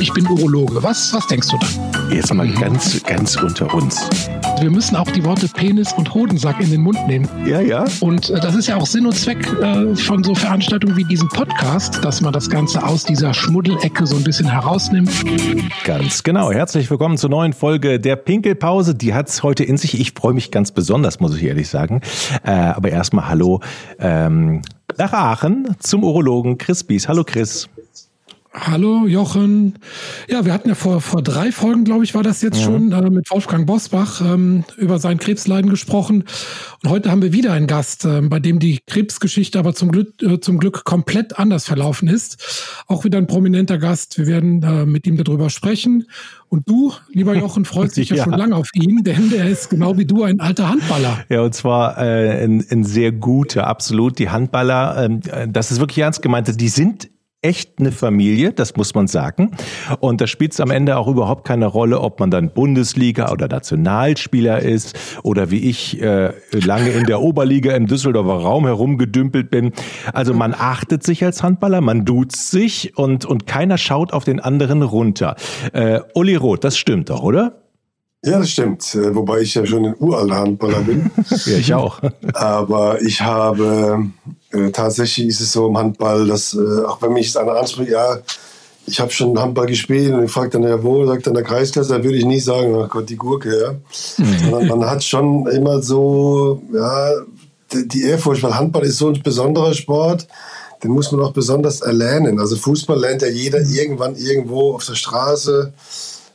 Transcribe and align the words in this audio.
ich 0.00 0.12
bin 0.12 0.26
Urologe. 0.26 0.82
Was, 0.82 1.12
was 1.14 1.26
denkst 1.26 1.48
du 1.48 1.56
dann? 1.58 2.10
Jetzt 2.12 2.32
mal 2.32 2.48
ganz, 2.48 3.02
ganz 3.04 3.36
unter 3.36 3.72
uns. 3.74 4.08
Wir 4.60 4.70
müssen 4.70 4.96
auch 4.96 5.10
die 5.10 5.24
Worte 5.24 5.48
Penis 5.48 5.92
und 5.92 6.12
Hodensack 6.14 6.60
in 6.60 6.70
den 6.70 6.82
Mund 6.82 6.98
nehmen. 7.06 7.28
Ja, 7.46 7.60
ja. 7.60 7.84
Und 8.00 8.30
äh, 8.30 8.40
das 8.40 8.54
ist 8.54 8.66
ja 8.66 8.76
auch 8.76 8.86
Sinn 8.86 9.06
und 9.06 9.14
Zweck 9.14 9.46
äh, 9.60 9.94
von 9.96 10.22
so 10.22 10.34
Veranstaltungen 10.34 10.96
wie 10.96 11.04
diesem 11.04 11.28
Podcast, 11.28 12.04
dass 12.04 12.20
man 12.20 12.32
das 12.32 12.48
Ganze 12.50 12.82
aus 12.82 13.04
dieser 13.04 13.34
Schmuddelecke 13.34 14.06
so 14.06 14.16
ein 14.16 14.24
bisschen 14.24 14.50
herausnimmt. 14.50 15.10
Ganz 15.84 16.22
genau. 16.22 16.50
Herzlich 16.50 16.90
willkommen 16.90 17.16
zur 17.16 17.30
neuen 17.30 17.52
Folge 17.52 18.00
der 18.00 18.16
Pinkelpause. 18.16 18.94
Die 18.94 19.14
hat 19.14 19.28
es 19.28 19.42
heute 19.42 19.64
in 19.64 19.76
sich. 19.76 19.98
Ich 19.98 20.12
freue 20.12 20.34
mich 20.34 20.50
ganz 20.50 20.72
besonders, 20.72 21.20
muss 21.20 21.36
ich 21.36 21.42
ehrlich 21.42 21.68
sagen. 21.68 22.00
Äh, 22.44 22.50
aber 22.50 22.90
erstmal 22.90 23.28
Hallo 23.28 23.60
ähm, 23.98 24.62
nach 24.98 25.12
Aachen 25.12 25.76
zum 25.80 26.04
Urologen 26.04 26.58
Chris 26.58 26.84
Bies. 26.84 27.08
Hallo 27.08 27.24
Chris. 27.24 27.68
Hallo 28.58 29.06
Jochen. 29.06 29.74
Ja, 30.28 30.46
wir 30.46 30.54
hatten 30.54 30.70
ja 30.70 30.74
vor, 30.74 31.02
vor 31.02 31.22
drei 31.22 31.52
Folgen, 31.52 31.84
glaube 31.84 32.04
ich, 32.04 32.14
war 32.14 32.22
das 32.22 32.40
jetzt 32.40 32.58
mhm. 32.60 32.64
schon, 32.64 32.92
äh, 32.92 33.10
mit 33.10 33.30
Wolfgang 33.30 33.66
Bosbach 33.66 34.22
ähm, 34.22 34.64
über 34.78 34.98
sein 34.98 35.18
Krebsleiden 35.18 35.70
gesprochen. 35.70 36.24
Und 36.82 36.90
heute 36.90 37.10
haben 37.10 37.20
wir 37.20 37.34
wieder 37.34 37.52
einen 37.52 37.66
Gast, 37.66 38.06
äh, 38.06 38.22
bei 38.22 38.40
dem 38.40 38.58
die 38.58 38.80
Krebsgeschichte 38.86 39.58
aber 39.58 39.74
zum 39.74 39.92
Glück, 39.92 40.22
äh, 40.22 40.40
zum 40.40 40.58
Glück 40.58 40.84
komplett 40.84 41.38
anders 41.38 41.66
verlaufen 41.66 42.08
ist. 42.08 42.82
Auch 42.86 43.04
wieder 43.04 43.18
ein 43.18 43.26
prominenter 43.26 43.76
Gast. 43.76 44.16
Wir 44.16 44.26
werden 44.26 44.62
äh, 44.62 44.86
mit 44.86 45.06
ihm 45.06 45.18
darüber 45.18 45.50
sprechen. 45.50 46.06
Und 46.48 46.66
du, 46.66 46.94
lieber 47.10 47.34
Jochen, 47.34 47.66
freust 47.66 47.98
dich 47.98 48.08
ja, 48.10 48.16
ja, 48.16 48.24
schon 48.24 48.32
lange 48.32 48.56
auf 48.56 48.70
ihn, 48.72 49.02
denn 49.04 49.32
er 49.36 49.50
ist 49.50 49.68
genau 49.68 49.98
wie 49.98 50.06
du 50.06 50.22
ein 50.22 50.40
alter 50.40 50.70
Handballer. 50.70 51.24
Ja, 51.28 51.42
und 51.42 51.54
zwar 51.54 51.98
äh, 51.98 52.44
ein, 52.44 52.64
ein 52.70 52.84
sehr 52.84 53.12
guter, 53.12 53.66
absolut. 53.66 54.18
Die 54.18 54.30
Handballer, 54.30 55.04
ähm, 55.04 55.20
das 55.52 55.70
ist 55.70 55.78
wirklich 55.78 55.98
ernst 55.98 56.22
gemeint. 56.22 56.58
Die 56.58 56.68
sind 56.68 57.10
echt 57.46 57.78
eine 57.78 57.92
Familie, 57.92 58.52
das 58.52 58.76
muss 58.76 58.94
man 58.94 59.06
sagen. 59.06 59.52
Und 60.00 60.20
da 60.20 60.26
spielt 60.26 60.52
es 60.52 60.60
am 60.60 60.70
Ende 60.70 60.96
auch 60.96 61.06
überhaupt 61.06 61.46
keine 61.46 61.66
Rolle, 61.66 62.00
ob 62.00 62.18
man 62.18 62.30
dann 62.30 62.50
Bundesliga 62.50 63.30
oder 63.30 63.46
Nationalspieler 63.46 64.60
ist 64.60 64.98
oder 65.22 65.50
wie 65.50 65.68
ich 65.70 66.02
äh, 66.02 66.32
lange 66.50 66.90
in 66.90 67.04
der 67.04 67.20
Oberliga 67.20 67.74
im 67.76 67.86
Düsseldorfer 67.86 68.42
Raum 68.42 68.66
herumgedümpelt 68.66 69.50
bin. 69.50 69.72
Also 70.12 70.34
man 70.34 70.54
achtet 70.54 71.04
sich 71.04 71.24
als 71.24 71.42
Handballer, 71.44 71.80
man 71.80 72.04
duzt 72.04 72.50
sich 72.50 72.98
und, 72.98 73.24
und 73.24 73.46
keiner 73.46 73.78
schaut 73.78 74.12
auf 74.12 74.24
den 74.24 74.40
anderen 74.40 74.82
runter. 74.82 75.36
Äh, 75.72 76.00
Uli 76.14 76.34
Roth, 76.34 76.64
das 76.64 76.76
stimmt 76.76 77.10
doch, 77.10 77.22
oder? 77.22 77.65
Ja, 78.26 78.40
das 78.40 78.50
stimmt. 78.50 78.94
Äh, 78.94 79.14
wobei 79.14 79.40
ich 79.40 79.54
ja 79.54 79.64
schon 79.64 79.86
ein 79.86 79.94
uralter 79.98 80.36
Handballer 80.36 80.80
bin. 80.80 81.10
ja, 81.46 81.56
ich 81.56 81.72
auch. 81.72 82.00
Aber 82.34 83.00
ich 83.00 83.20
habe 83.20 84.10
äh, 84.50 84.70
tatsächlich 84.70 85.28
ist 85.28 85.40
es 85.40 85.52
so 85.52 85.68
im 85.68 85.78
Handball, 85.78 86.26
dass 86.26 86.52
äh, 86.54 86.84
auch 86.84 87.00
wenn 87.02 87.12
mich 87.12 87.38
einer 87.38 87.52
anspricht, 87.52 87.90
ja, 87.90 88.18
ich 88.86 89.00
habe 89.00 89.10
schon 89.10 89.38
Handball 89.38 89.66
gespielt 89.66 90.12
und 90.12 90.24
ich 90.24 90.30
frage 90.30 90.50
dann, 90.50 90.62
jawohl, 90.62 91.06
sagt 91.06 91.26
dann 91.26 91.34
der 91.34 91.42
Kreisklasse, 91.42 91.92
da 91.92 92.04
würde 92.04 92.18
ich 92.18 92.24
nie 92.24 92.40
sagen, 92.40 92.74
ach 92.76 92.88
Gott, 92.88 93.08
die 93.08 93.16
Gurke, 93.16 93.60
ja. 93.60 93.72
Mhm. 94.16 94.38
Sondern 94.50 94.78
man 94.78 94.90
hat 94.90 95.04
schon 95.04 95.46
immer 95.48 95.82
so, 95.82 96.62
ja, 96.72 97.10
die 97.72 98.02
Ehrfurcht, 98.02 98.42
weil 98.42 98.54
Handball 98.54 98.84
ist 98.84 98.98
so 98.98 99.08
ein 99.08 99.22
besonderer 99.22 99.74
Sport, 99.74 100.26
den 100.82 100.92
muss 100.92 101.10
man 101.10 101.22
auch 101.22 101.32
besonders 101.32 101.80
erlernen. 101.80 102.38
Also 102.38 102.56
Fußball 102.56 102.98
lernt 102.98 103.22
ja 103.22 103.28
jeder 103.28 103.60
irgendwann 103.60 104.14
irgendwo 104.16 104.74
auf 104.74 104.84
der 104.84 104.94
Straße, 104.94 105.72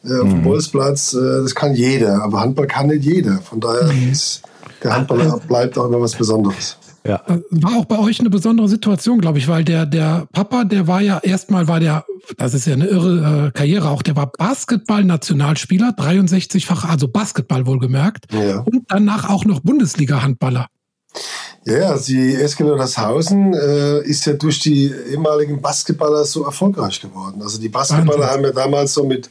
äh, 0.03 0.19
auf 0.19 0.29
dem 0.29 0.39
mhm. 0.39 0.43
Bolzplatz, 0.43 1.13
äh, 1.13 1.41
das 1.41 1.55
kann 1.55 1.73
jeder, 1.73 2.23
aber 2.23 2.41
Handball 2.41 2.67
kann 2.67 2.87
nicht 2.87 3.03
jeder. 3.03 3.39
Von 3.39 3.59
daher 3.59 3.91
mhm. 3.91 4.11
ist 4.11 4.43
der 4.83 4.95
Handball 4.95 5.39
bleibt 5.47 5.77
auch 5.77 5.85
immer 5.85 6.01
was 6.01 6.15
Besonderes. 6.15 6.77
Ja. 7.05 7.21
Äh, 7.27 7.39
war 7.49 7.77
auch 7.77 7.85
bei 7.85 7.97
euch 7.97 8.19
eine 8.19 8.29
besondere 8.29 8.67
Situation, 8.67 9.21
glaube 9.21 9.39
ich, 9.39 9.47
weil 9.47 9.63
der, 9.63 9.85
der 9.85 10.27
Papa, 10.33 10.63
der 10.63 10.87
war 10.87 11.01
ja 11.01 11.19
erstmal, 11.19 11.67
war 11.67 11.79
der, 11.79 12.05
das 12.37 12.53
ist 12.53 12.67
ja 12.67 12.73
eine 12.73 12.87
irre 12.87 13.47
äh, 13.47 13.51
Karriere 13.51 13.89
auch, 13.89 14.01
der 14.01 14.15
war 14.15 14.31
Basketball-Nationalspieler, 14.31 15.95
63-fach, 15.97 16.87
also 16.87 17.07
Basketball 17.07 17.65
wohlgemerkt, 17.65 18.25
ja. 18.31 18.59
und 18.59 18.85
danach 18.87 19.29
auch 19.29 19.45
noch 19.45 19.61
Bundesliga-Handballer. 19.61 20.67
Ja, 21.65 21.89
also 21.89 22.13
die 22.13 22.35
SG 22.35 22.63
Nordhausen 22.63 23.53
äh, 23.53 24.01
ist 24.03 24.25
ja 24.25 24.33
durch 24.33 24.59
die 24.59 24.91
ehemaligen 25.11 25.61
Basketballer 25.61 26.25
so 26.25 26.45
erfolgreich 26.45 27.01
geworden. 27.01 27.41
Also 27.41 27.59
die 27.59 27.69
Basketballer 27.69 28.21
Wahnsinn. 28.21 28.29
haben 28.29 28.43
ja 28.43 28.51
damals 28.51 28.93
so 28.93 29.03
mit 29.03 29.29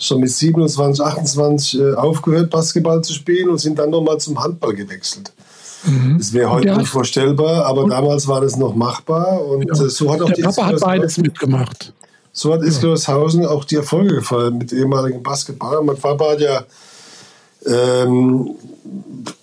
schon 0.00 0.20
mit 0.20 0.30
27, 0.30 1.04
28 1.04 1.80
äh, 1.80 1.94
aufgehört, 1.94 2.50
Basketball 2.50 3.02
zu 3.02 3.12
spielen 3.12 3.50
und 3.50 3.58
sind 3.58 3.78
dann 3.78 3.90
nochmal 3.90 4.18
zum 4.18 4.42
Handball 4.42 4.74
gewechselt. 4.74 5.32
Mhm. 5.84 6.16
Das 6.18 6.32
wäre 6.32 6.50
heute 6.50 6.76
nicht 6.76 6.88
vorstellbar, 6.88 7.66
aber 7.66 7.88
damals 7.88 8.26
war 8.26 8.40
das 8.40 8.56
noch 8.56 8.74
machbar. 8.74 9.44
Und 9.44 9.68
ja. 9.68 9.84
Äh, 9.84 9.90
so 9.90 10.10
hat 10.10 10.22
auch 10.22 10.26
der 10.26 10.36
die 10.36 10.42
Papa 10.42 10.66
hat 10.66 10.80
beides 10.80 11.18
mitgemacht. 11.18 11.92
So 12.32 12.52
hat 12.54 12.62
Isgershausen 12.62 13.44
auch 13.44 13.64
die 13.64 13.76
Erfolge 13.76 14.16
gefallen 14.16 14.58
mit 14.58 14.72
ehemaligen 14.72 15.22
Basketballern. 15.22 15.84
Mein 15.84 15.96
Papa 15.96 16.32
hat 16.32 16.40
ja 16.40 16.64
ähm, 17.66 18.54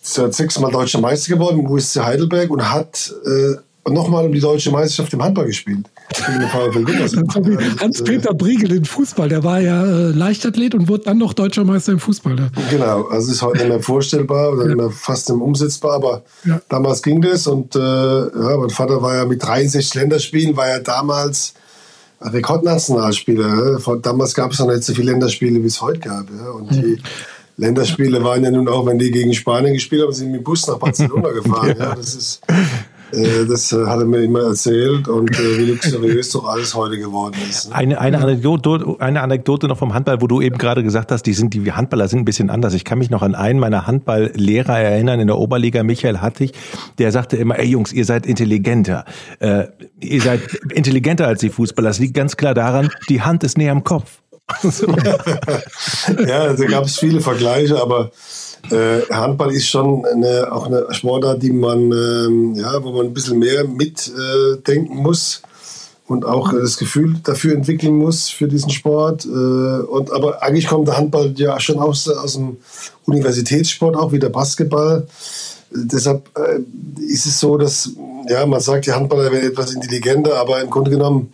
sechsmal 0.01 0.71
deutscher 0.71 0.99
Meister 0.99 1.33
geworden 1.33 1.59
im 1.59 1.69
USC 1.69 1.99
Heidelberg 1.99 2.49
und 2.49 2.67
hat 2.71 3.13
äh, 3.25 3.91
nochmal 3.91 4.25
um 4.25 4.31
die 4.31 4.39
deutsche 4.39 4.71
Meisterschaft 4.71 5.13
im 5.13 5.23
Handball 5.23 5.45
gespielt. 5.45 5.85
Hans-Peter 7.79 8.33
Briegel 8.33 8.71
im 8.71 8.85
Fußball, 8.85 9.29
der 9.29 9.43
war 9.43 9.59
ja 9.59 9.85
äh, 9.85 10.11
Leichtathlet 10.11 10.73
und 10.73 10.87
wurde 10.87 11.03
dann 11.03 11.17
noch 11.17 11.33
deutscher 11.33 11.63
Meister 11.63 11.91
im 11.91 11.99
Fußball. 11.99 12.35
Ne? 12.35 12.49
Genau, 12.69 13.07
also 13.07 13.31
ist 13.31 13.41
heute 13.41 13.59
nicht 13.59 13.69
mehr 13.69 13.81
vorstellbar 13.81 14.53
oder 14.53 14.69
ja. 14.69 14.75
mehr 14.75 14.89
fast 14.89 15.29
nicht 15.29 15.37
mehr 15.37 15.45
umsetzbar, 15.45 15.95
aber 15.95 16.23
ja. 16.45 16.61
damals 16.69 17.01
ging 17.01 17.21
das 17.21 17.45
und 17.47 17.75
äh, 17.75 17.79
ja, 17.79 18.57
mein 18.57 18.69
Vater 18.69 19.01
war 19.01 19.15
ja 19.15 19.25
mit 19.25 19.43
63 19.43 19.93
Länderspielen, 19.95 20.55
war 20.55 20.69
ja 20.69 20.79
damals 20.79 21.53
Rekordnationalspieler. 22.21 23.79
Damals 24.01 24.33
gab 24.33 24.51
es 24.51 24.59
noch 24.59 24.67
nicht 24.67 24.83
so 24.83 24.93
viele 24.93 25.11
Länderspiele, 25.11 25.61
wie 25.61 25.67
es 25.67 25.81
heute 25.81 25.99
gab. 25.99 26.25
Ja? 26.29 26.51
Und 26.51 26.71
die 26.71 26.99
Länderspiele 27.57 28.23
waren 28.23 28.43
ja 28.43 28.51
nun 28.51 28.67
auch, 28.67 28.85
wenn 28.85 28.99
die 28.99 29.11
gegen 29.11 29.33
Spanien 29.33 29.73
gespielt 29.73 30.03
haben, 30.03 30.13
sind 30.13 30.31
mit 30.31 30.41
dem 30.41 30.43
Bus 30.43 30.67
nach 30.67 30.77
Barcelona 30.77 31.29
gefahren. 31.33 31.75
ja. 31.77 31.95
Das 31.95 32.15
ist 32.15 32.41
äh, 32.47 32.53
das 33.11 33.71
äh, 33.71 33.85
hat 33.85 33.99
er 33.99 34.05
mir 34.05 34.23
immer 34.23 34.41
erzählt 34.41 35.07
und 35.07 35.31
äh, 35.31 35.57
wie 35.57 35.71
luxuriös 35.71 36.31
doch 36.31 36.45
alles 36.45 36.75
heute 36.75 36.97
geworden 36.97 37.35
ist. 37.49 37.69
Ne? 37.69 37.75
Eine, 37.75 38.01
eine, 38.01 38.19
Anekdote, 38.19 38.95
eine 38.99 39.21
Anekdote 39.21 39.67
noch 39.67 39.77
vom 39.77 39.93
Handball, 39.93 40.21
wo 40.21 40.27
du 40.27 40.41
eben 40.41 40.57
gerade 40.57 40.83
gesagt 40.83 41.11
hast, 41.11 41.23
die, 41.23 41.33
sind, 41.33 41.53
die 41.53 41.71
Handballer 41.71 42.07
sind 42.07 42.19
ein 42.19 42.25
bisschen 42.25 42.49
anders. 42.49 42.73
Ich 42.73 42.83
kann 42.83 42.97
mich 42.97 43.09
noch 43.09 43.21
an 43.21 43.35
einen 43.35 43.59
meiner 43.59 43.87
Handballlehrer 43.87 44.79
erinnern 44.79 45.19
in 45.19 45.27
der 45.27 45.37
Oberliga, 45.37 45.83
Michael 45.83 46.19
Hattig, 46.19 46.51
der 46.97 47.11
sagte 47.11 47.37
immer, 47.37 47.57
ey 47.59 47.67
Jungs, 47.67 47.93
ihr 47.93 48.05
seid 48.05 48.25
intelligenter. 48.25 49.05
Äh, 49.39 49.65
ihr 50.01 50.21
seid 50.21 50.41
intelligenter 50.73 51.27
als 51.27 51.39
die 51.39 51.49
Fußballer. 51.49 51.89
Das 51.89 51.99
liegt 51.99 52.13
ganz 52.13 52.35
klar 52.35 52.53
daran, 52.53 52.89
die 53.09 53.21
Hand 53.21 53.43
ist 53.43 53.57
näher 53.57 53.71
am 53.71 53.83
Kopf. 53.83 54.21
ja, 56.25 56.53
da 56.53 56.65
gab 56.67 56.85
es 56.85 56.97
viele 56.97 57.19
Vergleiche, 57.19 57.81
aber 57.81 58.11
äh, 58.71 59.01
Handball 59.13 59.51
ist 59.51 59.67
schon 59.67 60.05
eine, 60.05 60.51
auch 60.51 60.67
eine 60.67 60.93
Sportart, 60.93 61.41
die 61.41 61.51
man, 61.51 61.91
ähm, 61.91 62.55
ja, 62.55 62.83
wo 62.83 62.91
man 62.91 63.07
ein 63.07 63.13
bisschen 63.13 63.39
mehr 63.39 63.65
mitdenken 63.65 64.97
äh, 64.97 65.01
muss 65.01 65.41
und 66.07 66.25
auch 66.25 66.53
äh, 66.53 66.59
das 66.59 66.77
Gefühl 66.77 67.15
dafür 67.23 67.53
entwickeln 67.53 67.95
muss 67.95 68.29
für 68.29 68.47
diesen 68.47 68.69
Sport. 68.69 69.25
Äh, 69.25 69.29
und, 69.29 70.11
aber 70.11 70.41
eigentlich 70.41 70.67
kommt 70.67 70.87
der 70.87 70.97
Handball 70.97 71.33
ja 71.35 71.59
schon 71.59 71.79
aus, 71.79 72.07
aus 72.07 72.33
dem 72.33 72.57
Universitätssport, 73.05 73.95
auch 73.95 74.11
wie 74.11 74.19
der 74.19 74.29
Basketball. 74.29 75.07
Deshalb 75.71 76.29
äh, 76.37 76.59
ist 77.03 77.25
es 77.25 77.39
so, 77.39 77.57
dass 77.57 77.91
ja, 78.29 78.45
man 78.45 78.59
sagt, 78.59 78.85
die 78.85 78.93
Handballer 78.93 79.31
werden 79.31 79.49
etwas 79.51 79.73
intelligenter, 79.73 80.39
aber 80.39 80.61
im 80.61 80.69
Grunde 80.69 80.91
genommen 80.91 81.33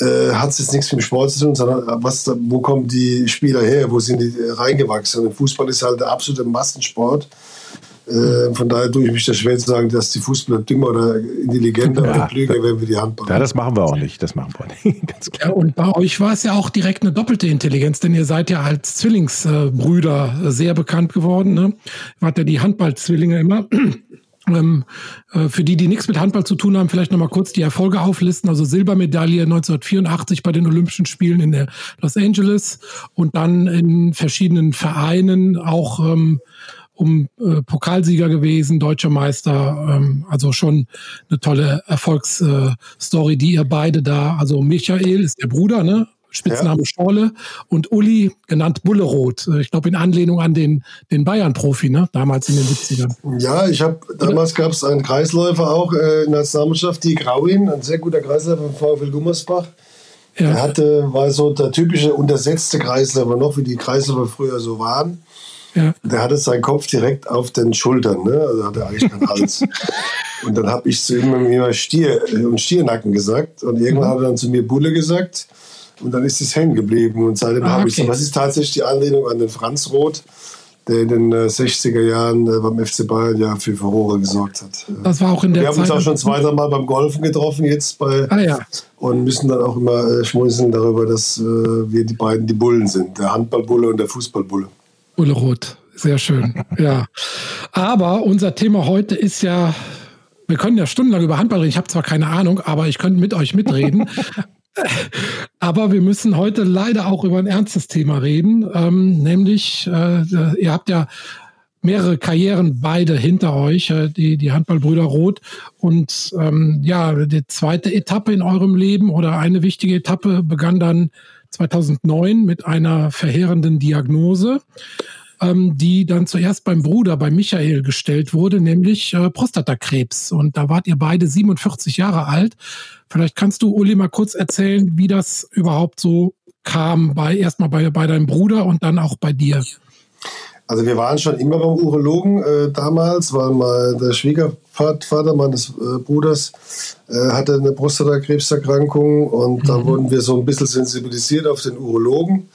äh, 0.00 0.32
hat 0.32 0.50
es 0.50 0.58
jetzt 0.58 0.72
nichts 0.72 0.92
mit 0.92 1.00
dem 1.00 1.04
Sport 1.04 1.30
zu 1.30 1.40
tun, 1.40 1.54
sondern 1.54 2.02
was, 2.02 2.30
wo 2.40 2.60
kommen 2.60 2.86
die 2.86 3.28
Spieler 3.28 3.62
her, 3.62 3.90
wo 3.90 3.98
sind 4.00 4.20
die 4.20 4.32
reingewachsen? 4.48 5.26
Und 5.26 5.34
Fußball 5.34 5.68
ist 5.68 5.82
halt 5.82 6.00
der 6.00 6.10
absolute 6.10 6.44
Massensport. 6.44 7.28
Äh, 8.08 8.54
von 8.54 8.68
daher 8.68 8.90
tue 8.90 9.04
ich 9.04 9.12
mich 9.12 9.26
da 9.26 9.34
schwer 9.34 9.58
zu 9.58 9.66
sagen, 9.66 9.88
dass 9.90 10.10
die 10.10 10.18
Fußballer 10.18 10.62
dümmer 10.62 10.88
oder 10.88 11.18
intelligenter 11.18 12.04
ja, 12.04 12.14
oder 12.14 12.26
klüger 12.26 12.54
werden 12.54 12.80
wie 12.80 12.86
die 12.86 12.96
Handballer. 12.96 13.32
Ja, 13.32 13.38
das 13.38 13.54
machen 13.54 13.76
wir 13.76 13.84
auch 13.84 13.96
nicht. 13.96 14.22
Das 14.22 14.34
machen 14.34 14.54
wir 14.56 14.66
nicht. 14.66 15.06
Ganz 15.06 15.30
klar. 15.30 15.50
Ja, 15.50 15.54
und 15.54 15.74
bei 15.74 15.92
euch 15.94 16.18
war 16.18 16.32
es 16.32 16.42
ja 16.42 16.54
auch 16.54 16.70
direkt 16.70 17.02
eine 17.02 17.12
doppelte 17.12 17.46
Intelligenz, 17.48 18.00
denn 18.00 18.14
ihr 18.14 18.24
seid 18.24 18.48
ja 18.48 18.62
als 18.62 18.94
Zwillingsbrüder 18.96 20.36
sehr 20.46 20.72
bekannt 20.72 21.12
geworden. 21.12 21.52
Ne? 21.52 21.66
Ihr 21.66 21.72
wart 22.20 22.38
ja 22.38 22.44
die 22.44 22.60
Handballzwillinge 22.60 23.38
immer. 23.38 23.66
Ähm, 24.56 24.84
äh, 25.32 25.48
für 25.48 25.64
die, 25.64 25.76
die 25.76 25.88
nichts 25.88 26.08
mit 26.08 26.18
Handball 26.18 26.44
zu 26.44 26.54
tun 26.54 26.76
haben, 26.76 26.88
vielleicht 26.88 27.12
nochmal 27.12 27.28
kurz 27.28 27.52
die 27.52 27.62
Erfolge 27.62 28.00
auflisten. 28.00 28.48
Also 28.48 28.64
Silbermedaille 28.64 29.42
1984 29.42 30.42
bei 30.42 30.52
den 30.52 30.66
Olympischen 30.66 31.06
Spielen 31.06 31.40
in 31.40 31.52
der 31.52 31.68
Los 32.00 32.16
Angeles 32.16 32.80
und 33.14 33.36
dann 33.36 33.66
in 33.66 34.14
verschiedenen 34.14 34.72
Vereinen 34.72 35.56
auch 35.56 36.00
ähm, 36.00 36.40
um 36.98 37.28
äh, 37.38 37.62
Pokalsieger 37.62 38.28
gewesen, 38.28 38.80
deutscher 38.80 39.10
Meister. 39.10 39.86
Ähm, 39.88 40.26
also 40.28 40.52
schon 40.52 40.86
eine 41.30 41.38
tolle 41.38 41.82
Erfolgsstory, 41.86 43.34
äh, 43.34 43.36
die 43.36 43.52
ihr 43.52 43.64
beide 43.64 44.02
da. 44.02 44.36
Also 44.36 44.62
Michael 44.62 45.20
ist 45.20 45.40
der 45.40 45.46
Bruder, 45.46 45.84
ne? 45.84 46.08
Spitzname 46.30 46.82
ja. 46.82 46.86
Schorle 46.86 47.32
und 47.68 47.90
Uli, 47.90 48.32
genannt 48.46 48.82
Bullerot. 48.82 49.48
Äh, 49.48 49.60
ich 49.60 49.70
glaube 49.70 49.88
in 49.88 49.96
Anlehnung 49.96 50.40
an 50.40 50.54
den, 50.54 50.84
den 51.10 51.24
Bayern-Profi, 51.24 51.90
ne? 51.90 52.08
damals 52.12 52.48
in 52.48 52.56
den 52.56 52.66
70ern. 52.66 53.14
Ja, 53.38 53.68
ich 53.68 53.80
habe 53.80 54.00
damals 54.18 54.54
gab 54.54 54.72
es 54.72 54.84
einen 54.84 55.02
Kreisläufer 55.02 55.70
auch 55.70 55.92
äh, 55.92 56.24
in 56.24 56.32
der 56.32 56.40
Nationalmannschaft, 56.40 57.04
die 57.04 57.14
Grauin, 57.14 57.68
ein 57.68 57.82
sehr 57.82 57.98
guter 57.98 58.20
Kreisläufer 58.20 58.70
von 58.70 58.74
VfL 58.74 59.10
Gummersbach. 59.10 59.66
Ja. 60.36 60.50
Er 60.50 60.62
hatte, 60.62 61.12
war 61.12 61.30
so 61.30 61.52
der 61.52 61.72
typische 61.72 62.12
untersetzte 62.14 62.78
Kreisläufer 62.78 63.36
noch, 63.36 63.56
wie 63.56 63.64
die 63.64 63.76
Kreisläufer 63.76 64.26
früher 64.26 64.60
so 64.60 64.78
waren. 64.78 65.22
Ja. 65.74 65.94
Der 66.02 66.22
hatte 66.22 66.36
seinen 66.36 66.62
Kopf 66.62 66.86
direkt 66.86 67.28
auf 67.28 67.50
den 67.50 67.74
Schultern, 67.74 68.24
ne? 68.24 68.40
also 68.40 68.64
hatte 68.64 68.86
eigentlich 68.86 69.10
keinen 69.10 69.28
Hals. 69.28 69.62
und 70.46 70.56
dann 70.56 70.66
habe 70.68 70.88
ich 70.88 71.02
zu 71.02 71.18
ihm 71.18 71.34
immer 71.46 71.72
Stier 71.72 72.22
und 72.32 72.60
Stiernacken 72.60 73.12
gesagt. 73.12 73.62
Und 73.62 73.80
irgendwann 73.80 74.08
mhm. 74.08 74.12
hat 74.12 74.18
er 74.18 74.22
dann 74.28 74.36
zu 74.36 74.48
mir 74.48 74.66
Bulle 74.66 74.92
gesagt. 74.92 75.48
Und 76.00 76.12
dann 76.12 76.24
ist 76.24 76.40
es 76.40 76.54
hängen 76.54 76.74
geblieben. 76.74 77.24
Und 77.24 77.38
seitdem 77.38 77.64
ah, 77.64 77.70
habe 77.70 77.88
ich 77.88 77.96
so, 77.96 78.04
das 78.04 78.20
ist 78.20 78.34
tatsächlich 78.34 78.72
die 78.72 78.82
Anlehnung 78.82 79.28
an 79.28 79.38
den 79.38 79.48
Franz 79.48 79.90
Roth, 79.90 80.22
der 80.86 81.00
in 81.00 81.08
den 81.08 81.34
60er 81.34 81.98
äh, 81.98 82.08
Jahren 82.10 82.46
äh, 82.46 82.58
beim 82.60 82.84
FC 82.84 83.06
Bayern 83.06 83.36
ja 83.36 83.56
für 83.56 83.74
Furore 83.74 84.18
gesorgt 84.18 84.62
hat. 84.62 84.86
Das 85.02 85.20
war 85.20 85.32
auch 85.32 85.44
in 85.44 85.54
der 85.54 85.64
Wir 85.64 85.70
Zeit. 85.70 85.76
Haben 85.76 85.82
uns 85.82 85.90
auch 85.90 86.00
schon 86.00 86.16
zwei, 86.16 86.40
drei 86.40 86.52
Mal 86.52 86.68
beim 86.68 86.86
Golfen 86.86 87.22
getroffen 87.22 87.64
jetzt 87.64 87.98
bei 87.98 88.26
ah, 88.30 88.38
ja. 88.38 88.58
und 88.96 89.24
müssen 89.24 89.48
dann 89.48 89.60
auch 89.60 89.76
immer 89.76 90.06
äh, 90.08 90.24
schmunzeln 90.24 90.72
darüber, 90.72 91.04
dass 91.06 91.38
wir 91.38 92.04
die 92.04 92.14
beiden 92.14 92.46
die 92.46 92.54
Bullen 92.54 92.86
sind, 92.86 93.18
der 93.18 93.32
Handballbulle 93.32 93.88
und 93.88 93.98
der 93.98 94.08
Fußballbulle. 94.08 94.68
Bulle 95.16 95.32
Roth, 95.32 95.76
sehr 95.94 96.18
schön. 96.18 96.54
ja. 96.78 97.06
Aber 97.72 98.22
unser 98.22 98.54
Thema 98.54 98.86
heute 98.86 99.14
ist 99.14 99.42
ja 99.42 99.74
wir 100.48 100.56
können 100.56 100.78
ja 100.78 100.86
stundenlang 100.86 101.22
über 101.22 101.36
Handball 101.36 101.60
reden. 101.60 101.68
Ich 101.68 101.76
habe 101.76 101.88
zwar 101.88 102.02
keine 102.02 102.26
Ahnung, 102.28 102.60
aber 102.60 102.88
ich 102.88 102.96
könnte 102.96 103.20
mit 103.20 103.34
euch 103.34 103.54
mitreden. 103.54 104.08
Aber 105.58 105.92
wir 105.92 106.00
müssen 106.00 106.36
heute 106.36 106.64
leider 106.64 107.06
auch 107.06 107.24
über 107.24 107.38
ein 107.38 107.46
ernstes 107.46 107.88
Thema 107.88 108.18
reden, 108.18 108.68
ähm, 108.72 109.18
nämlich 109.22 109.86
äh, 109.86 110.22
ihr 110.60 110.72
habt 110.72 110.88
ja 110.88 111.06
mehrere 111.82 112.18
Karrieren 112.18 112.80
beide 112.80 113.16
hinter 113.16 113.54
euch, 113.54 113.90
äh, 113.90 114.08
die, 114.08 114.36
die 114.36 114.52
Handballbrüder 114.52 115.02
Roth. 115.02 115.40
Und 115.78 116.32
ähm, 116.38 116.80
ja, 116.82 117.12
die 117.26 117.46
zweite 117.46 117.92
Etappe 117.92 118.32
in 118.32 118.42
eurem 118.42 118.74
Leben 118.74 119.10
oder 119.10 119.38
eine 119.38 119.62
wichtige 119.62 119.96
Etappe 119.96 120.42
begann 120.42 120.80
dann 120.80 121.10
2009 121.50 122.44
mit 122.44 122.66
einer 122.66 123.10
verheerenden 123.10 123.78
Diagnose, 123.78 124.60
ähm, 125.40 125.76
die 125.76 126.06
dann 126.06 126.26
zuerst 126.26 126.64
beim 126.64 126.82
Bruder, 126.82 127.16
bei 127.16 127.30
Michael 127.30 127.82
gestellt 127.82 128.34
wurde, 128.34 128.60
nämlich 128.60 129.14
äh, 129.14 129.30
Prostatakrebs. 129.30 130.32
Und 130.32 130.56
da 130.56 130.68
wart 130.68 130.86
ihr 130.86 130.96
beide 130.96 131.26
47 131.26 131.96
Jahre 131.96 132.26
alt. 132.26 132.56
Vielleicht 133.10 133.36
kannst 133.36 133.62
du, 133.62 133.74
Uli, 133.74 133.94
mal 133.94 134.08
kurz 134.08 134.34
erzählen, 134.34 134.98
wie 134.98 135.06
das 135.06 135.48
überhaupt 135.52 136.00
so 136.00 136.34
kam, 136.64 137.14
bei 137.14 137.36
erstmal 137.36 137.68
bei, 137.68 137.88
bei 137.90 138.06
deinem 138.06 138.26
Bruder 138.26 138.66
und 138.66 138.82
dann 138.82 138.98
auch 138.98 139.16
bei 139.16 139.32
dir. 139.32 139.64
Also 140.68 140.84
wir 140.84 140.98
waren 140.98 141.16
schon 141.16 141.38
immer 141.38 141.58
beim 141.58 141.82
Urologen 141.82 142.42
äh, 142.42 142.70
damals, 142.70 143.32
weil 143.32 143.50
mal 143.50 143.96
der 143.96 144.12
Schwiegervater 144.12 145.34
meines 145.34 145.70
äh, 145.70 145.98
Bruders 145.98 146.52
äh, 147.08 147.30
hatte 147.30 147.54
eine 147.54 147.72
Prostatakrebserkrankung 147.72 149.28
und 149.28 149.62
mhm. 149.62 149.66
da 149.66 149.82
wurden 149.84 150.10
wir 150.10 150.20
so 150.20 150.38
ein 150.38 150.44
bisschen 150.44 150.66
sensibilisiert 150.66 151.46
auf 151.46 151.62
den 151.62 151.78
Urologen. 151.78 152.48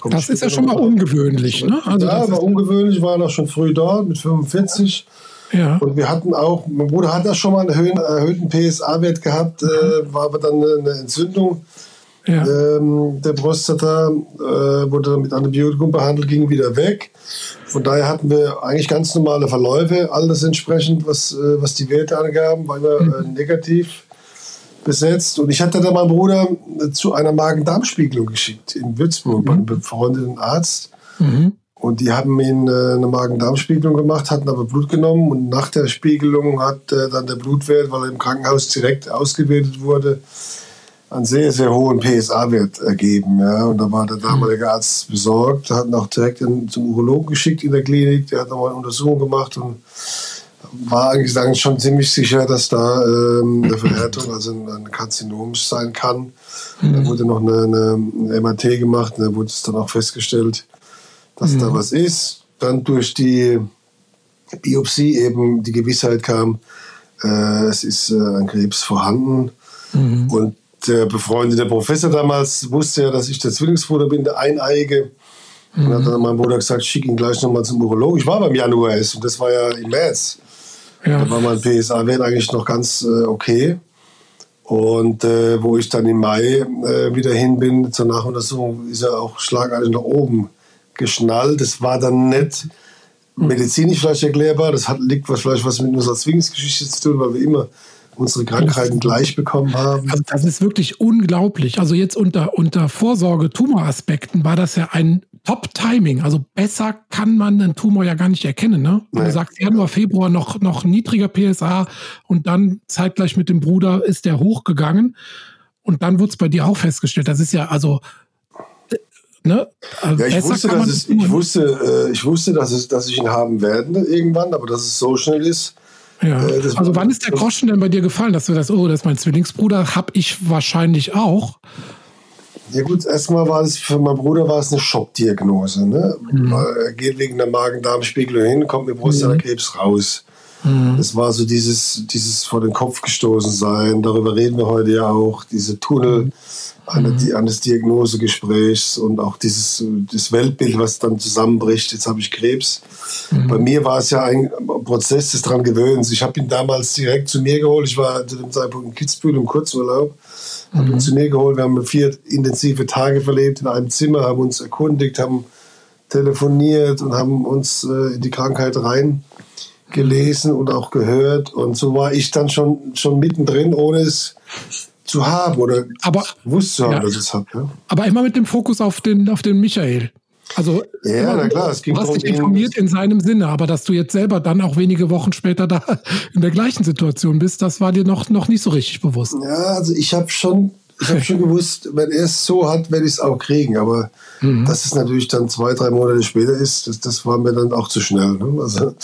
Kommt 0.00 0.14
das 0.14 0.28
ist 0.28 0.42
ja 0.42 0.50
schon 0.50 0.64
mal 0.64 0.76
ungewöhnlich, 0.76 1.64
ne? 1.64 1.80
Also 1.84 2.06
ja, 2.06 2.28
war 2.28 2.42
ungewöhnlich, 2.42 3.00
war 3.02 3.16
noch 3.18 3.30
schon 3.30 3.46
früh 3.46 3.72
dort 3.72 4.08
mit 4.08 4.18
45. 4.18 5.06
Ja. 5.52 5.76
Und 5.78 5.96
wir 5.96 6.08
hatten 6.08 6.34
auch, 6.34 6.66
mein 6.66 6.88
Bruder 6.88 7.14
hat 7.14 7.24
da 7.24 7.34
schon 7.34 7.52
mal 7.52 7.68
einen 7.70 7.96
erhöhten 7.96 8.48
PSA-Wert 8.48 9.22
gehabt, 9.22 9.62
äh, 9.62 10.12
war 10.12 10.24
aber 10.24 10.38
dann 10.38 10.54
eine 10.54 10.90
Entzündung 10.98 11.64
ja. 12.26 12.46
ähm, 12.46 13.20
der 13.22 13.32
Prostata, 13.32 14.08
äh, 14.10 14.90
wurde 14.90 15.10
dann 15.10 15.22
mit 15.22 15.32
Antibiotikum 15.32 15.90
behandelt, 15.90 16.28
ging 16.28 16.48
wieder 16.48 16.74
weg. 16.76 17.10
Von 17.70 17.84
daher 17.84 18.08
hatten 18.08 18.28
wir 18.30 18.64
eigentlich 18.64 18.88
ganz 18.88 19.14
normale 19.14 19.46
Verläufe, 19.46 20.12
alles 20.12 20.42
entsprechend, 20.42 21.06
was, 21.06 21.32
äh, 21.32 21.62
was 21.62 21.74
die 21.74 21.88
Werte 21.88 22.18
angaben, 22.18 22.66
war 22.66 22.78
immer 22.78 23.00
äh, 23.00 23.22
mhm. 23.22 23.34
negativ 23.34 24.04
besetzt. 24.82 25.38
Und 25.38 25.50
ich 25.50 25.60
hatte 25.60 25.80
dann 25.80 25.94
meinen 25.94 26.08
Bruder 26.08 26.48
zu 26.92 27.14
einer 27.14 27.30
Magen-Darm-Spiegelung 27.30 28.26
geschickt 28.26 28.74
in 28.74 28.98
Würzburg 28.98 29.42
mhm. 29.42 29.44
bei 29.44 29.52
einem 29.52 29.66
befreundeten 29.66 30.38
Arzt. 30.38 30.90
Mhm. 31.20 31.52
Und 31.74 32.00
die 32.00 32.12
haben 32.12 32.40
ihn 32.40 32.66
äh, 32.66 32.94
eine 32.94 33.06
Magen-Darm-Spiegelung 33.06 33.96
gemacht, 33.96 34.32
hatten 34.32 34.48
aber 34.48 34.64
Blut 34.64 34.88
genommen 34.88 35.30
und 35.30 35.48
nach 35.48 35.68
der 35.68 35.86
Spiegelung 35.86 36.60
hat 36.60 36.90
äh, 36.90 37.08
dann 37.08 37.28
der 37.28 37.36
Blutwert, 37.36 37.92
weil 37.92 38.02
er 38.02 38.10
im 38.10 38.18
Krankenhaus 38.18 38.68
direkt 38.68 39.08
ausgewertet 39.08 39.80
wurde, 39.80 40.20
einen 41.10 41.24
sehr, 41.24 41.50
sehr 41.50 41.74
hohen 41.74 41.98
PSA-Wert 41.98 42.78
ergeben. 42.80 43.40
Ja. 43.40 43.64
Und 43.64 43.78
da 43.78 43.90
war 43.90 44.06
der 44.06 44.16
damalige 44.16 44.70
Arzt 44.70 45.10
besorgt, 45.10 45.70
hat 45.70 45.86
ihn 45.86 45.94
auch 45.94 46.06
direkt 46.06 46.40
in, 46.40 46.68
zum 46.68 46.86
Urologen 46.86 47.26
geschickt 47.26 47.64
in 47.64 47.72
der 47.72 47.82
Klinik, 47.82 48.28
der 48.28 48.42
hat 48.42 48.48
nochmal 48.48 48.68
eine 48.68 48.76
Untersuchung 48.76 49.18
gemacht 49.18 49.56
und 49.56 49.82
war 50.72 51.10
eigentlich 51.10 51.32
sagen, 51.32 51.54
schon 51.56 51.80
ziemlich 51.80 52.12
sicher, 52.12 52.46
dass 52.46 52.68
da 52.68 53.04
ähm, 53.04 53.64
eine 53.64 53.76
Verhärtung, 53.76 54.32
also 54.32 54.52
ein, 54.52 54.90
Karzinom 54.90 55.56
sein 55.56 55.92
kann. 55.92 56.32
Mhm. 56.80 56.92
Da 56.92 57.04
wurde 57.06 57.24
noch 57.24 57.40
eine, 57.40 57.64
eine 57.64 58.40
MRT 58.40 58.78
gemacht 58.78 59.14
und 59.18 59.24
da 59.24 59.34
wurde 59.34 59.48
es 59.48 59.62
dann 59.62 59.74
auch 59.74 59.90
festgestellt, 59.90 60.64
dass 61.34 61.52
mhm. 61.52 61.58
da 61.58 61.74
was 61.74 61.90
ist. 61.90 62.44
Dann 62.60 62.84
durch 62.84 63.14
die 63.14 63.58
Biopsie 64.62 65.18
eben 65.18 65.64
die 65.64 65.72
Gewissheit 65.72 66.22
kam, 66.22 66.60
äh, 67.24 67.64
es 67.64 67.82
ist 67.82 68.10
äh, 68.10 68.14
ein 68.14 68.46
Krebs 68.46 68.84
vorhanden. 68.84 69.50
Mhm. 69.92 70.30
Und 70.30 70.56
der 70.86 71.06
befreundete 71.06 71.66
Professor 71.66 72.10
damals 72.10 72.70
wusste 72.70 73.02
ja, 73.02 73.10
dass 73.10 73.28
ich 73.28 73.38
der 73.38 73.50
Zwillingsbruder 73.50 74.06
bin, 74.06 74.24
der 74.24 74.38
Eineiige. 74.38 75.10
Mhm. 75.74 75.86
Und 75.86 75.94
hat 75.94 76.12
dann 76.12 76.20
mein 76.20 76.36
Bruder 76.36 76.56
gesagt, 76.56 76.84
schick 76.84 77.04
ihn 77.04 77.16
gleich 77.16 77.40
nochmal 77.42 77.64
zum 77.64 77.80
Urologen. 77.82 78.18
Ich 78.18 78.26
war 78.26 78.40
beim 78.40 78.54
Januar 78.54 78.96
erst 78.96 79.14
und 79.14 79.24
das 79.24 79.38
war 79.38 79.52
ja 79.52 79.68
im 79.70 79.90
März. 79.90 80.38
Ja. 81.04 81.24
Da 81.24 81.30
war 81.30 81.40
mein 81.40 81.60
PSA-Wert 81.60 82.20
eigentlich 82.20 82.52
noch 82.52 82.64
ganz 82.64 83.02
äh, 83.02 83.24
okay. 83.24 83.78
Und 84.64 85.24
äh, 85.24 85.62
wo 85.62 85.78
ich 85.78 85.88
dann 85.88 86.06
im 86.06 86.18
Mai 86.18 86.42
äh, 86.42 87.14
wieder 87.14 87.32
hin 87.32 87.58
bin 87.58 87.92
zur 87.92 88.06
Nachuntersuchung, 88.06 88.88
ist 88.88 89.02
er 89.02 89.18
auch 89.18 89.40
schlagartig 89.40 89.90
nach 89.90 90.00
oben 90.00 90.50
geschnallt. 90.94 91.60
Das 91.60 91.82
war 91.82 91.98
dann 91.98 92.28
nicht 92.28 92.68
medizinisch 93.34 94.00
vielleicht 94.00 94.22
erklärbar. 94.22 94.72
Das 94.72 94.88
hat, 94.88 95.00
liegt 95.00 95.26
vielleicht 95.26 95.64
was 95.64 95.80
mit 95.80 95.94
unserer 95.94 96.14
Zwillingsgeschichte 96.14 96.88
zu 96.88 97.10
tun, 97.10 97.20
weil 97.20 97.34
wir 97.34 97.42
immer 97.42 97.68
unsere 98.20 98.44
Krankheiten 98.44 99.00
gleich 99.00 99.34
bekommen 99.34 99.74
haben. 99.74 100.10
Also 100.10 100.22
das 100.26 100.44
ist 100.44 100.60
wirklich 100.60 101.00
unglaublich. 101.00 101.78
Also 101.78 101.94
jetzt 101.94 102.16
unter, 102.16 102.54
unter 102.54 102.88
Vorsorge-Tumoraspekten 102.88 104.44
war 104.44 104.56
das 104.56 104.76
ja 104.76 104.90
ein 104.92 105.24
Top-Timing. 105.44 106.20
Also 106.20 106.44
besser 106.54 106.94
kann 107.08 107.38
man 107.38 107.60
einen 107.60 107.74
Tumor 107.74 108.04
ja 108.04 108.14
gar 108.14 108.28
nicht 108.28 108.44
erkennen. 108.44 108.82
Ne? 108.82 109.00
Nee. 109.10 109.24
Du 109.24 109.32
sagst 109.32 109.58
Januar, 109.58 109.88
Februar 109.88 110.28
noch, 110.28 110.60
noch 110.60 110.84
niedriger 110.84 111.28
PSA 111.28 111.86
und 112.26 112.46
dann 112.46 112.80
zeitgleich 112.86 113.38
mit 113.38 113.48
dem 113.48 113.60
Bruder 113.60 114.04
ist 114.04 114.26
der 114.26 114.38
hochgegangen. 114.38 115.16
Und 115.82 116.02
dann 116.02 116.20
wird 116.20 116.30
es 116.30 116.36
bei 116.36 116.48
dir 116.48 116.66
auch 116.66 116.76
festgestellt. 116.76 117.26
Das 117.26 117.40
ist 117.40 117.52
ja 117.52 117.68
also 117.68 118.00
Ne? 119.42 119.66
Also 120.02 120.22
ja, 120.22 120.36
ich 120.36 120.44
wusste, 120.44 120.68
dass 120.68 120.86
es, 120.86 121.08
ich, 121.08 121.30
wusste, 121.30 122.08
äh, 122.08 122.12
ich 122.12 122.22
wusste, 122.26 122.52
dass, 122.52 122.72
es, 122.72 122.88
dass 122.88 123.08
ich 123.08 123.16
ihn 123.16 123.28
haben 123.30 123.62
werde 123.62 124.00
irgendwann, 124.00 124.52
aber 124.52 124.66
dass 124.66 124.82
es 124.82 124.98
so 124.98 125.16
schnell 125.16 125.46
ist. 125.46 125.74
Ja. 126.22 126.46
Äh, 126.46 126.62
also 126.76 126.94
wann 126.94 127.10
ist 127.10 127.24
der 127.24 127.32
Groschen 127.32 127.68
denn 127.68 127.80
bei 127.80 127.88
dir 127.88 128.00
gefallen, 128.00 128.32
dass 128.32 128.46
du 128.46 128.54
das, 128.54 128.70
oh, 128.70 128.88
das 128.88 129.00
ist 129.00 129.04
mein 129.04 129.18
Zwillingsbruder, 129.18 129.94
habe 129.94 130.12
ich 130.14 130.48
wahrscheinlich 130.48 131.14
auch. 131.14 131.58
Ja 132.72 132.82
gut, 132.82 133.04
erstmal 133.04 133.48
war 133.48 133.62
es 133.62 133.78
für 133.78 133.98
meinen 133.98 134.16
Bruder 134.16 134.46
war 134.46 134.60
es 134.60 134.70
eine 134.70 134.80
Schockdiagnose. 134.80 135.86
Ne? 135.86 136.16
Mhm. 136.30 136.52
Er 136.52 136.92
geht 136.92 137.18
wegen 137.18 137.36
der 137.36 137.48
Magen-Darm-Spiegelung 137.48 138.44
hin, 138.44 138.66
kommt 138.66 138.86
mit 138.86 138.98
Prostatakrebs 138.98 139.74
mhm. 139.74 139.80
raus. 139.80 140.24
Mhm. 140.62 140.94
Das 140.96 141.16
war 141.16 141.32
so 141.32 141.44
dieses, 141.44 142.06
dieses 142.06 142.44
vor 142.44 142.60
den 142.60 142.72
Kopf 142.72 143.00
gestoßen 143.00 143.50
sein. 143.50 144.02
Darüber 144.02 144.36
reden 144.36 144.56
wir 144.56 144.66
heute 144.66 144.92
ja 144.92 145.08
auch. 145.08 145.44
Diese 145.44 145.80
Tunnel. 145.80 146.26
Mhm 146.26 146.32
eine, 146.90 147.10
mhm. 147.10 147.36
eines 147.36 147.60
Diagnosegesprächs 147.60 148.98
und 148.98 149.20
auch 149.20 149.36
dieses 149.36 149.84
das 150.12 150.32
Weltbild, 150.32 150.78
was 150.78 150.98
dann 150.98 151.18
zusammenbricht. 151.18 151.92
Jetzt 151.92 152.06
habe 152.06 152.20
ich 152.20 152.30
Krebs. 152.30 152.82
Mhm. 153.30 153.48
Bei 153.48 153.58
mir 153.58 153.84
war 153.84 153.98
es 153.98 154.10
ja 154.10 154.22
ein 154.24 154.50
Prozess 154.84 155.32
des 155.32 155.42
dran 155.42 155.62
Gewöhnens. 155.62 156.10
Ich 156.10 156.22
habe 156.22 156.38
ihn 156.40 156.48
damals 156.48 156.94
direkt 156.94 157.28
zu 157.28 157.40
mir 157.42 157.60
geholt. 157.60 157.88
Ich 157.88 157.96
war 157.96 158.26
zu 158.26 158.36
dem 158.36 158.50
Zeitpunkt 158.50 158.88
in 158.88 158.94
Kitzbühel 158.94 159.36
im 159.36 159.46
Kurzurlaub. 159.46 160.14
Habe 160.72 160.86
mhm. 160.86 160.92
ihn 160.92 161.00
zu 161.00 161.14
mir 161.14 161.28
geholt. 161.28 161.56
Wir 161.56 161.64
haben 161.64 161.84
vier 161.84 162.16
intensive 162.26 162.86
Tage 162.86 163.20
verlebt 163.20 163.60
in 163.60 163.66
einem 163.66 163.90
Zimmer, 163.90 164.22
haben 164.22 164.40
uns 164.40 164.60
erkundigt, 164.60 165.18
haben 165.18 165.44
telefoniert 166.08 167.02
und 167.02 167.14
haben 167.14 167.44
uns 167.44 167.84
äh, 167.84 168.14
in 168.14 168.20
die 168.20 168.30
Krankheit 168.30 168.76
reingelesen 168.76 170.52
und 170.52 170.70
auch 170.70 170.90
gehört. 170.90 171.54
Und 171.54 171.76
so 171.76 171.94
war 171.94 172.12
ich 172.12 172.30
dann 172.30 172.48
schon, 172.48 172.92
schon 172.94 173.20
mittendrin, 173.20 173.72
ohne 173.74 174.00
es 174.00 174.34
zu 175.10 175.26
haben 175.26 175.60
oder 175.60 175.84
aber, 176.02 176.24
gewusst 176.44 176.76
zu 176.76 176.84
haben, 176.84 176.92
ja. 176.92 177.00
dass 177.00 177.12
ich 177.12 177.18
es 177.18 177.34
habe. 177.34 177.46
Ja. 177.52 177.68
Aber 177.88 178.06
immer 178.06 178.22
mit 178.22 178.36
dem 178.36 178.46
Fokus 178.46 178.80
auf 178.80 179.00
den, 179.00 179.28
auf 179.28 179.42
den 179.42 179.60
Michael. 179.60 180.10
Also 180.56 180.82
ja, 181.04 181.36
na 181.36 181.48
klar, 181.48 181.70
es 181.70 181.82
ging 181.82 181.94
du 181.94 182.00
hast 182.00 182.14
dich 182.14 182.24
informiert 182.24 182.76
in 182.76 182.88
seinem 182.88 183.20
Sinne, 183.20 183.48
aber 183.48 183.66
dass 183.66 183.84
du 183.84 183.92
jetzt 183.92 184.12
selber 184.12 184.40
dann 184.40 184.60
auch 184.60 184.76
wenige 184.76 185.08
Wochen 185.10 185.32
später 185.32 185.66
da 185.66 185.82
in 186.34 186.40
der 186.40 186.50
gleichen 186.50 186.84
Situation 186.84 187.38
bist, 187.38 187.62
das 187.62 187.80
war 187.80 187.92
dir 187.92 188.04
noch, 188.04 188.28
noch 188.30 188.48
nicht 188.48 188.62
so 188.62 188.70
richtig 188.70 189.00
bewusst. 189.00 189.36
Ja, 189.42 189.76
also 189.76 189.94
ich 189.94 190.12
habe 190.12 190.28
schon, 190.28 190.72
ich 191.00 191.08
habe 191.08 191.20
schon 191.20 191.38
gewusst, 191.42 191.90
wenn 191.92 192.10
er 192.10 192.24
es 192.24 192.44
so 192.44 192.68
hat, 192.68 192.90
werde 192.90 193.06
ich 193.06 193.12
es 193.12 193.20
auch 193.20 193.38
kriegen. 193.38 193.76
Aber 193.76 194.10
mhm. 194.40 194.64
dass 194.64 194.84
es 194.86 194.94
natürlich 194.94 195.28
dann 195.28 195.48
zwei, 195.48 195.72
drei 195.74 195.90
Monate 195.90 196.22
später 196.22 196.52
ist, 196.52 196.88
das, 196.88 196.98
das 196.98 197.24
war 197.24 197.38
mir 197.38 197.52
dann 197.52 197.72
auch 197.72 197.88
zu 197.88 198.00
schnell. 198.00 198.32
Ne? 198.32 198.60
Also, 198.60 198.86
mhm. 198.86 198.94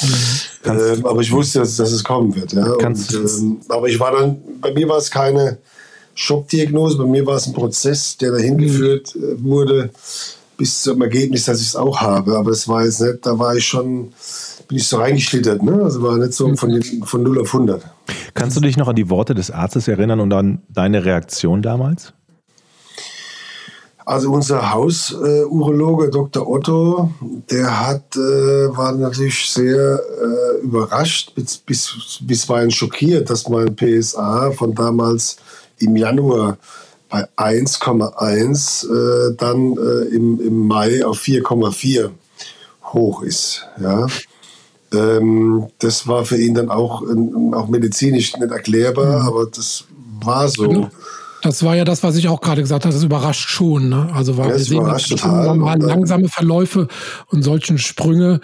ähm, 0.64 1.06
aber 1.06 1.20
ich 1.20 1.30
wusste, 1.30 1.60
dass, 1.60 1.76
dass 1.76 1.92
es 1.92 2.02
kommen 2.02 2.34
wird. 2.34 2.54
Ja? 2.54 2.72
Und, 2.72 3.14
ähm, 3.14 3.58
aber 3.68 3.86
ich 3.88 4.00
war 4.00 4.10
dann, 4.10 4.38
bei 4.60 4.72
mir 4.72 4.88
war 4.88 4.98
es 4.98 5.10
keine 5.10 5.58
Schockdiagnose. 6.16 6.98
Bei 6.98 7.04
mir 7.04 7.24
war 7.24 7.36
es 7.36 7.46
ein 7.46 7.52
Prozess, 7.52 8.16
der 8.16 8.32
dahin 8.32 8.54
mhm. 8.54 8.58
geführt 8.58 9.14
äh, 9.14 9.42
wurde, 9.42 9.90
bis 10.56 10.82
zum 10.82 11.00
Ergebnis, 11.02 11.44
dass 11.44 11.60
ich 11.60 11.68
es 11.68 11.76
auch 11.76 12.00
habe. 12.00 12.36
Aber 12.36 12.50
es 12.50 12.66
war 12.66 12.84
jetzt 12.84 13.00
nicht, 13.00 13.24
da 13.24 13.38
war 13.38 13.54
ich 13.54 13.64
schon, 13.64 14.12
bin 14.66 14.78
ich 14.78 14.88
so 14.88 14.96
reingeschlittert. 14.96 15.62
Ne? 15.62 15.80
Also 15.84 16.02
war 16.02 16.16
nicht 16.16 16.32
so 16.32 16.52
von, 16.56 16.82
von 17.04 17.22
0 17.22 17.40
auf 17.42 17.54
100. 17.54 17.82
Kannst 18.34 18.56
du 18.56 18.60
dich 18.60 18.76
noch 18.76 18.88
an 18.88 18.96
die 18.96 19.10
Worte 19.10 19.34
des 19.34 19.50
Arztes 19.50 19.86
erinnern 19.86 20.20
und 20.20 20.32
an 20.32 20.62
deine 20.68 21.04
Reaktion 21.04 21.62
damals? 21.62 22.12
Also 24.06 24.30
unser 24.30 24.72
Hausurologe 24.72 26.06
äh, 26.06 26.10
Dr. 26.10 26.48
Otto, 26.48 27.10
der 27.50 27.88
hat, 27.88 28.14
äh, 28.14 28.20
war 28.20 28.92
natürlich 28.92 29.50
sehr 29.50 30.00
überrascht, 30.62 31.34
bis, 31.34 31.58
bis, 31.58 32.20
bisweilen 32.20 32.70
schockiert, 32.70 33.28
dass 33.28 33.48
mein 33.48 33.74
PSA 33.74 34.52
von 34.52 34.74
damals 34.74 35.38
im 35.78 35.96
Januar 35.96 36.58
bei 37.08 37.26
1,1 37.36 38.86
äh, 38.86 39.36
dann 39.36 39.76
äh, 39.76 40.14
im, 40.14 40.40
im 40.40 40.66
Mai 40.66 41.04
auf 41.04 41.20
4,4 41.20 42.10
hoch 42.92 43.22
ist. 43.22 43.66
Ja. 43.80 44.06
Ähm, 44.92 45.68
das 45.78 46.06
war 46.06 46.24
für 46.24 46.36
ihn 46.36 46.54
dann 46.54 46.70
auch, 46.70 47.02
auch 47.52 47.68
medizinisch 47.68 48.36
nicht 48.36 48.50
erklärbar, 48.50 49.22
mhm. 49.22 49.28
aber 49.28 49.46
das 49.46 49.84
war 50.22 50.48
so. 50.48 50.68
Genau. 50.68 50.90
Das 51.42 51.62
war 51.62 51.76
ja 51.76 51.84
das, 51.84 52.02
was 52.02 52.16
ich 52.16 52.28
auch 52.28 52.40
gerade 52.40 52.62
gesagt 52.62 52.84
habe. 52.84 52.94
Das 52.94 53.04
überrascht 53.04 53.48
schon. 53.48 53.88
Ne? 53.88 54.10
Also 54.12 54.36
weil 54.36 54.48
ja, 54.48 54.56
wir 54.56 54.64
sehen 54.64 54.98
schon 54.98 55.44
normal 55.44 55.80
langsame 55.80 56.28
Verläufe 56.28 56.88
und 57.28 57.42
solchen 57.42 57.78
Sprünge. 57.78 58.40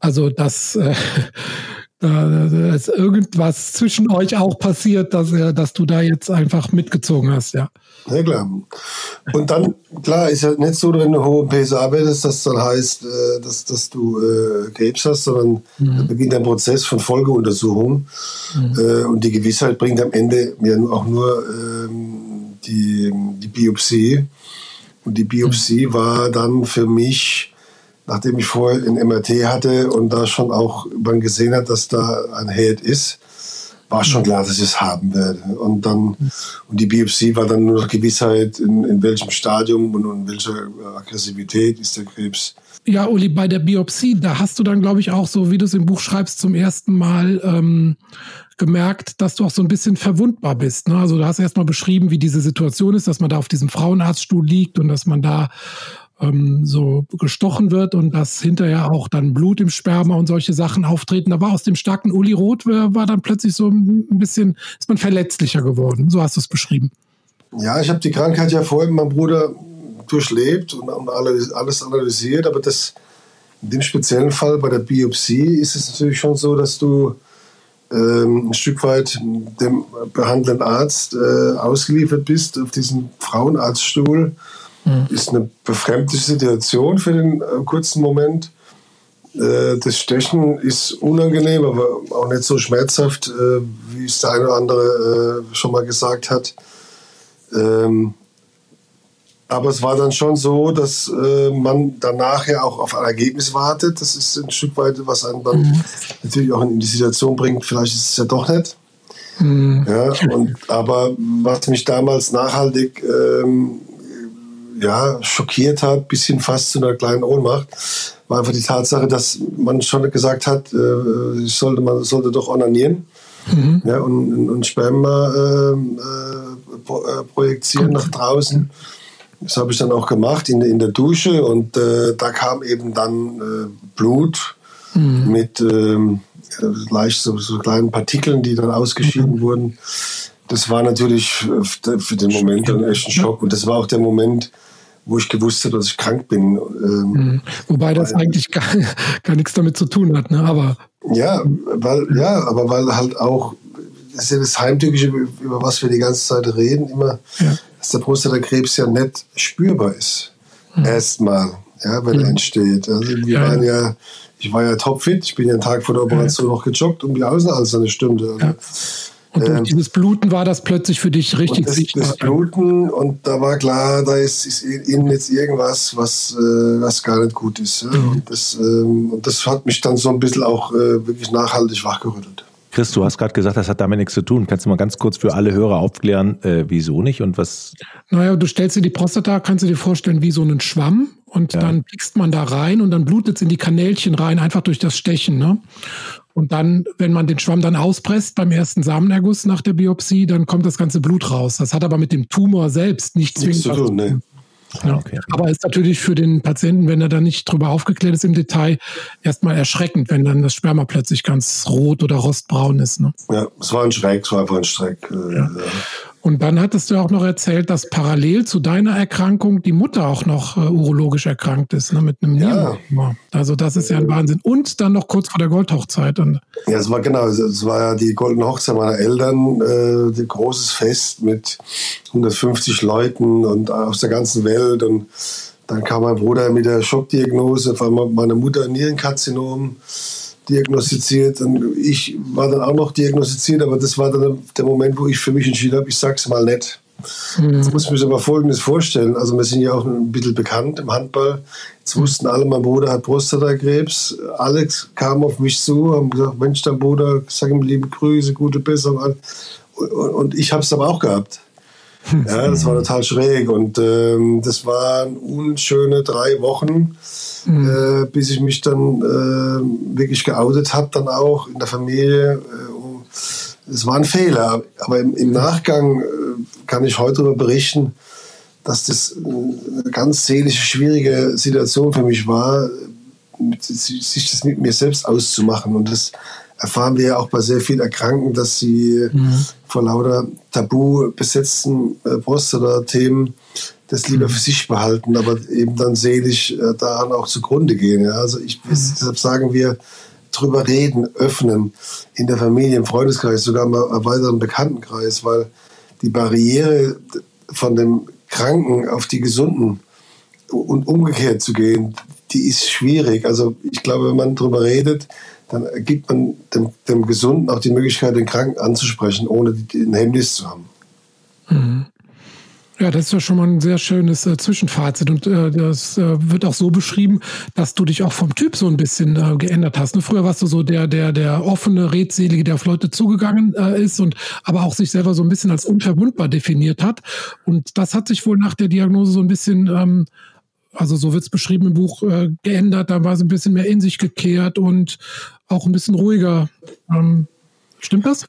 Also 0.00 0.30
das, 0.30 0.76
äh, 0.76 0.94
da, 2.08 2.48
da 2.48 2.74
ist 2.74 2.88
irgendwas 2.88 3.72
zwischen 3.72 4.10
euch 4.10 4.36
auch 4.36 4.58
passiert, 4.58 5.14
dass, 5.14 5.30
dass 5.54 5.72
du 5.72 5.86
da 5.86 6.00
jetzt 6.00 6.30
einfach 6.30 6.72
mitgezogen 6.72 7.32
hast, 7.32 7.54
ja. 7.54 7.70
Ja, 8.08 8.22
klar. 8.22 8.50
Und 9.32 9.50
dann, 9.50 9.74
klar, 10.02 10.30
ist 10.30 10.42
ja 10.42 10.52
nicht 10.52 10.76
so, 10.76 10.92
wenn 10.92 11.12
du 11.12 11.24
hohe 11.24 11.48
PSA 11.48 11.88
bist, 11.88 12.06
dass 12.06 12.20
das 12.20 12.42
dann 12.44 12.58
heißt, 12.58 13.04
äh, 13.04 13.40
dass, 13.40 13.64
dass 13.64 13.90
du 13.90 14.20
äh, 14.20 14.70
Krebs 14.72 15.04
hast, 15.04 15.24
sondern 15.24 15.62
mhm. 15.78 15.96
da 15.98 16.02
beginnt 16.04 16.34
ein 16.34 16.42
Prozess 16.42 16.84
von 16.84 17.00
Folgeuntersuchung. 17.00 18.06
Mhm. 18.54 18.78
Äh, 18.78 19.04
und 19.04 19.24
die 19.24 19.32
Gewissheit 19.32 19.78
bringt 19.78 20.00
am 20.00 20.12
Ende 20.12 20.56
mir 20.60 20.78
auch 20.90 21.06
nur 21.06 21.44
ähm, 21.48 22.56
die, 22.64 23.12
die 23.38 23.48
Biopsie. 23.48 24.24
Und 25.04 25.18
die 25.18 25.24
Biopsie 25.24 25.86
mhm. 25.86 25.92
war 25.94 26.30
dann 26.30 26.64
für 26.64 26.86
mich, 26.86 27.52
nachdem 28.06 28.38
ich 28.38 28.46
vorher 28.46 28.82
ein 28.86 28.94
MRT 28.94 29.44
hatte 29.46 29.90
und 29.90 30.10
da 30.10 30.26
schon 30.26 30.50
auch 30.50 30.86
man 31.02 31.20
gesehen 31.20 31.54
hat, 31.54 31.68
dass 31.68 31.88
da 31.88 32.24
ein 32.34 32.48
Herd 32.48 32.80
ist, 32.80 33.18
war 33.88 34.02
schon 34.02 34.24
klar, 34.24 34.42
dass 34.42 34.58
ich 34.58 34.64
es 34.64 34.80
haben 34.80 35.14
werde. 35.14 35.38
Und 35.58 35.86
dann, 35.86 36.16
und 36.68 36.80
die 36.80 36.86
Biopsie 36.86 37.36
war 37.36 37.46
dann 37.46 37.64
nur 37.64 37.80
noch 37.80 37.88
Gewissheit, 37.88 38.58
in, 38.58 38.84
in 38.84 39.02
welchem 39.02 39.30
Stadium 39.30 39.94
und 39.94 40.04
in 40.04 40.28
welcher 40.28 40.68
Aggressivität 40.96 41.78
ist 41.78 41.96
der 41.96 42.04
Krebs. 42.04 42.54
Ja, 42.84 43.06
Uli, 43.06 43.28
bei 43.28 43.48
der 43.48 43.58
Biopsie, 43.58 44.18
da 44.18 44.38
hast 44.38 44.58
du 44.58 44.62
dann, 44.62 44.80
glaube 44.80 45.00
ich, 45.00 45.10
auch 45.10 45.26
so, 45.26 45.50
wie 45.50 45.58
du 45.58 45.64
es 45.64 45.74
im 45.74 45.86
Buch 45.86 46.00
schreibst, 46.00 46.38
zum 46.38 46.54
ersten 46.54 46.96
Mal 46.96 47.40
ähm, 47.42 47.96
gemerkt, 48.58 49.20
dass 49.20 49.34
du 49.34 49.44
auch 49.44 49.50
so 49.50 49.62
ein 49.62 49.68
bisschen 49.68 49.96
verwundbar 49.96 50.54
bist. 50.54 50.88
Ne? 50.88 50.96
Also 50.96 51.18
du 51.18 51.24
hast 51.24 51.38
erst 51.38 51.56
mal 51.56 51.64
beschrieben, 51.64 52.10
wie 52.10 52.18
diese 52.18 52.40
Situation 52.40 52.94
ist, 52.94 53.08
dass 53.08 53.20
man 53.20 53.28
da 53.28 53.38
auf 53.38 53.48
diesem 53.48 53.68
Frauenarztstuhl 53.68 54.44
liegt 54.44 54.78
und 54.78 54.88
dass 54.88 55.06
man 55.06 55.20
da 55.20 55.48
ähm, 56.20 56.64
so 56.64 57.04
gestochen 57.18 57.70
wird 57.70 57.94
und 57.94 58.14
dass 58.14 58.40
hinterher 58.40 58.90
auch 58.90 59.08
dann 59.08 59.34
Blut 59.34 59.60
im 59.60 59.68
Sperma 59.68 60.16
und 60.16 60.26
solche 60.26 60.52
Sachen 60.52 60.84
auftreten. 60.84 61.30
Da 61.30 61.40
war 61.40 61.52
aus 61.52 61.62
dem 61.62 61.74
starken 61.74 62.10
Uli 62.10 62.32
Roth, 62.32 62.66
war 62.66 63.06
dann 63.06 63.22
plötzlich 63.22 63.54
so 63.54 63.68
ein 63.68 64.18
bisschen, 64.18 64.56
ist 64.78 64.88
man 64.88 64.98
verletzlicher 64.98 65.62
geworden. 65.62 66.10
So 66.10 66.22
hast 66.22 66.36
du 66.36 66.40
es 66.40 66.48
beschrieben. 66.48 66.90
Ja, 67.58 67.80
ich 67.80 67.88
habe 67.88 68.00
die 68.00 68.10
Krankheit 68.10 68.52
ja 68.52 68.62
vorher 68.62 68.90
mit 68.90 68.96
meinem 68.96 69.10
Bruder 69.10 69.54
durchlebt 70.08 70.74
und, 70.74 70.88
und 70.88 71.08
alles 71.08 71.82
analysiert, 71.82 72.46
aber 72.46 72.60
das 72.60 72.94
in 73.62 73.70
dem 73.70 73.82
speziellen 73.82 74.30
Fall 74.30 74.58
bei 74.58 74.68
der 74.68 74.78
Biopsie 74.78 75.58
ist 75.58 75.74
es 75.76 75.90
natürlich 75.90 76.18
schon 76.18 76.36
so, 76.36 76.56
dass 76.56 76.78
du 76.78 77.16
ähm, 77.90 78.48
ein 78.48 78.54
Stück 78.54 78.82
weit 78.82 79.18
dem 79.60 79.84
behandelnden 80.12 80.66
Arzt 80.66 81.14
äh, 81.14 81.56
ausgeliefert 81.56 82.24
bist 82.24 82.58
auf 82.58 82.70
diesem 82.70 83.10
Frauenarztstuhl 83.18 84.32
Mhm. 84.86 85.06
Ist 85.10 85.30
eine 85.30 85.50
befremdliche 85.64 86.24
Situation 86.24 86.98
für 86.98 87.12
den 87.12 87.42
äh, 87.42 87.64
kurzen 87.64 88.00
Moment. 88.00 88.50
Äh, 89.34 89.78
das 89.78 89.98
Stechen 89.98 90.58
ist 90.58 90.92
unangenehm, 90.92 91.64
aber 91.64 91.86
auch 92.10 92.28
nicht 92.28 92.44
so 92.44 92.56
schmerzhaft, 92.56 93.28
äh, 93.28 93.60
wie 93.90 94.06
es 94.06 94.20
der 94.20 94.30
eine 94.30 94.44
oder 94.44 94.54
andere 94.54 95.42
äh, 95.50 95.54
schon 95.54 95.72
mal 95.72 95.84
gesagt 95.84 96.30
hat. 96.30 96.54
Ähm, 97.52 98.14
aber 99.48 99.70
es 99.70 99.82
war 99.82 99.96
dann 99.96 100.12
schon 100.12 100.36
so, 100.36 100.72
dass 100.72 101.08
äh, 101.08 101.50
man 101.50 101.98
danach 102.00 102.46
ja 102.46 102.62
auch 102.62 102.78
auf 102.78 102.96
ein 102.96 103.04
Ergebnis 103.04 103.54
wartet. 103.54 104.00
Das 104.00 104.16
ist 104.16 104.36
ein 104.38 104.50
Stück 104.50 104.76
weit, 104.76 104.94
was 105.06 105.24
einen 105.24 105.44
dann 105.44 105.60
mhm. 105.60 105.84
natürlich 106.22 106.52
auch 106.52 106.62
in 106.62 106.80
die 106.80 106.86
Situation 106.86 107.36
bringt, 107.36 107.64
vielleicht 107.64 107.94
ist 107.94 108.10
es 108.10 108.16
ja 108.16 108.24
doch 108.24 108.48
nicht. 108.48 108.76
Mhm. 109.38 109.86
Ja, 109.88 110.12
und, 110.34 110.56
aber 110.68 111.14
was 111.18 111.66
mich 111.68 111.84
damals 111.84 112.32
nachhaltig 112.32 113.04
ähm, 113.04 113.80
ja, 114.80 115.18
schockiert 115.22 115.82
hat, 115.82 116.08
bis 116.08 116.26
hin 116.26 116.40
fast 116.40 116.72
zu 116.72 116.78
einer 116.78 116.94
kleinen 116.94 117.22
Ohnmacht, 117.22 117.68
war 118.28 118.40
einfach 118.40 118.52
die 118.52 118.62
Tatsache, 118.62 119.06
dass 119.06 119.38
man 119.56 119.80
schon 119.82 120.10
gesagt 120.10 120.46
hat, 120.46 120.72
äh, 120.72 121.46
sollte, 121.46 121.80
man 121.80 122.04
sollte 122.04 122.30
doch 122.30 122.48
onanieren 122.48 123.06
mhm. 123.52 123.82
ja, 123.84 124.00
und, 124.00 124.50
und 124.50 124.66
Sperma 124.66 125.32
äh, 125.34 125.72
äh, 125.72 127.24
projizieren 127.34 127.92
nach 127.92 128.08
draußen. 128.08 128.70
Das 129.40 129.56
habe 129.56 129.72
ich 129.72 129.78
dann 129.78 129.92
auch 129.92 130.06
gemacht 130.06 130.48
in, 130.48 130.62
in 130.62 130.78
der 130.78 130.88
Dusche 130.88 131.44
und 131.44 131.76
äh, 131.76 132.14
da 132.16 132.30
kam 132.30 132.62
eben 132.62 132.94
dann 132.94 133.40
äh, 133.40 133.66
Blut 133.94 134.56
mhm. 134.94 135.30
mit 135.30 135.60
ähm, 135.60 136.20
leicht 136.90 137.20
so, 137.20 137.36
so, 137.38 137.58
kleinen 137.58 137.90
Partikeln, 137.90 138.42
die 138.42 138.54
dann 138.54 138.70
ausgeschieden 138.70 139.36
mhm. 139.36 139.40
wurden. 139.40 139.78
Das 140.48 140.70
war 140.70 140.82
natürlich 140.82 141.28
für 141.28 142.16
den 142.16 142.32
Moment 142.32 142.68
dann 142.68 142.84
echt 142.84 143.08
ein 143.08 143.12
Schock 143.12 143.42
und 143.42 143.52
das 143.52 143.66
war 143.66 143.78
auch 143.78 143.86
der 143.86 143.98
Moment, 143.98 144.52
wo 145.06 145.18
ich 145.18 145.28
gewusst 145.28 145.64
habe, 145.64 145.78
dass 145.78 145.86
ich 145.86 145.96
krank 145.96 146.28
bin. 146.28 146.58
Ähm, 146.58 147.12
mhm. 147.12 147.42
Wobei 147.68 147.94
das 147.94 148.12
weil, 148.12 148.22
eigentlich 148.22 148.50
gar, 148.50 148.64
gar 149.22 149.36
nichts 149.36 149.54
damit 149.54 149.76
zu 149.76 149.86
tun 149.86 150.16
hat, 150.16 150.30
ne? 150.30 150.40
Aber 150.40 150.76
ja, 151.12 151.42
weil 151.44 152.06
ja, 152.16 152.46
aber 152.46 152.68
weil 152.68 152.94
halt 152.94 153.16
auch 153.18 153.54
das 154.14 154.24
ist 154.24 154.30
ja 154.30 154.38
das 154.38 154.58
Heimtückische, 154.58 155.08
über 155.40 155.62
was 155.62 155.82
wir 155.82 155.90
die 155.90 155.98
ganze 155.98 156.26
Zeit 156.26 156.56
reden, 156.56 156.88
immer, 156.88 157.18
ja. 157.38 157.56
dass 157.78 157.90
der 157.90 157.98
Prostatakrebs 157.98 158.76
ja 158.78 158.86
nicht 158.86 159.26
spürbar 159.36 159.94
ist. 159.94 160.32
Mhm. 160.74 160.84
Erstmal, 160.86 161.50
ja, 161.84 162.04
wenn 162.04 162.16
mhm. 162.16 162.24
er 162.24 162.30
entsteht. 162.30 162.88
Also 162.88 163.08
wir 163.08 163.26
ja, 163.26 163.42
waren 163.42 163.62
ja, 163.62 163.94
ich 164.38 164.52
war 164.52 164.62
ja 164.62 164.76
topfit, 164.76 165.24
ich 165.24 165.34
bin 165.34 165.48
ja 165.48 165.54
einen 165.54 165.60
Tag 165.60 165.82
vor 165.82 165.94
der 165.94 166.02
Operation 166.02 166.46
noch 166.48 166.64
gejoggt 166.64 167.04
um 167.04 167.14
die 167.14 167.24
Außenalster 167.24 167.78
eine 167.78 167.88
Stunde. 167.88 168.38
Also, 168.40 168.54
und 169.36 169.48
durch 169.48 169.58
ähm, 169.58 169.64
dieses 169.64 169.88
Bluten 169.88 170.30
war 170.30 170.44
das 170.44 170.62
plötzlich 170.62 171.00
für 171.00 171.10
dich 171.10 171.38
richtig 171.38 171.66
das, 171.66 171.76
sichtbar. 171.76 172.04
Das 172.04 172.16
Bluten 172.16 172.90
und 172.90 173.26
da 173.26 173.40
war 173.40 173.58
klar, 173.58 174.02
da 174.02 174.16
ist, 174.16 174.46
ist 174.46 174.62
innen 174.62 175.08
jetzt 175.08 175.30
irgendwas, 175.30 175.96
was, 175.96 176.34
äh, 176.38 176.80
was 176.80 177.02
gar 177.02 177.22
nicht 177.22 177.34
gut 177.34 177.58
ist. 177.58 177.82
Ja? 177.82 177.98
Mhm. 177.98 178.08
Und, 178.08 178.30
das, 178.30 178.56
ähm, 178.58 179.12
und 179.12 179.26
das 179.26 179.46
hat 179.46 179.66
mich 179.66 179.80
dann 179.80 179.96
so 179.96 180.08
ein 180.08 180.18
bisschen 180.18 180.42
auch 180.42 180.72
äh, 180.72 181.06
wirklich 181.06 181.30
nachhaltig 181.30 181.84
wachgerüttelt. 181.84 182.44
Chris, 182.70 182.92
du 182.92 183.04
hast 183.04 183.16
gerade 183.16 183.32
gesagt, 183.32 183.56
das 183.56 183.70
hat 183.70 183.80
damit 183.80 183.98
nichts 183.98 184.12
zu 184.12 184.20
tun. 184.20 184.46
Kannst 184.46 184.66
du 184.66 184.68
mal 184.68 184.76
ganz 184.76 184.98
kurz 184.98 185.16
für 185.16 185.32
alle 185.32 185.52
Hörer 185.52 185.76
aufklären, 185.76 186.42
äh, 186.42 186.64
wieso 186.68 187.00
nicht 187.00 187.22
und 187.22 187.38
was? 187.38 187.72
Naja, 188.10 188.36
du 188.36 188.46
stellst 188.46 188.76
dir 188.76 188.82
die 188.82 188.90
Prostata, 188.90 189.40
kannst 189.40 189.64
du 189.64 189.66
dir 189.66 189.76
vorstellen, 189.76 190.20
wie 190.20 190.30
so 190.30 190.42
einen 190.42 190.60
Schwamm 190.60 191.08
und 191.24 191.54
ja. 191.54 191.60
dann 191.60 191.84
pickst 191.84 192.18
man 192.18 192.30
da 192.30 192.42
rein 192.42 192.82
und 192.82 192.90
dann 192.90 193.06
blutet 193.06 193.36
es 193.36 193.42
in 193.42 193.48
die 193.48 193.56
Kanälchen 193.56 194.14
rein, 194.14 194.38
einfach 194.38 194.60
durch 194.60 194.78
das 194.78 194.96
Stechen. 194.96 195.38
Ne? 195.38 195.56
Und 196.36 196.52
dann, 196.52 196.84
wenn 196.98 197.14
man 197.14 197.26
den 197.26 197.38
Schwamm 197.38 197.62
dann 197.62 197.76
auspresst 197.76 198.34
beim 198.34 198.52
ersten 198.52 198.82
Samenerguss 198.82 199.46
nach 199.46 199.62
der 199.62 199.72
Biopsie, 199.72 200.26
dann 200.26 200.44
kommt 200.44 200.66
das 200.66 200.76
ganze 200.76 201.00
Blut 201.00 201.30
raus. 201.30 201.56
Das 201.56 201.72
hat 201.72 201.82
aber 201.82 201.96
mit 201.96 202.12
dem 202.12 202.28
Tumor 202.28 202.68
selbst 202.68 203.16
nichts, 203.16 203.40
nichts 203.40 203.62
zu 203.62 203.72
tun. 203.72 203.96
Nee. 203.96 204.16
Ja. 204.84 204.96
Okay. 204.96 205.18
Aber 205.32 205.48
ist 205.48 205.62
natürlich 205.62 205.98
für 205.98 206.14
den 206.14 206.42
Patienten, 206.42 206.88
wenn 206.88 207.00
er 207.00 207.08
da 207.08 207.22
nicht 207.22 207.50
drüber 207.50 207.70
aufgeklärt 207.70 208.14
ist 208.14 208.24
im 208.26 208.34
Detail, 208.34 208.76
erstmal 209.22 209.56
erschreckend, 209.56 210.10
wenn 210.10 210.26
dann 210.26 210.42
das 210.42 210.52
Sperma 210.52 210.84
plötzlich 210.84 211.22
ganz 211.22 211.64
rot 211.70 212.02
oder 212.02 212.16
rostbraun 212.16 212.80
ist. 212.80 213.00
Ne? 213.00 213.14
Ja, 213.30 213.46
es 213.58 213.72
war 213.72 213.84
ein 213.84 213.92
Schreck, 213.92 214.24
es 214.26 214.30
war 214.30 214.40
einfach 214.42 214.58
ein 214.58 214.64
Schreck. 214.64 215.08
Äh, 215.10 215.36
ja. 215.36 215.50
Und 216.26 216.42
dann 216.42 216.60
hattest 216.60 216.90
du 216.90 216.96
auch 216.96 217.08
noch 217.08 217.22
erzählt, 217.22 217.70
dass 217.70 217.88
parallel 217.88 218.44
zu 218.44 218.58
deiner 218.58 218.98
Erkrankung 218.98 219.62
die 219.62 219.70
Mutter 219.70 220.08
auch 220.08 220.26
noch 220.26 220.56
äh, 220.56 220.68
urologisch 220.68 221.26
erkrankt 221.26 221.72
ist, 221.72 221.92
ne, 221.92 222.02
mit 222.02 222.16
einem 222.20 222.34
ja. 222.34 222.76
Also 223.30 223.54
das 223.54 223.76
ist 223.76 223.90
ja 223.90 223.98
ein 223.98 224.08
Wahnsinn. 224.08 224.40
Und 224.42 224.80
dann 224.80 224.94
noch 224.94 225.06
kurz 225.06 225.28
vor 225.28 225.38
der 225.38 225.46
Goldhochzeit. 225.46 226.18
Und 226.18 226.40
ja, 226.66 226.78
es 226.78 226.90
war 226.90 227.00
genau, 227.00 227.28
es 227.28 227.64
war 227.64 227.78
ja 227.78 227.94
die 227.94 228.12
goldene 228.12 228.44
Hochzeit 228.44 228.74
meiner 228.74 228.98
Eltern, 228.98 229.60
äh, 229.60 230.20
ein 230.20 230.26
großes 230.26 230.72
Fest 230.72 231.22
mit 231.22 231.58
150 232.08 232.82
Leuten 232.82 233.44
und 233.44 233.70
aus 233.70 234.00
der 234.00 234.10
ganzen 234.10 234.42
Welt. 234.42 234.82
Und 234.82 235.06
dann 235.68 235.84
kam 235.84 236.02
mein 236.02 236.16
Bruder 236.16 236.50
mit 236.50 236.66
der 236.66 236.82
Schockdiagnose, 236.82 237.76
vor 237.76 237.86
allem 237.86 238.14
meine 238.16 238.34
Mutter 238.34 238.66
Nierenkarzinom 238.66 239.76
diagnostiziert. 240.48 241.40
Und 241.40 241.76
ich 241.76 242.16
war 242.32 242.48
dann 242.48 242.60
auch 242.60 242.74
noch 242.74 242.92
diagnostiziert, 242.92 243.62
aber 243.62 243.78
das 243.78 243.98
war 243.98 244.10
dann 244.10 244.38
der 244.56 244.64
Moment, 244.64 244.98
wo 244.98 245.06
ich 245.06 245.18
für 245.18 245.32
mich 245.32 245.46
entschieden 245.46 245.78
habe, 245.78 245.88
ich 245.88 245.96
sag's 245.96 246.28
mal 246.28 246.44
nicht. 246.44 246.80
Mhm. 247.38 247.54
Jetzt 247.54 247.72
muss 247.72 247.84
ich 247.84 247.90
mir 247.90 248.02
aber 248.04 248.18
Folgendes 248.18 248.60
vorstellen. 248.60 249.16
Also 249.16 249.36
wir 249.36 249.44
sind 249.44 249.60
ja 249.60 249.72
auch 249.72 249.84
ein 249.84 250.10
bisschen 250.10 250.34
bekannt 250.34 250.78
im 250.78 250.90
Handball. 250.90 251.42
Jetzt 251.80 251.96
wussten 251.96 252.26
alle, 252.26 252.44
mein 252.44 252.62
Bruder 252.62 252.90
hat 252.90 253.02
Prostatakrebs. 253.02 254.18
Alex 254.38 254.90
kam 254.94 255.22
auf 255.22 255.38
mich 255.38 255.60
zu, 255.60 255.94
haben 255.94 256.10
gesagt, 256.10 256.38
Mensch, 256.38 256.62
dein 256.62 256.78
Bruder, 256.78 257.22
sag 257.28 257.50
ihm 257.50 257.62
liebe 257.62 257.88
Grüße, 257.88 258.32
gute 258.32 258.60
Besserung. 258.60 259.16
Und 259.74 260.34
ich 260.34 260.52
habe 260.52 260.62
es 260.62 260.72
aber 260.72 260.88
auch 260.88 260.98
gehabt. 260.98 261.40
Ja, 262.26 262.48
das 262.48 262.64
war 262.64 262.74
total 262.74 263.02
schräg 263.02 263.50
und 263.50 263.78
ähm, 263.78 264.40
das 264.42 264.64
waren 264.64 265.16
unschöne 265.16 266.02
drei 266.02 266.40
Wochen, 266.40 266.96
mhm. 267.44 267.68
äh, 267.68 268.06
bis 268.06 268.30
ich 268.30 268.40
mich 268.40 268.60
dann 268.60 269.02
äh, 269.02 269.96
wirklich 269.98 270.24
geoutet 270.24 270.72
habe, 270.72 270.88
dann 270.92 271.08
auch 271.08 271.48
in 271.48 271.58
der 271.58 271.66
Familie. 271.66 272.34
Äh, 272.34 273.72
es 273.72 273.84
war 273.84 273.96
ein 273.96 274.04
Fehler, 274.04 274.62
aber 274.78 275.00
im, 275.00 275.16
im 275.16 275.32
Nachgang 275.32 276.00
äh, 276.00 276.04
kann 276.66 276.84
ich 276.84 276.98
heute 276.98 277.22
darüber 277.22 277.44
berichten, 277.46 277.94
dass 278.62 278.84
das 278.84 279.16
eine 279.16 279.90
ganz 279.90 280.26
seelische, 280.26 280.62
schwierige 280.62 281.36
Situation 281.36 281.92
für 281.92 282.02
mich 282.02 282.26
war, 282.26 282.68
sich 283.60 284.30
das 284.30 284.44
mit 284.44 284.60
mir 284.60 284.72
selbst 284.72 285.06
auszumachen 285.06 285.76
und 285.76 285.90
das 285.90 286.12
erfahren 286.58 286.96
wir 286.96 287.06
ja 287.06 287.16
auch 287.18 287.28
bei 287.28 287.40
sehr 287.40 287.60
vielen 287.60 287.80
Erkrankten, 287.80 288.32
dass 288.32 288.58
sie 288.58 289.08
mhm. 289.12 289.44
vor 289.66 289.82
lauter 289.82 290.26
tabu 290.50 291.12
besetzten 291.12 291.96
äh, 292.04 292.18
Prostata-Themen 292.18 293.34
das 293.88 294.08
lieber 294.08 294.28
für 294.28 294.38
sich 294.38 294.66
behalten, 294.66 295.16
aber 295.16 295.38
eben 295.48 295.76
dann 295.76 295.94
seelisch 295.94 296.50
äh, 296.52 296.74
daran 296.76 297.12
auch 297.12 297.28
zugrunde 297.28 297.76
gehen. 297.76 298.04
Ja? 298.04 298.12
Also 298.12 298.40
ich, 298.40 298.64
mhm. 298.64 298.70
deshalb 298.70 299.18
sagen 299.18 299.52
wir, 299.52 299.78
drüber 300.32 300.66
reden, 300.66 301.08
öffnen 301.14 301.72
in 302.14 302.26
der 302.26 302.36
Familie, 302.36 302.76
im 302.76 302.84
Freundeskreis, 302.84 303.44
sogar 303.44 303.64
im 303.64 303.74
erweiterten 303.74 304.38
Bekanntenkreis, 304.38 305.24
weil 305.24 305.46
die 306.02 306.10
Barriere 306.10 306.96
von 307.52 307.74
dem 307.74 308.08
Kranken 308.28 308.88
auf 308.88 309.06
die 309.06 309.20
Gesunden 309.20 309.80
und 310.50 310.86
umgekehrt 310.86 311.42
zu 311.42 311.52
gehen, 311.52 311.94
die 312.32 312.48
ist 312.48 312.68
schwierig. 312.68 313.24
Also 313.24 313.54
ich 313.62 313.82
glaube, 313.82 314.10
wenn 314.10 314.16
man 314.16 314.34
darüber 314.34 314.62
redet, 314.62 315.08
dann 315.48 315.66
gibt 315.84 316.08
man 316.08 316.34
dem, 316.54 316.70
dem 316.88 317.06
Gesunden 317.06 317.50
auch 317.50 317.60
die 317.60 317.70
Möglichkeit, 317.70 318.16
den 318.16 318.26
Kranken 318.26 318.58
anzusprechen, 318.58 319.28
ohne 319.28 319.50
ein 319.74 319.94
Hemmnis 319.94 320.34
zu 320.34 320.48
haben. 320.48 320.64
Mhm. 321.48 321.86
Ja, 322.78 322.90
das 322.90 323.06
ist 323.06 323.12
ja 323.12 323.20
schon 323.20 323.38
mal 323.38 323.48
ein 323.48 323.60
sehr 323.60 323.78
schönes 323.78 324.26
äh, 324.26 324.36
Zwischenfazit 324.36 325.08
und 325.08 325.26
äh, 325.26 325.50
das 325.50 325.96
äh, 325.96 326.30
wird 326.30 326.44
auch 326.44 326.52
so 326.52 326.70
beschrieben, 326.70 327.20
dass 327.54 327.74
du 327.74 327.86
dich 327.86 328.02
auch 328.02 328.12
vom 328.12 328.34
Typ 328.34 328.54
so 328.54 328.66
ein 328.66 328.76
bisschen 328.76 329.16
äh, 329.16 329.36
geändert 329.38 329.78
hast. 329.78 329.96
Ne? 329.96 330.02
Früher 330.02 330.24
warst 330.24 330.42
du 330.42 330.46
so 330.46 330.62
der, 330.62 330.86
der, 330.86 331.12
der 331.12 331.42
offene, 331.42 331.92
redselige, 331.92 332.44
der 332.44 332.56
auf 332.56 332.66
Leute 332.66 332.90
zugegangen 332.90 333.54
äh, 333.54 333.80
ist 333.80 333.98
und 333.98 334.14
aber 334.44 334.62
auch 334.62 334.74
sich 334.74 334.90
selber 334.90 335.14
so 335.14 335.22
ein 335.22 335.30
bisschen 335.30 335.50
als 335.50 335.64
unverwundbar 335.64 336.28
definiert 336.28 336.82
hat. 336.82 337.00
Und 337.46 337.78
das 337.78 337.94
hat 337.94 338.08
sich 338.08 338.26
wohl 338.26 338.36
nach 338.36 338.54
der 338.54 338.68
Diagnose 338.68 339.12
so 339.12 339.20
ein 339.20 339.28
bisschen 339.28 339.68
ähm, 339.68 340.04
also 340.76 340.96
so 340.96 341.12
wird 341.12 341.22
es 341.22 341.30
beschrieben 341.30 341.66
im 341.66 341.74
Buch, 341.74 342.02
äh, 342.02 342.30
geändert. 342.42 342.90
Da 342.90 343.04
war 343.04 343.16
sie 343.16 343.24
ein 343.24 343.28
bisschen 343.28 343.52
mehr 343.52 343.66
in 343.66 343.80
sich 343.80 343.98
gekehrt 343.98 344.58
und 344.58 344.98
auch 345.48 345.66
ein 345.66 345.72
bisschen 345.72 345.94
ruhiger. 345.94 346.48
Ähm, 346.90 347.26
stimmt 347.80 348.06
das? 348.06 348.26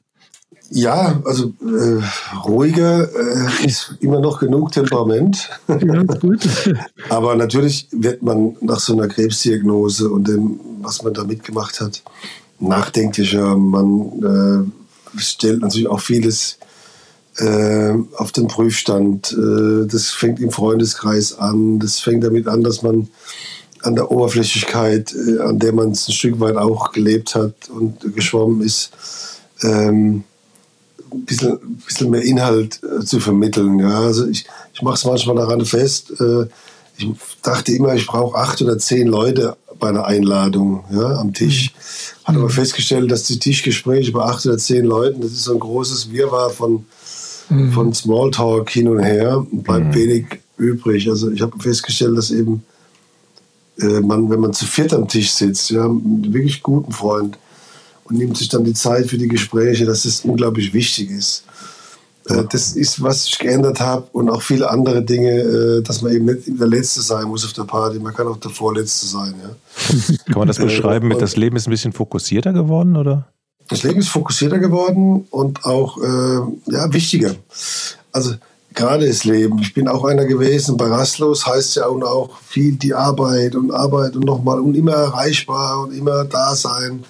Ja, 0.70 1.22
also 1.24 1.54
äh, 1.62 2.02
ruhiger 2.44 3.08
äh, 3.08 3.66
ist 3.66 3.94
immer 4.00 4.20
noch 4.20 4.38
genug 4.38 4.72
Temperament. 4.72 5.48
Ganz 5.66 6.20
gut. 6.20 6.46
Aber 7.08 7.34
natürlich 7.36 7.88
wird 7.90 8.22
man 8.22 8.56
nach 8.60 8.78
so 8.78 8.92
einer 8.92 9.08
Krebsdiagnose 9.08 10.10
und 10.10 10.28
dem, 10.28 10.60
was 10.82 11.02
man 11.02 11.14
da 11.14 11.24
mitgemacht 11.24 11.80
hat, 11.80 12.02
nachdenklicher. 12.60 13.56
Man 13.56 14.68
äh, 15.16 15.20
stellt 15.20 15.62
natürlich 15.62 15.88
auch 15.88 16.00
vieles 16.00 16.58
äh, 17.38 17.94
auf 18.16 18.32
den 18.32 18.48
Prüfstand. 18.48 19.32
Äh, 19.32 19.86
das 19.86 20.10
fängt 20.10 20.40
im 20.40 20.50
Freundeskreis 20.50 21.38
an. 21.38 21.78
Das 21.78 22.00
fängt 22.00 22.24
damit 22.24 22.48
an, 22.48 22.62
dass 22.62 22.82
man 22.82 23.08
an 23.82 23.94
der 23.94 24.10
Oberflächlichkeit, 24.10 25.14
äh, 25.14 25.40
an 25.40 25.58
der 25.58 25.72
man 25.72 25.90
ein 25.90 25.94
Stück 25.94 26.40
weit 26.40 26.56
auch 26.56 26.92
gelebt 26.92 27.34
hat 27.34 27.54
und 27.68 28.14
geschwommen 28.14 28.62
ist, 28.62 28.90
ähm, 29.62 30.24
ein 31.10 31.24
bisschen, 31.24 31.58
bisschen 31.86 32.10
mehr 32.10 32.22
Inhalt 32.22 32.80
äh, 32.82 33.04
zu 33.04 33.20
vermitteln. 33.20 33.78
Ja. 33.78 34.00
Also 34.00 34.26
ich, 34.26 34.46
ich 34.74 34.82
mache 34.82 34.96
es 34.96 35.04
manchmal 35.04 35.36
daran 35.36 35.64
fest. 35.64 36.12
Äh, 36.20 36.46
ich 36.96 37.08
dachte 37.42 37.72
immer, 37.72 37.94
ich 37.94 38.06
brauche 38.06 38.36
acht 38.36 38.60
oder 38.60 38.78
zehn 38.78 39.06
Leute 39.06 39.56
bei 39.78 39.88
einer 39.88 40.04
Einladung 40.04 40.84
ja, 40.90 41.16
am 41.16 41.32
Tisch. 41.32 41.72
Mhm. 41.72 42.28
Hat 42.28 42.36
aber 42.36 42.50
festgestellt, 42.50 43.10
dass 43.10 43.24
die 43.24 43.38
Tischgespräche 43.38 44.12
bei 44.12 44.22
acht 44.22 44.44
oder 44.44 44.58
zehn 44.58 44.84
Leuten, 44.84 45.20
das 45.20 45.30
ist 45.30 45.44
so 45.44 45.52
ein 45.52 45.60
großes 45.60 46.10
Wirrwarr 46.10 46.50
von 46.50 46.84
mhm. 47.48 47.72
von 47.72 47.94
Smalltalk 47.94 48.70
hin 48.70 48.88
und 48.88 49.00
her 49.00 49.46
bleibt 49.50 49.88
mhm. 49.88 49.94
wenig 49.94 50.26
übrig. 50.56 51.08
Also 51.08 51.30
ich 51.30 51.42
habe 51.42 51.58
festgestellt, 51.58 52.16
dass 52.16 52.30
eben 52.30 52.62
äh, 53.80 54.00
man, 54.00 54.28
wenn 54.30 54.40
man 54.40 54.52
zu 54.52 54.66
viert 54.66 54.92
am 54.92 55.08
Tisch 55.08 55.30
sitzt, 55.30 55.70
ja, 55.70 55.88
mit 55.88 56.32
wirklich 56.32 56.62
guten 56.62 56.92
Freund 56.92 57.38
und 58.04 58.18
nimmt 58.18 58.36
sich 58.36 58.48
dann 58.48 58.64
die 58.64 58.74
Zeit 58.74 59.06
für 59.06 59.18
die 59.18 59.28
Gespräche, 59.28 59.84
dass 59.84 60.02
das 60.02 60.24
unglaublich 60.24 60.72
wichtig 60.72 61.10
ist. 61.10 61.44
Äh, 62.26 62.44
das 62.50 62.72
ist, 62.72 63.02
was 63.02 63.26
ich 63.26 63.38
geändert 63.38 63.80
habe 63.80 64.06
und 64.12 64.28
auch 64.30 64.42
viele 64.42 64.70
andere 64.70 65.02
Dinge, 65.02 65.30
äh, 65.30 65.82
dass 65.82 66.02
man 66.02 66.12
eben 66.12 66.24
nicht 66.26 66.42
der 66.46 66.66
Letzte 66.66 67.00
sein 67.02 67.24
muss 67.24 67.44
auf 67.44 67.52
der 67.52 67.64
Party, 67.64 67.98
man 67.98 68.14
kann 68.14 68.26
auch 68.26 68.38
der 68.38 68.50
Vorletzte 68.50 69.06
sein. 69.06 69.34
Ja. 69.42 70.16
Kann 70.26 70.38
man 70.38 70.48
das 70.48 70.58
beschreiben 70.58 71.08
mit, 71.08 71.22
das 71.22 71.36
Leben 71.36 71.56
ist 71.56 71.66
ein 71.66 71.70
bisschen 71.70 71.92
fokussierter 71.92 72.52
geworden, 72.52 72.96
oder? 72.96 73.28
Das 73.68 73.82
Leben 73.82 74.00
ist 74.00 74.08
fokussierter 74.08 74.58
geworden 74.58 75.26
und 75.30 75.64
auch 75.64 75.98
äh, 75.98 76.72
ja, 76.72 76.92
wichtiger. 76.92 77.34
Also 78.12 78.34
gerade 78.74 79.06
das 79.06 79.24
Leben. 79.24 79.58
Ich 79.58 79.74
bin 79.74 79.88
auch 79.88 80.04
einer 80.04 80.24
gewesen, 80.24 80.76
bei 80.76 80.86
Rastlos 80.86 81.46
heißt 81.46 81.76
ja 81.76 81.86
auch 81.86 82.30
viel 82.46 82.76
die 82.76 82.94
Arbeit 82.94 83.54
und 83.56 83.72
Arbeit 83.72 84.16
und 84.16 84.24
nochmal 84.24 84.60
und 84.60 84.74
immer 84.74 84.92
erreichbar 84.92 85.82
und 85.82 85.92
immer 85.92 86.24
da 86.24 86.54
sein. 86.54 87.04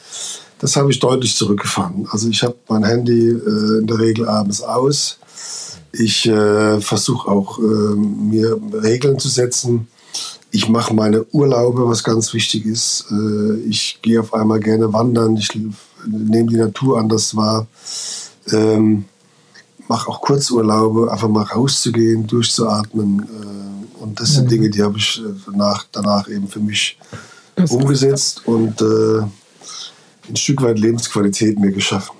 Das 0.59 0.75
habe 0.77 0.91
ich 0.91 0.99
deutlich 0.99 1.37
zurückgefahren. 1.37 2.09
Also 2.11 2.29
ich 2.29 2.43
habe 2.43 2.57
mein 2.69 2.85
Handy 2.85 3.29
äh, 3.29 3.79
in 3.79 3.87
der 3.87 3.99
Regel 3.99 4.29
abends 4.29 4.61
aus. 4.61 5.19
Ich 5.93 6.27
äh, 6.27 6.81
versuche 6.81 7.31
auch 7.31 7.59
äh, 7.59 7.63
mir 7.63 8.59
Regeln 8.83 9.19
zu 9.19 9.29
setzen. 9.29 9.89
Ich 10.51 10.69
mache 10.69 10.95
meine 10.95 11.25
Urlaube, 11.33 11.89
was 11.89 12.03
ganz 12.03 12.33
wichtig 12.35 12.67
ist. 12.67 13.07
Äh, 13.11 13.61
ich 13.69 13.99
gehe 14.03 14.21
auf 14.21 14.35
einmal 14.35 14.61
gerne 14.61 14.93
wandern. 14.93 15.37
Ich 15.37 15.49
nehme 16.09 16.51
die 16.51 16.57
Natur 16.57 16.99
anders 16.99 17.37
wahr. 17.37 17.67
Ähm, 18.53 19.05
mache 19.89 20.09
auch 20.09 20.21
Kurzurlaube, 20.21 21.11
einfach 21.11 21.29
mal 21.29 21.45
rauszugehen, 21.45 22.27
durchzuatmen. 22.27 23.21
Äh, 23.21 24.03
und 24.03 24.21
das 24.21 24.35
sind 24.35 24.45
mhm. 24.45 24.49
Dinge, 24.49 24.71
die 24.71 24.83
habe 24.83 24.99
ich 24.99 25.21
danach, 25.47 25.85
äh, 25.85 25.89
danach 25.93 26.29
eben 26.29 26.49
für 26.49 26.61
mich 26.61 26.99
das 27.57 27.71
umgesetzt 27.71 28.43
und 28.47 28.81
äh, 28.81 29.23
ein 30.29 30.37
Stück 30.37 30.63
weit 30.63 30.79
Lebensqualität 30.79 31.59
mir 31.59 31.73
geschaffen. 31.73 32.13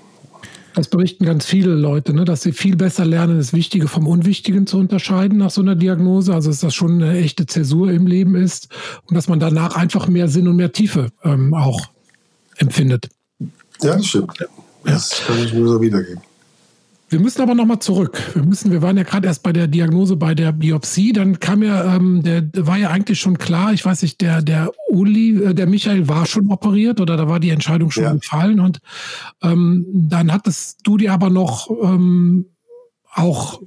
Das 0.75 0.89
berichten 0.89 1.25
ganz 1.25 1.45
viele 1.45 1.75
Leute, 1.75 2.15
ne, 2.15 2.25
dass 2.25 2.43
sie 2.43 2.53
viel 2.53 2.77
besser 2.77 3.05
lernen, 3.05 3.39
das 3.39 3.53
Wichtige 3.53 3.89
vom 3.89 4.07
Unwichtigen 4.07 4.67
zu 4.67 4.79
unterscheiden 4.79 5.39
nach 5.39 5.51
so 5.51 5.61
einer 5.61 5.75
Diagnose. 5.75 6.33
Also 6.33 6.51
dass 6.51 6.61
das 6.61 6.75
schon 6.75 7.03
eine 7.03 7.19
echte 7.19 7.47
Zäsur 7.47 7.91
im 7.91 8.07
Leben 8.07 8.37
ist 8.37 8.69
und 9.07 9.17
dass 9.17 9.29
man 9.29 9.41
danach 9.41 9.75
einfach 9.75 10.07
mehr 10.07 10.29
Sinn 10.29 10.47
und 10.47 10.57
mehr 10.57 10.71
Tiefe 10.71 11.09
ähm, 11.25 11.53
auch 11.53 11.89
empfindet. 12.57 13.09
Ja, 13.83 13.97
das 13.97 14.07
stimmt. 14.07 14.39
Ja. 14.39 14.47
Das 14.85 15.23
kann 15.27 15.39
ich 15.39 15.53
nur 15.53 15.69
so 15.69 15.81
wiedergeben. 15.81 16.21
Wir 17.11 17.21
müssen 17.21 17.41
aber 17.41 17.55
nochmal 17.55 17.79
zurück. 17.79 18.21
Wir 18.35 18.43
müssen, 18.43 18.71
wir 18.71 18.83
waren 18.83 18.99
ja 18.99 19.03
gerade 19.03 19.27
erst 19.27 19.43
bei 19.43 19.53
der 19.53 19.67
Diagnose, 19.67 20.17
bei 20.17 20.35
der 20.35 20.53
Biopsie. 20.53 21.15
Dann 21.15 21.41
kam 21.41 21.63
ja, 21.63 21.97
ähm, 21.97 22.23
der, 22.23 22.45
war 22.55 22.77
ja 22.77 22.91
eigentlich 22.91 23.19
schon 23.19 23.39
klar. 23.39 23.73
Ich 23.73 23.85
weiß 23.85 24.03
nicht, 24.03 24.21
der 24.21 24.43
der 24.43 24.71
Uli, 24.91 25.43
äh, 25.43 25.55
der 25.55 25.67
Michael 25.67 26.07
war 26.07 26.27
schon 26.27 26.51
operiert 26.51 27.01
oder 27.01 27.17
da 27.17 27.27
war 27.27 27.41
die 27.41 27.49
Entscheidung 27.49 27.91
schon 27.91 28.05
ja. 28.05 28.13
gefallen 28.13 28.61
und 28.61 28.81
ähm, 29.43 29.87
dann 29.91 30.31
hattest 30.31 30.81
du 30.83 30.99
dir 30.99 31.15
aber 31.15 31.31
noch 31.31 31.71
ähm, 31.83 32.47
auch 33.15 33.63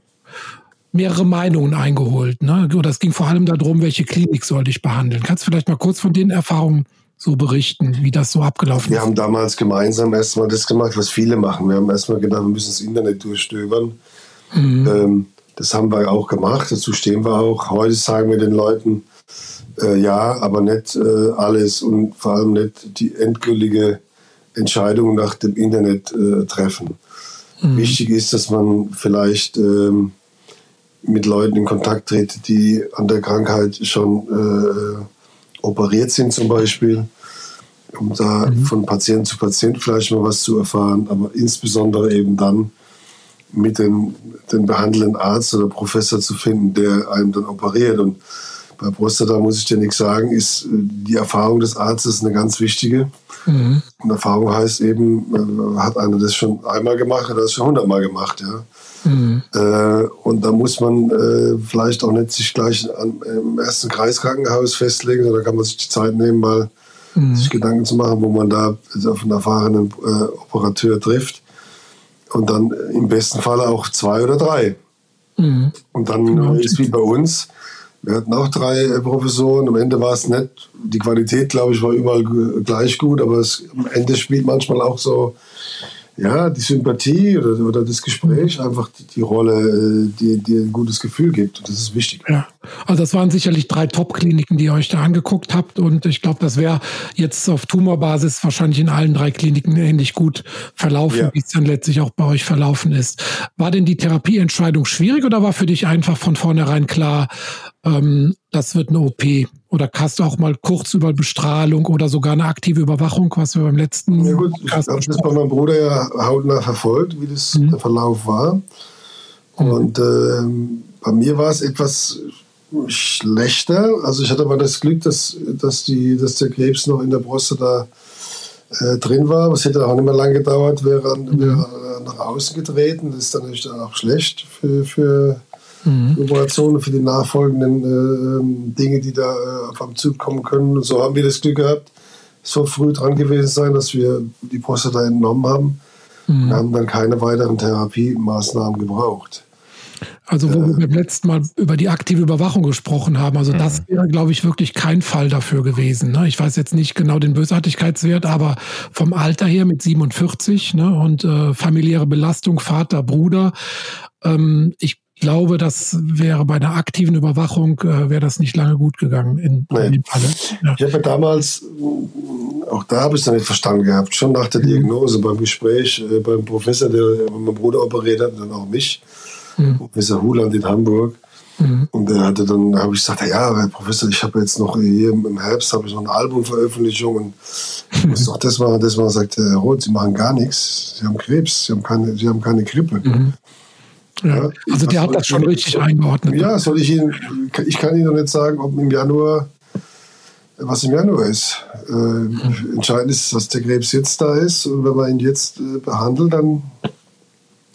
mehrere 0.92 1.26
Meinungen 1.26 1.74
eingeholt. 1.74 2.44
Ne? 2.44 2.70
Und 2.72 2.86
das 2.86 3.00
ging 3.00 3.12
vor 3.12 3.28
allem 3.28 3.46
darum, 3.46 3.82
welche 3.82 4.04
Klinik 4.04 4.46
soll 4.46 4.66
dich 4.66 4.84
behandeln. 4.84 5.24
Kannst 5.24 5.48
du 5.48 5.52
vielleicht 5.52 5.70
mal 5.70 5.78
kurz 5.78 6.00
von 6.00 6.14
den 6.14 6.30
Erfahrungen 6.30 6.86
so 7.22 7.36
berichten, 7.36 7.98
wie 8.02 8.10
das 8.10 8.32
so 8.32 8.42
abgelaufen 8.42 8.90
wir 8.90 8.98
ist? 8.98 9.04
Wir 9.04 9.06
haben 9.06 9.14
damals 9.14 9.56
gemeinsam 9.56 10.12
erstmal 10.16 10.48
das 10.48 10.66
gemacht, 10.66 10.98
was 10.98 11.10
viele 11.10 11.36
machen. 11.36 11.70
Wir 11.70 11.76
haben 11.76 11.90
erstmal 11.92 12.20
gedacht, 12.20 12.42
wir 12.42 12.50
müssen 12.50 12.72
das 12.72 12.82
Internet 12.82 13.24
durchstöbern. 13.24 13.92
Mhm. 14.56 14.88
Ähm, 14.88 15.26
das 15.56 15.72
haben 15.76 15.92
wir 15.92 16.12
auch 16.12 16.28
gemacht, 16.28 16.72
dazu 16.72 16.94
stehen 16.94 17.24
wir 17.24 17.38
auch. 17.40 17.70
Heute 17.70 17.94
sagen 17.94 18.32
wir 18.32 18.40
den 18.40 18.54
Leuten, 18.54 19.04
äh, 19.80 20.00
ja, 20.00 20.42
aber 20.42 20.62
nicht 20.62 20.96
äh, 20.96 21.30
alles 21.38 21.84
und 21.84 22.16
vor 22.16 22.38
allem 22.38 22.54
nicht 22.54 23.00
die 23.00 23.14
endgültige 23.14 24.00
Entscheidung 24.56 25.14
nach 25.14 25.36
dem 25.36 25.56
Internet 25.56 26.12
äh, 26.14 26.46
treffen. 26.48 26.98
Mhm. 27.62 27.78
Wichtig 27.78 28.10
ist, 28.10 28.34
dass 28.34 28.50
man 28.50 28.90
vielleicht 28.94 29.58
ähm, 29.58 30.14
mit 31.04 31.28
Leuten 31.28 31.56
in 31.56 31.66
Kontakt 31.66 32.10
tritt, 32.10 32.48
die 32.48 32.84
an 32.94 33.08
der 33.08 33.22
Krankheit 33.22 33.76
schon 33.86 34.28
äh, 34.28 35.06
operiert 35.62 36.12
sind 36.12 36.34
zum 36.34 36.48
Beispiel, 36.48 37.06
um 38.00 38.14
da 38.14 38.50
mhm. 38.50 38.66
von 38.66 38.86
Patient 38.86 39.28
zu 39.28 39.38
Patient 39.38 39.82
vielleicht 39.82 40.12
mal 40.12 40.24
was 40.24 40.42
zu 40.42 40.60
erfahren, 40.60 41.08
aber 41.10 41.32
insbesondere 41.34 42.14
eben 42.14 42.38
dann, 42.38 42.72
mit 43.54 43.80
dem, 43.80 44.16
dem 44.52 44.66
behandelnden 44.66 45.16
Arzt 45.16 45.54
oder 45.54 45.68
Professor 45.68 46.20
zu 46.20 46.34
finden, 46.36 46.74
der 46.74 47.12
einem 47.12 47.32
dann 47.32 47.46
operiert. 47.46 48.00
Und 48.00 48.22
bei 48.78 48.90
Prostata 48.90 49.38
muss 49.38 49.58
ich 49.58 49.66
dir 49.66 49.78
nichts 49.78 49.98
sagen, 49.98 50.32
ist 50.32 50.66
äh, 50.66 50.70
die 50.72 51.16
Erfahrung 51.16 51.60
des 51.60 51.76
Arztes 51.76 52.24
eine 52.24 52.34
ganz 52.34 52.60
wichtige. 52.60 53.12
Mhm. 53.46 53.82
Und 54.00 54.10
Erfahrung 54.10 54.54
heißt 54.54 54.82
eben, 54.82 55.76
äh, 55.76 55.80
hat 55.80 55.98
einer 55.98 56.18
das 56.18 56.36
schon 56.36 56.66
einmal 56.66 56.98
gemacht, 56.98 57.30
hat 57.30 57.38
er 57.38 57.44
das 57.44 57.54
schon 57.54 57.68
hundertmal 57.68 58.02
gemacht, 58.02 58.42
ja. 58.42 58.64
Mhm. 59.04 59.42
Äh, 59.54 60.04
und 60.24 60.44
da 60.46 60.52
muss 60.52 60.80
man 60.80 61.10
äh, 61.10 61.58
vielleicht 61.66 62.04
auch 62.04 62.12
nicht 62.12 62.32
sich 62.32 62.54
gleich 62.54 62.88
an, 62.98 63.22
im 63.26 63.60
ersten 63.60 63.90
Kreiskrankenhaus 63.90 64.76
festlegen, 64.76 65.24
sondern 65.24 65.44
kann 65.44 65.56
man 65.56 65.66
sich 65.66 65.78
die 65.78 65.90
Zeit 65.90 66.16
nehmen, 66.16 66.40
mal 66.40 66.70
mhm. 67.16 67.36
sich 67.36 67.50
Gedanken 67.50 67.86
zu 67.86 67.96
machen, 67.96 68.22
wo 68.22 68.30
man 68.30 68.50
da 68.50 68.78
auf 69.08 69.22
einen 69.22 69.32
erfahrenen 69.32 69.94
äh, 70.06 70.24
Operateur 70.54 71.00
trifft. 71.00 71.42
Und 72.32 72.50
dann 72.50 72.72
im 72.94 73.10
besten 73.10 73.42
Fall 73.42 73.60
auch 73.60 73.90
zwei 73.90 74.24
oder 74.24 74.38
drei. 74.38 74.76
Mhm. 75.38 75.72
Und 75.92 76.10
dann 76.10 76.26
genau. 76.26 76.54
ist 76.54 76.80
wie 76.80 76.88
bei 76.88 77.00
uns, 77.00 77.50
wir 78.04 78.16
hatten 78.16 78.34
auch 78.34 78.48
drei 78.48 78.84
äh, 78.84 79.00
Professoren. 79.00 79.68
Am 79.68 79.76
Ende 79.76 80.00
war 80.00 80.14
es 80.14 80.28
nett. 80.28 80.70
Die 80.84 81.00
Qualität, 81.00 81.50
glaube 81.50 81.74
ich, 81.74 81.82
war 81.82 81.92
überall 81.92 82.24
gleich 82.64 82.98
gut, 82.98 83.22
aber 83.22 83.38
es, 83.38 83.64
am 83.76 83.88
Ende 83.88 84.16
spielt 84.16 84.46
manchmal 84.46 84.82
auch 84.82 84.98
so 84.98 85.36
ja, 86.22 86.50
die 86.52 86.62
Sympathie 86.62 87.38
oder, 87.38 87.60
oder 87.66 87.84
das 87.84 88.02
Gespräch 88.02 88.60
einfach 88.62 88.90
die, 88.90 89.04
die 89.06 89.22
Rolle, 89.22 89.54
äh, 89.54 90.10
die 90.20 90.38
dir 90.38 90.62
ein 90.62 90.72
gutes 90.72 91.00
Gefühl 91.00 91.32
gibt. 91.32 91.60
Und 91.60 91.68
das 91.68 91.76
ist 91.76 91.96
wichtig. 91.96 92.22
Ja, 92.30 92.48
also 92.86 93.02
das 93.02 93.14
waren 93.16 93.32
sicherlich 93.32 93.68
drei 93.68 93.88
Top-Kliniken, 93.88 94.58
die 94.58 94.66
ihr 94.66 94.74
euch 94.74 94.90
da 94.90 95.02
angeguckt 95.02 95.56
habt. 95.56 95.80
Und 95.80 96.06
ich 96.06 96.22
glaube, 96.22 96.38
das 96.40 96.58
wäre 96.58 96.80
jetzt 97.16 97.50
auf 97.50 97.66
Tumorbasis 97.66 98.44
wahrscheinlich 98.44 98.80
in 98.80 98.90
allen 98.90 99.16
drei 99.16 99.32
Kliniken 99.32 99.76
ähnlich 99.76 100.14
gut 100.14 100.44
verlaufen, 100.76 101.20
ja. 101.20 101.30
wie 101.34 101.40
es 101.40 101.48
dann 101.48 101.66
letztlich 101.66 102.02
auch 102.02 102.12
bei 102.12 102.26
euch 102.26 102.44
verlaufen 102.44 102.92
ist. 102.92 103.24
War 103.58 103.72
denn 103.72 103.86
die 103.86 103.98
Therapieentscheidung 103.98 104.86
schwierig 104.86 105.26
oder 105.26 105.42
war 105.42 105.54
für 105.54 105.66
dich 105.66 105.88
einfach 105.88 106.18
von 106.18 106.36
vornherein 106.36 106.86
klar, 106.86 107.30
ähm, 107.84 108.36
das 108.52 108.76
wird 108.76 108.90
eine 108.90 109.00
OP? 109.00 109.24
Oder 109.70 109.90
hast 109.96 110.20
du 110.20 110.24
auch 110.24 110.38
mal 110.38 110.56
kurz 110.62 110.94
über 110.94 111.14
Bestrahlung 111.14 111.86
oder 111.86 112.10
sogar 112.10 112.34
eine 112.34 112.46
aktive 112.46 112.82
Überwachung, 112.82 113.34
was 113.38 113.56
wir 113.56 113.64
beim 113.64 113.78
letzten. 113.78 114.24
Ja, 114.26 114.34
gut, 114.34 114.52
ich 114.64 114.72
habe 114.72 115.00
das 115.00 115.18
bei 115.18 115.32
meinem 115.32 115.50
Bruder 115.50 115.80
ja 115.80 116.10
hautnah 116.28 116.62
verfolgt, 116.62 117.20
wie 117.20 117.28
das 117.28 117.56
mhm. 117.56 117.72
der 117.72 117.80
Verlauf 117.80 118.28
war. 118.28 118.56
Mhm. 119.58 119.72
Und 119.72 120.00
äh, 120.00 120.82
bei 121.04 121.12
mir 121.12 121.38
war 121.38 121.50
es 121.50 121.62
etwas 121.62 122.20
schlechter. 122.88 123.90
Also 124.04 124.24
ich 124.24 124.32
hatte 124.32 124.44
aber 124.44 124.58
das 124.58 124.80
Glück, 124.80 125.02
dass, 125.02 125.36
dass, 125.54 125.84
die, 125.84 126.18
dass 126.18 126.36
der 126.36 126.50
Krebs 126.50 126.88
noch 126.88 127.02
in 127.02 127.10
der 127.10 127.20
Prostata 127.20 127.88
äh, 128.80 128.98
drin 128.98 129.28
war. 129.28 129.52
Es 129.52 129.66
hätte 129.66 129.86
auch 129.86 129.96
nicht 129.96 130.06
mehr 130.06 130.14
lange 130.14 130.34
gedauert, 130.34 130.84
wäre, 130.84 131.18
mhm. 131.18 131.40
wäre 131.40 132.02
nach 132.06 132.20
außen 132.20 132.56
getreten. 132.56 133.12
Das 133.12 133.26
ist 133.26 133.36
dann 133.36 133.44
natürlich 133.44 133.70
auch 133.70 133.96
schlecht 133.96 134.42
für, 134.42 134.84
für 134.86 135.42
mhm. 135.84 136.18
Operationen 136.20 136.82
für 136.82 136.92
die 136.92 137.00
nachfolgenden 137.00 137.84
äh, 137.84 138.40
ähm, 138.40 138.76
Dinge, 138.76 139.00
die 139.00 139.14
da 139.14 139.34
äh, 139.34 139.70
auf 139.70 139.82
einem 139.82 139.96
Zug 139.96 140.18
kommen 140.18 140.44
können. 140.44 140.78
Und 140.78 140.86
so 140.86 141.02
haben 141.02 141.16
wir 141.16 141.24
das 141.24 141.42
Glück 141.42 141.58
gehabt, 141.58 141.92
so 142.44 142.66
früh 142.66 142.94
dran 142.94 143.16
gewesen 143.16 143.48
sein, 143.48 143.74
dass 143.74 143.94
wir 143.94 144.22
die 144.42 144.60
Prostata 144.60 145.06
entnommen 145.06 145.46
haben. 145.46 145.80
Mhm. 146.28 146.48
Wir 146.48 146.56
haben 146.56 146.72
dann 146.72 146.88
keine 146.88 147.22
weiteren 147.22 147.58
Therapiemaßnahmen 147.58 148.80
gebraucht. 148.80 149.44
Also 150.26 150.54
wo 150.54 150.66
wir 150.66 150.88
beim 150.88 150.98
letzten 150.98 151.28
Mal 151.28 151.42
über 151.58 151.76
die 151.76 151.90
aktive 151.90 152.22
Überwachung 152.22 152.64
gesprochen 152.64 153.20
haben, 153.20 153.38
also 153.38 153.52
das 153.52 153.82
mhm. 153.82 153.86
wäre, 153.88 154.08
glaube 154.08 154.32
ich, 154.32 154.44
wirklich 154.44 154.74
kein 154.74 155.02
Fall 155.02 155.28
dafür 155.30 155.62
gewesen. 155.62 156.12
Ne? 156.12 156.28
Ich 156.28 156.40
weiß 156.40 156.56
jetzt 156.56 156.74
nicht 156.74 156.96
genau 156.96 157.20
den 157.20 157.34
Bösartigkeitswert, 157.34 158.26
aber 158.26 158.56
vom 158.92 159.14
Alter 159.14 159.46
her 159.46 159.66
mit 159.66 159.82
47 159.82 160.74
ne? 160.74 160.96
und 160.98 161.26
äh, 161.26 161.54
familiäre 161.54 162.08
Belastung, 162.08 162.60
Vater, 162.60 163.04
Bruder. 163.04 163.52
Ähm, 164.24 164.74
ich 164.80 165.01
glaube, 165.22 165.58
das 165.58 165.98
wäre 166.02 166.44
bei 166.44 166.56
einer 166.56 166.76
aktiven 166.76 167.16
Überwachung, 167.16 167.80
äh, 167.80 168.10
wäre 168.10 168.20
das 168.20 168.40
nicht 168.40 168.58
lange 168.58 168.76
gut 168.76 168.98
gegangen 168.98 169.38
in, 169.38 169.66
nee. 169.70 169.86
in 169.86 169.92
dem 169.94 170.04
Falle. 170.04 170.26
Ja. 170.64 170.76
Ich 170.78 170.94
habe 170.94 171.02
damals, 171.02 171.64
auch 172.70 172.84
da 172.84 173.02
habe 173.02 173.16
ich 173.16 173.22
es 173.22 173.26
dann 173.26 173.36
nicht 173.36 173.46
verstanden 173.46 173.84
gehabt, 173.84 174.14
schon 174.14 174.34
nach 174.34 174.48
der 174.48 174.62
mhm. 174.62 174.68
Diagnose, 174.68 175.20
beim 175.20 175.38
Gespräch 175.38 176.04
äh, 176.12 176.20
beim 176.20 176.44
Professor, 176.44 176.90
der 176.90 177.32
meinen 177.32 177.56
Bruder 177.56 177.82
operiert 177.82 178.20
hat, 178.20 178.38
dann 178.38 178.52
auch 178.52 178.68
mich, 178.68 179.02
mhm. 179.58 179.78
Professor 179.78 180.22
Huland 180.22 180.54
in 180.54 180.66
Hamburg. 180.66 181.16
Mhm. 181.60 181.88
Und 181.92 182.10
der 182.10 182.22
hatte 182.22 182.44
dann, 182.44 182.76
habe 182.76 182.96
ich 182.96 183.02
gesagt, 183.02 183.22
ja, 183.22 183.56
Herr 183.56 183.68
Professor, 183.68 184.10
ich 184.10 184.24
habe 184.24 184.40
jetzt 184.40 184.58
noch 184.60 184.76
hier 184.80 185.12
im 185.12 185.40
Herbst 185.40 185.72
habe 185.74 185.88
ich 185.88 185.94
noch 185.94 186.02
eine 186.02 186.10
Albumveröffentlichung 186.10 187.16
und 187.16 187.34
ich 187.94 188.08
muss 188.08 188.26
doch 188.26 188.38
das 188.38 188.58
machen, 188.58 188.80
das 188.80 188.98
machen. 188.98 189.10
Sagt 189.10 189.38
Herr 189.38 189.58
Roth, 189.58 189.84
Sie 189.84 189.92
machen 189.92 190.14
gar 190.14 190.34
nichts. 190.34 190.96
Sie 191.00 191.06
haben 191.06 191.18
Krebs, 191.18 191.66
Sie 191.66 191.74
haben 191.74 191.84
keine, 191.84 192.18
Sie 192.18 192.28
haben 192.28 192.42
keine 192.42 192.64
Grippe. 192.64 193.02
Mhm. 193.04 193.34
Ja, 194.24 194.50
also 194.72 194.86
der 194.86 195.02
hat 195.02 195.16
das 195.16 195.28
schon 195.28 195.44
richtig 195.44 195.80
eingeordnet. 195.80 196.36
Ja, 196.36 196.60
soll 196.60 196.80
ich 196.80 196.92
Ihnen, 196.92 197.14
ich 197.66 197.78
kann 197.78 197.96
Ihnen 197.96 198.06
noch 198.06 198.14
nicht 198.14 198.30
sagen, 198.30 198.60
ob 198.60 198.78
im 198.78 198.92
Januar, 198.92 199.50
was 200.58 200.84
im 200.84 200.92
Januar 200.92 201.26
ist. 201.26 201.66
Äh, 201.88 201.92
mhm. 201.94 202.74
Entscheidend 202.76 203.12
ist, 203.12 203.34
dass 203.34 203.48
der 203.48 203.62
Krebs 203.62 203.92
jetzt 203.92 204.22
da 204.22 204.36
ist 204.36 204.66
und 204.68 204.84
wenn 204.84 204.96
man 204.96 205.10
ihn 205.12 205.20
jetzt 205.20 205.60
äh, 205.60 205.80
behandelt, 205.80 206.34
dann 206.34 206.62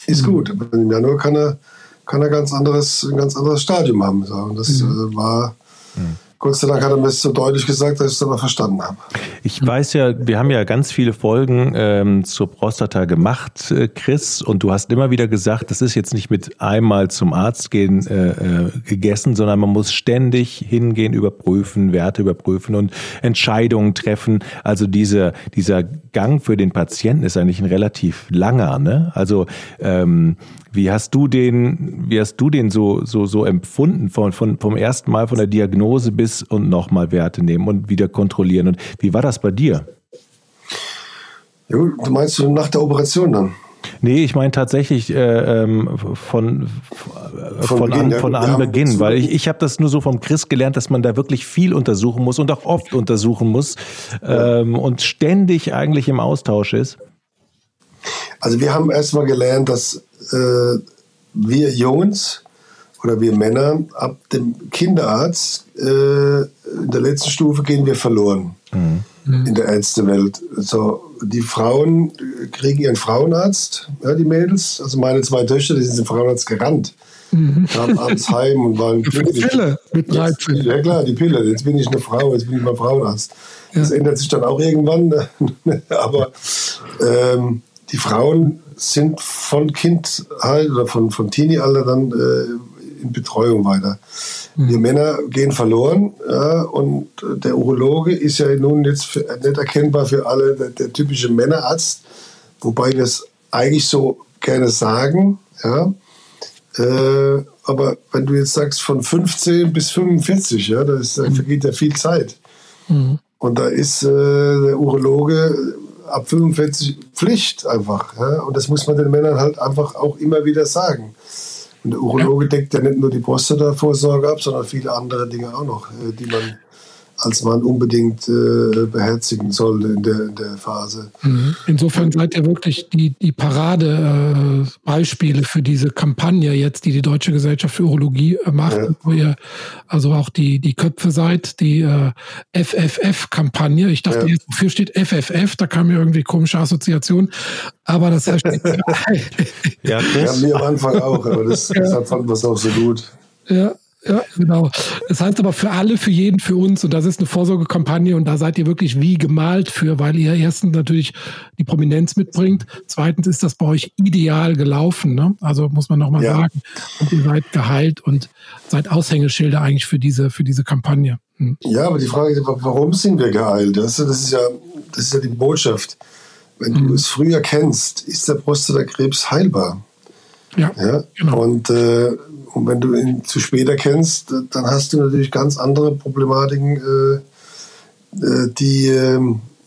ist 0.06 0.22
mhm. 0.22 0.30
gut. 0.30 0.50
Aber 0.50 0.72
im 0.72 0.90
Januar 0.90 1.16
kann 1.16 1.34
er, 1.34 1.58
kann 2.04 2.22
er 2.22 2.28
ganz 2.28 2.52
anderes, 2.52 3.04
ein 3.04 3.16
ganz 3.16 3.36
anderes 3.36 3.62
Stadium 3.62 4.04
haben. 4.04 4.22
Und 4.22 4.56
das 4.56 4.68
mhm. 4.80 5.10
äh, 5.12 5.16
war 5.16 5.56
mhm. 5.96 6.16
Sei 6.38 6.68
Dank 6.68 6.82
hat 6.82 6.90
er 6.90 6.96
mir 6.96 7.04
das 7.04 7.22
so 7.22 7.32
deutlich 7.32 7.66
gesagt, 7.66 7.98
dass 7.98 8.08
ich 8.08 8.12
es 8.12 8.22
aber 8.22 8.38
verstanden 8.38 8.82
habe. 8.82 8.96
Ich 9.42 9.64
weiß 9.66 9.94
ja, 9.94 10.14
wir 10.18 10.38
haben 10.38 10.50
ja 10.50 10.64
ganz 10.64 10.92
viele 10.92 11.12
Folgen 11.12 11.72
ähm, 11.74 12.24
zur 12.24 12.50
Prostata 12.50 13.06
gemacht, 13.06 13.70
äh, 13.70 13.88
Chris, 13.88 14.42
und 14.42 14.62
du 14.62 14.70
hast 14.70 14.92
immer 14.92 15.10
wieder 15.10 15.28
gesagt, 15.28 15.70
das 15.70 15.80
ist 15.80 15.94
jetzt 15.94 16.12
nicht 16.12 16.30
mit 16.30 16.60
einmal 16.60 17.08
zum 17.10 17.32
Arzt 17.32 17.70
gehen 17.70 18.06
äh, 18.06 18.30
äh, 18.30 18.70
gegessen, 18.84 19.34
sondern 19.34 19.58
man 19.58 19.70
muss 19.70 19.92
ständig 19.92 20.64
hingehen, 20.68 21.14
überprüfen, 21.14 21.92
Werte 21.92 22.22
überprüfen 22.22 22.74
und 22.74 22.92
Entscheidungen 23.22 23.94
treffen. 23.94 24.40
Also 24.62 24.86
diese, 24.86 25.32
dieser 25.54 25.84
Gang 25.84 26.42
für 26.42 26.56
den 26.56 26.70
Patienten 26.70 27.24
ist 27.24 27.36
eigentlich 27.36 27.60
ein 27.60 27.66
relativ 27.66 28.26
langer. 28.30 28.78
Ne? 28.78 29.10
Also 29.14 29.46
ähm, 29.80 30.36
wie 30.72 30.90
hast 30.90 31.14
du 31.14 31.26
den, 31.26 32.04
wie 32.08 32.20
hast 32.20 32.36
du 32.36 32.50
den 32.50 32.70
so, 32.70 33.04
so, 33.04 33.24
so 33.24 33.44
empfunden 33.44 34.10
von, 34.10 34.32
von, 34.32 34.58
vom 34.58 34.76
ersten 34.76 35.10
Mal 35.10 35.26
von 35.26 35.38
der 35.38 35.46
Diagnose 35.46 36.12
bis 36.12 36.25
und 36.42 36.68
nochmal 36.68 37.12
Werte 37.12 37.42
nehmen 37.42 37.68
und 37.68 37.88
wieder 37.88 38.08
kontrollieren? 38.08 38.68
Und 38.68 38.76
wie 38.98 39.14
war 39.14 39.22
das 39.22 39.40
bei 39.40 39.50
dir? 39.50 39.86
Ja, 41.68 41.78
du 41.78 42.10
meinst 42.10 42.38
nach 42.40 42.68
der 42.68 42.82
Operation 42.82 43.32
dann? 43.32 43.54
Nee, 44.00 44.24
ich 44.24 44.34
meine 44.34 44.50
tatsächlich 44.50 45.10
äh, 45.10 45.62
ähm, 45.62 45.98
von, 45.98 46.16
von, 46.22 46.68
von, 47.60 47.90
Beginn, 47.90 48.12
an, 48.14 48.20
von 48.20 48.32
ja, 48.32 48.40
Anbeginn, 48.40 48.98
weil 49.00 49.14
ich, 49.14 49.30
ich 49.30 49.48
habe 49.48 49.58
das 49.58 49.80
nur 49.80 49.88
so 49.88 50.00
vom 50.00 50.20
Chris 50.20 50.48
gelernt, 50.48 50.76
dass 50.76 50.90
man 50.90 51.02
da 51.02 51.16
wirklich 51.16 51.46
viel 51.46 51.72
untersuchen 51.72 52.22
muss 52.22 52.38
und 52.38 52.50
auch 52.50 52.64
oft 52.64 52.94
untersuchen 52.94 53.48
muss 53.48 53.76
ähm, 54.22 54.74
und 54.78 55.02
ständig 55.02 55.74
eigentlich 55.74 56.08
im 56.08 56.20
Austausch 56.20 56.74
ist. 56.74 56.98
Also 58.40 58.60
wir 58.60 58.74
haben 58.74 58.90
erstmal 58.90 59.26
gelernt, 59.26 59.68
dass 59.68 60.02
äh, 60.32 60.78
wir 61.34 61.72
Jungs 61.72 62.42
oder 63.06 63.20
wir 63.20 63.36
Männer 63.36 63.84
ab 63.94 64.18
dem 64.30 64.70
Kinderarzt 64.70 65.66
äh, 65.78 66.40
in 66.42 66.90
der 66.90 67.00
letzten 67.00 67.30
Stufe 67.30 67.62
gehen 67.62 67.86
wir 67.86 67.94
verloren 67.94 68.54
mhm. 68.72 69.46
in 69.46 69.54
der 69.54 69.66
Ärztewelt. 69.66 70.40
So, 70.56 71.02
die 71.22 71.42
Frauen 71.42 72.12
kriegen 72.52 72.82
ihren 72.82 72.96
Frauenarzt, 72.96 73.88
ja, 74.02 74.14
die 74.14 74.24
Mädels. 74.24 74.80
Also 74.82 74.98
meine 74.98 75.22
zwei 75.22 75.44
Töchter, 75.44 75.74
die 75.74 75.82
sind 75.82 75.96
zum 75.96 76.06
Frauenarzt 76.06 76.46
gerannt. 76.46 76.94
Mhm. 77.32 77.66
Kamen 77.66 77.98
abends 77.98 78.28
heim 78.30 78.64
und 78.64 78.78
waren 78.78 79.02
glücklich. 79.02 79.34
Die 79.34 79.48
Pille 79.48 79.78
mit 79.92 80.14
13. 80.14 80.56
Ja 80.56 80.80
klar, 80.80 81.04
die 81.04 81.14
Pille. 81.14 81.42
Jetzt 81.44 81.64
bin 81.64 81.76
ich 81.76 81.86
eine 81.88 82.00
Frau, 82.00 82.32
jetzt 82.32 82.46
bin 82.46 82.58
ich 82.58 82.62
mal 82.62 82.76
Frauenarzt. 82.76 83.32
Ja. 83.72 83.80
Das 83.80 83.90
ändert 83.90 84.18
sich 84.18 84.28
dann 84.28 84.44
auch 84.44 84.60
irgendwann. 84.60 85.12
Aber 85.88 86.32
ähm, 87.00 87.62
die 87.90 87.98
Frauen 87.98 88.60
sind 88.76 89.20
von 89.20 89.72
Kindheit 89.72 90.70
oder 90.70 90.86
von, 90.86 91.10
von 91.10 91.30
Teenie-Alter 91.30 91.84
dann 91.84 92.12
äh, 92.12 92.75
in 93.06 93.12
Betreuung 93.12 93.64
weiter. 93.64 93.98
Mhm. 94.56 94.68
Wir 94.68 94.78
Männer 94.78 95.18
gehen 95.28 95.52
verloren 95.52 96.12
ja, 96.28 96.62
und 96.62 97.08
der 97.22 97.56
Urologe 97.56 98.14
ist 98.14 98.38
ja 98.38 98.54
nun 98.56 98.84
jetzt 98.84 99.06
für, 99.06 99.20
nicht 99.42 99.58
erkennbar 99.58 100.06
für 100.06 100.26
alle 100.26 100.54
der, 100.54 100.70
der, 100.70 100.92
typische 100.92 101.30
Männerarzt, 101.30 102.02
wobei 102.60 102.92
wir 102.92 103.04
es 103.04 103.26
eigentlich 103.50 103.88
so 103.88 104.18
gerne 104.40 104.68
sagen. 104.68 105.38
Ja. 105.62 105.92
Äh, 106.78 107.44
aber 107.64 107.96
wenn 108.12 108.26
du 108.26 108.34
jetzt 108.34 108.52
sagst 108.52 108.82
von 108.82 109.02
15 109.02 109.72
bis 109.72 109.90
45, 109.90 110.68
ja, 110.68 110.84
da, 110.84 110.98
ist, 110.98 111.18
da 111.18 111.30
vergeht 111.30 111.64
ja 111.64 111.72
viel 111.72 111.96
Zeit. 111.96 112.36
Mhm. 112.88 113.18
Und 113.38 113.58
da 113.58 113.66
ist 113.66 114.02
äh, 114.02 114.06
der 114.06 114.78
Urologe 114.78 115.76
ab 116.08 116.28
45 116.28 116.98
Pflicht 117.14 117.66
einfach. 117.66 118.16
Ja? 118.18 118.42
Und 118.42 118.56
das 118.56 118.68
muss 118.68 118.86
man 118.86 118.96
den 118.96 119.10
Männern 119.10 119.38
halt 119.38 119.58
einfach 119.58 119.94
auch 119.94 120.16
immer 120.18 120.44
wieder 120.44 120.66
sagen. 120.66 121.14
Und 121.86 121.92
der 121.92 122.02
Urologe 122.02 122.48
deckt 122.48 122.74
ja 122.74 122.80
nicht 122.80 122.98
nur 122.98 123.10
die 123.10 123.20
Prostata-Vorsorge 123.20 124.28
ab, 124.28 124.42
sondern 124.42 124.64
viele 124.64 124.92
andere 124.92 125.28
Dinge 125.28 125.54
auch 125.54 125.64
noch, 125.64 125.88
äh, 125.92 126.12
die 126.12 126.26
man 126.26 126.58
als 127.18 127.42
man 127.42 127.62
unbedingt 127.62 128.28
äh, 128.28 128.86
beherzigen 128.86 129.50
sollte 129.50 129.88
in 129.88 130.02
der, 130.02 130.20
in 130.20 130.34
der 130.34 130.56
Phase. 130.56 131.10
Mhm. 131.22 131.56
Insofern 131.66 132.12
seid 132.12 132.36
ihr 132.36 132.44
wirklich 132.44 132.88
die, 132.90 133.10
die 133.10 133.32
Paradebeispiele 133.32 135.40
äh, 135.40 135.44
für 135.44 135.62
diese 135.62 135.90
Kampagne 135.90 136.52
jetzt, 136.52 136.84
die 136.84 136.92
die 136.92 137.02
Deutsche 137.02 137.32
Gesellschaft 137.32 137.74
für 137.74 137.84
Urologie 137.84 138.38
äh, 138.44 138.50
macht, 138.50 138.76
ja. 138.76 138.88
wo 139.02 139.12
ihr 139.12 139.36
also 139.86 140.12
auch 140.12 140.28
die, 140.28 140.58
die 140.58 140.74
Köpfe 140.74 141.10
seid, 141.10 141.60
die 141.60 141.80
äh, 141.80 142.12
FFF-Kampagne. 142.52 143.88
Ich 143.90 144.02
dachte, 144.02 144.26
ja. 144.26 144.26
jetzt, 144.26 144.46
wofür 144.48 144.70
steht 144.70 144.96
FFF? 144.96 145.56
Da 145.56 145.66
kam 145.66 145.88
mir 145.88 145.98
irgendwie 145.98 146.22
komische 146.22 146.58
Assoziation. 146.58 147.30
Aber 147.84 148.10
das 148.10 148.26
heißt, 148.26 148.44
ja, 149.82 150.00
ja, 150.00 150.32
mir 150.40 150.56
am 150.56 150.62
Anfang 150.62 150.98
auch, 150.98 151.24
aber 151.24 151.44
das, 151.44 151.68
ja. 151.68 151.80
deshalb 151.80 152.08
fand 152.08 152.26
man 152.26 152.34
es 152.34 152.44
auch 152.44 152.56
so 152.56 152.68
gut. 152.70 153.04
Ja, 153.48 153.74
ja, 154.08 154.22
genau. 154.36 154.70
Das 155.08 155.20
heißt 155.20 155.38
aber 155.40 155.52
für 155.52 155.70
alle, 155.70 155.98
für 155.98 156.10
jeden, 156.10 156.40
für 156.40 156.56
uns. 156.56 156.84
Und 156.84 156.94
das 156.94 157.04
ist 157.04 157.20
eine 157.20 157.26
Vorsorgekampagne. 157.26 158.16
Und 158.16 158.26
da 158.26 158.36
seid 158.36 158.58
ihr 158.58 158.66
wirklich 158.66 159.00
wie 159.00 159.18
gemalt 159.18 159.70
für, 159.70 159.98
weil 159.98 160.16
ihr 160.16 160.34
erstens 160.34 160.74
natürlich 160.74 161.12
die 161.58 161.64
Prominenz 161.64 162.16
mitbringt. 162.16 162.66
Zweitens 162.86 163.26
ist 163.26 163.42
das 163.42 163.54
bei 163.54 163.66
euch 163.66 163.92
ideal 163.96 164.56
gelaufen. 164.56 165.14
Ne? 165.14 165.34
Also 165.40 165.68
muss 165.68 165.88
man 165.88 165.98
nochmal 165.98 166.22
ja. 166.22 166.36
sagen. 166.36 166.62
Und 167.00 167.12
ihr 167.12 167.22
seid 167.22 167.52
geheilt 167.52 168.00
und 168.00 168.28
seid 168.68 168.90
Aushängeschilder 168.90 169.60
eigentlich 169.60 169.86
für 169.86 169.98
diese, 169.98 170.30
für 170.30 170.44
diese 170.44 170.64
Kampagne. 170.64 171.18
Hm. 171.36 171.56
Ja, 171.62 171.86
aber 171.86 171.98
die 171.98 172.06
Frage 172.06 172.32
ist, 172.32 172.42
warum 172.44 172.92
sind 172.92 173.18
wir 173.18 173.30
geheilt? 173.30 173.76
Das 173.76 173.98
ist 173.98 174.32
ja, 174.32 174.38
das 174.92 175.04
ist 175.04 175.14
ja 175.14 175.20
die 175.20 175.28
Botschaft. 175.28 175.96
Wenn 176.58 176.72
du 176.72 176.80
hm. 176.80 176.94
es 176.94 177.06
früher 177.06 177.40
kennst, 177.40 178.08
ist 178.08 178.28
der 178.28 178.34
Prostatakrebs 178.34 179.30
heilbar. 179.30 179.82
Ja, 180.56 180.72
ja? 180.76 181.04
genau. 181.14 181.42
Und 181.42 181.70
äh, 181.70 182.16
und 182.56 182.66
wenn 182.66 182.80
du 182.80 182.94
ihn 182.94 183.22
zu 183.22 183.38
spät 183.38 183.68
erkennst, 183.68 184.32
dann 184.50 184.64
hast 184.64 184.94
du 184.94 185.02
natürlich 185.02 185.30
ganz 185.30 185.58
andere 185.58 185.94
Problematiken, 185.94 186.76
äh, 186.76 188.24
äh, 188.24 188.50
die, 188.50 188.88
äh, 188.88 189.20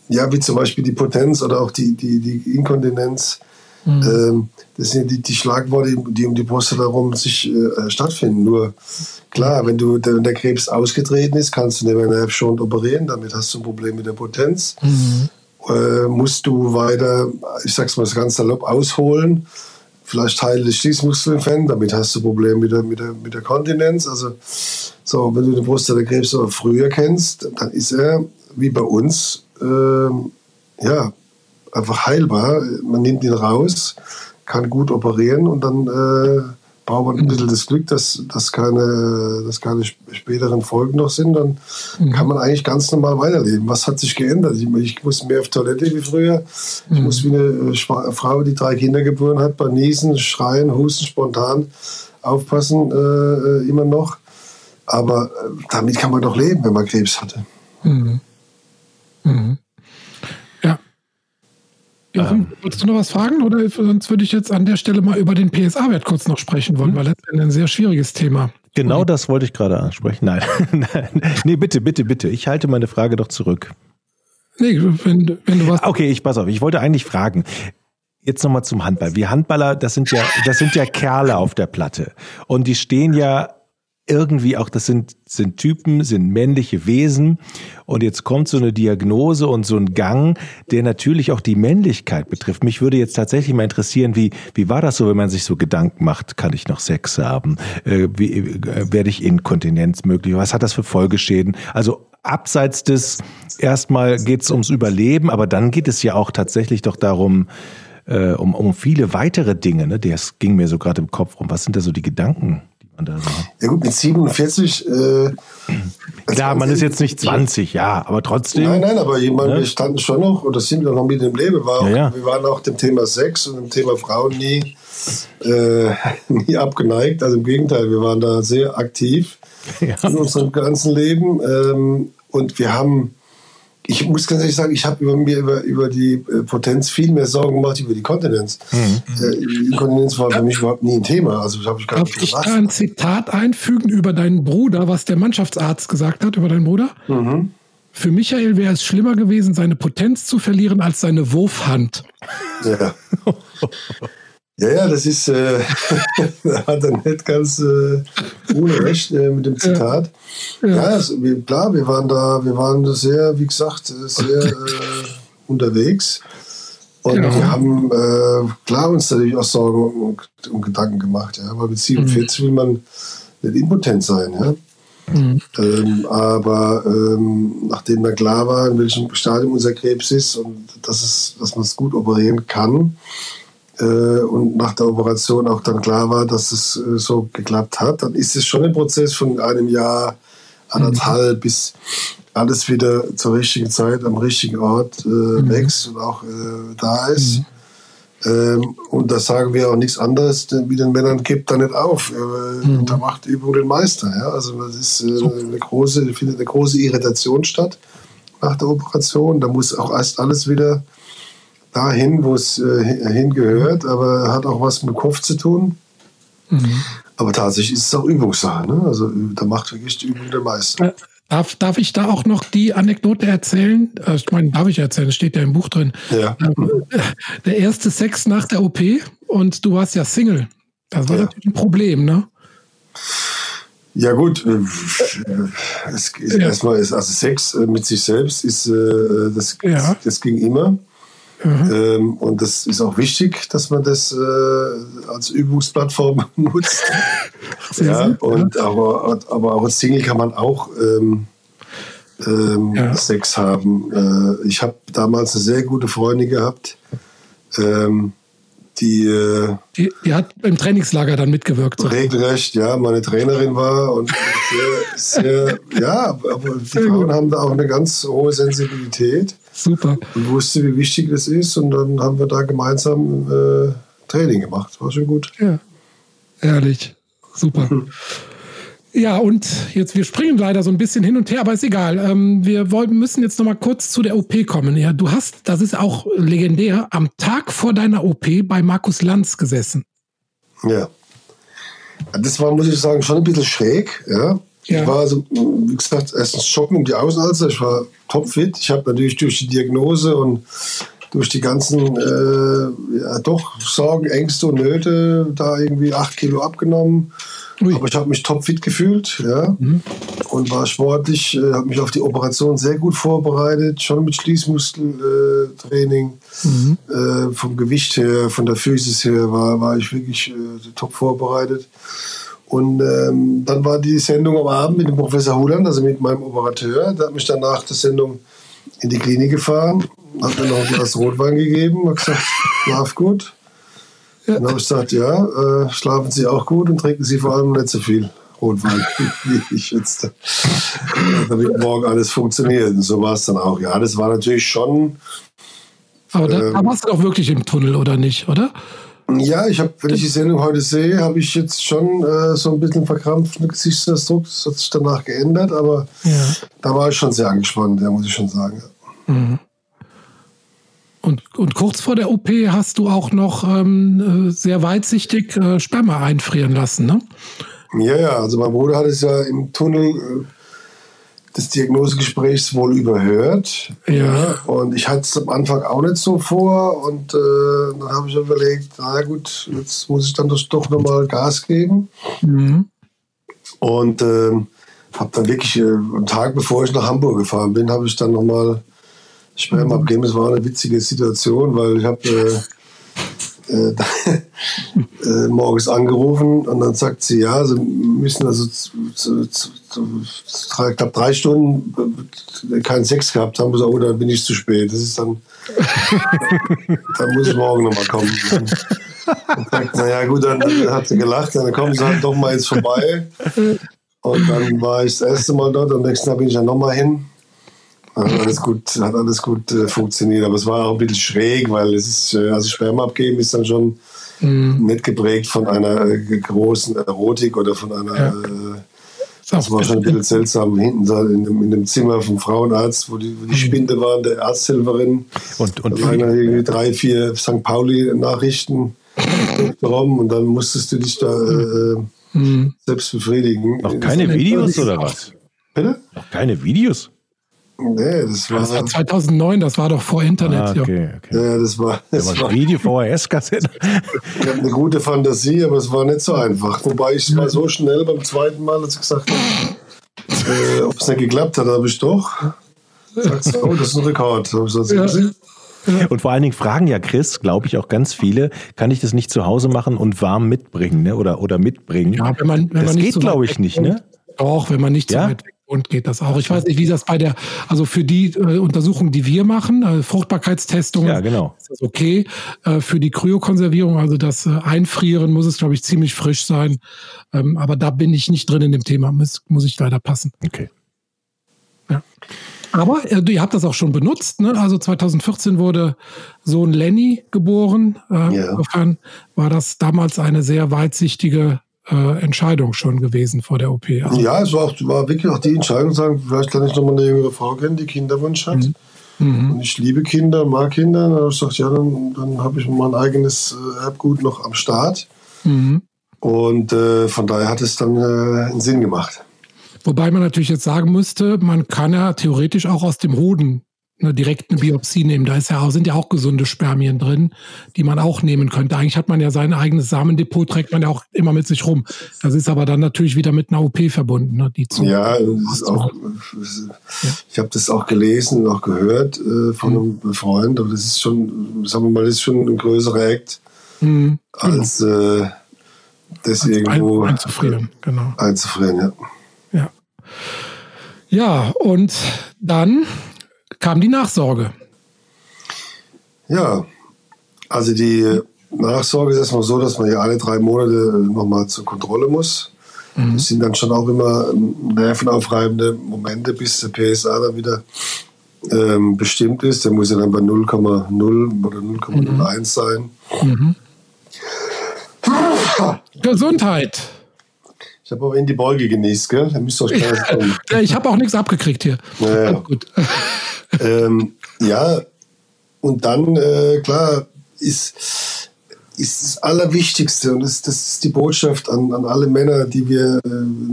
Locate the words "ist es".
188.14-188.46, 217.74-217.94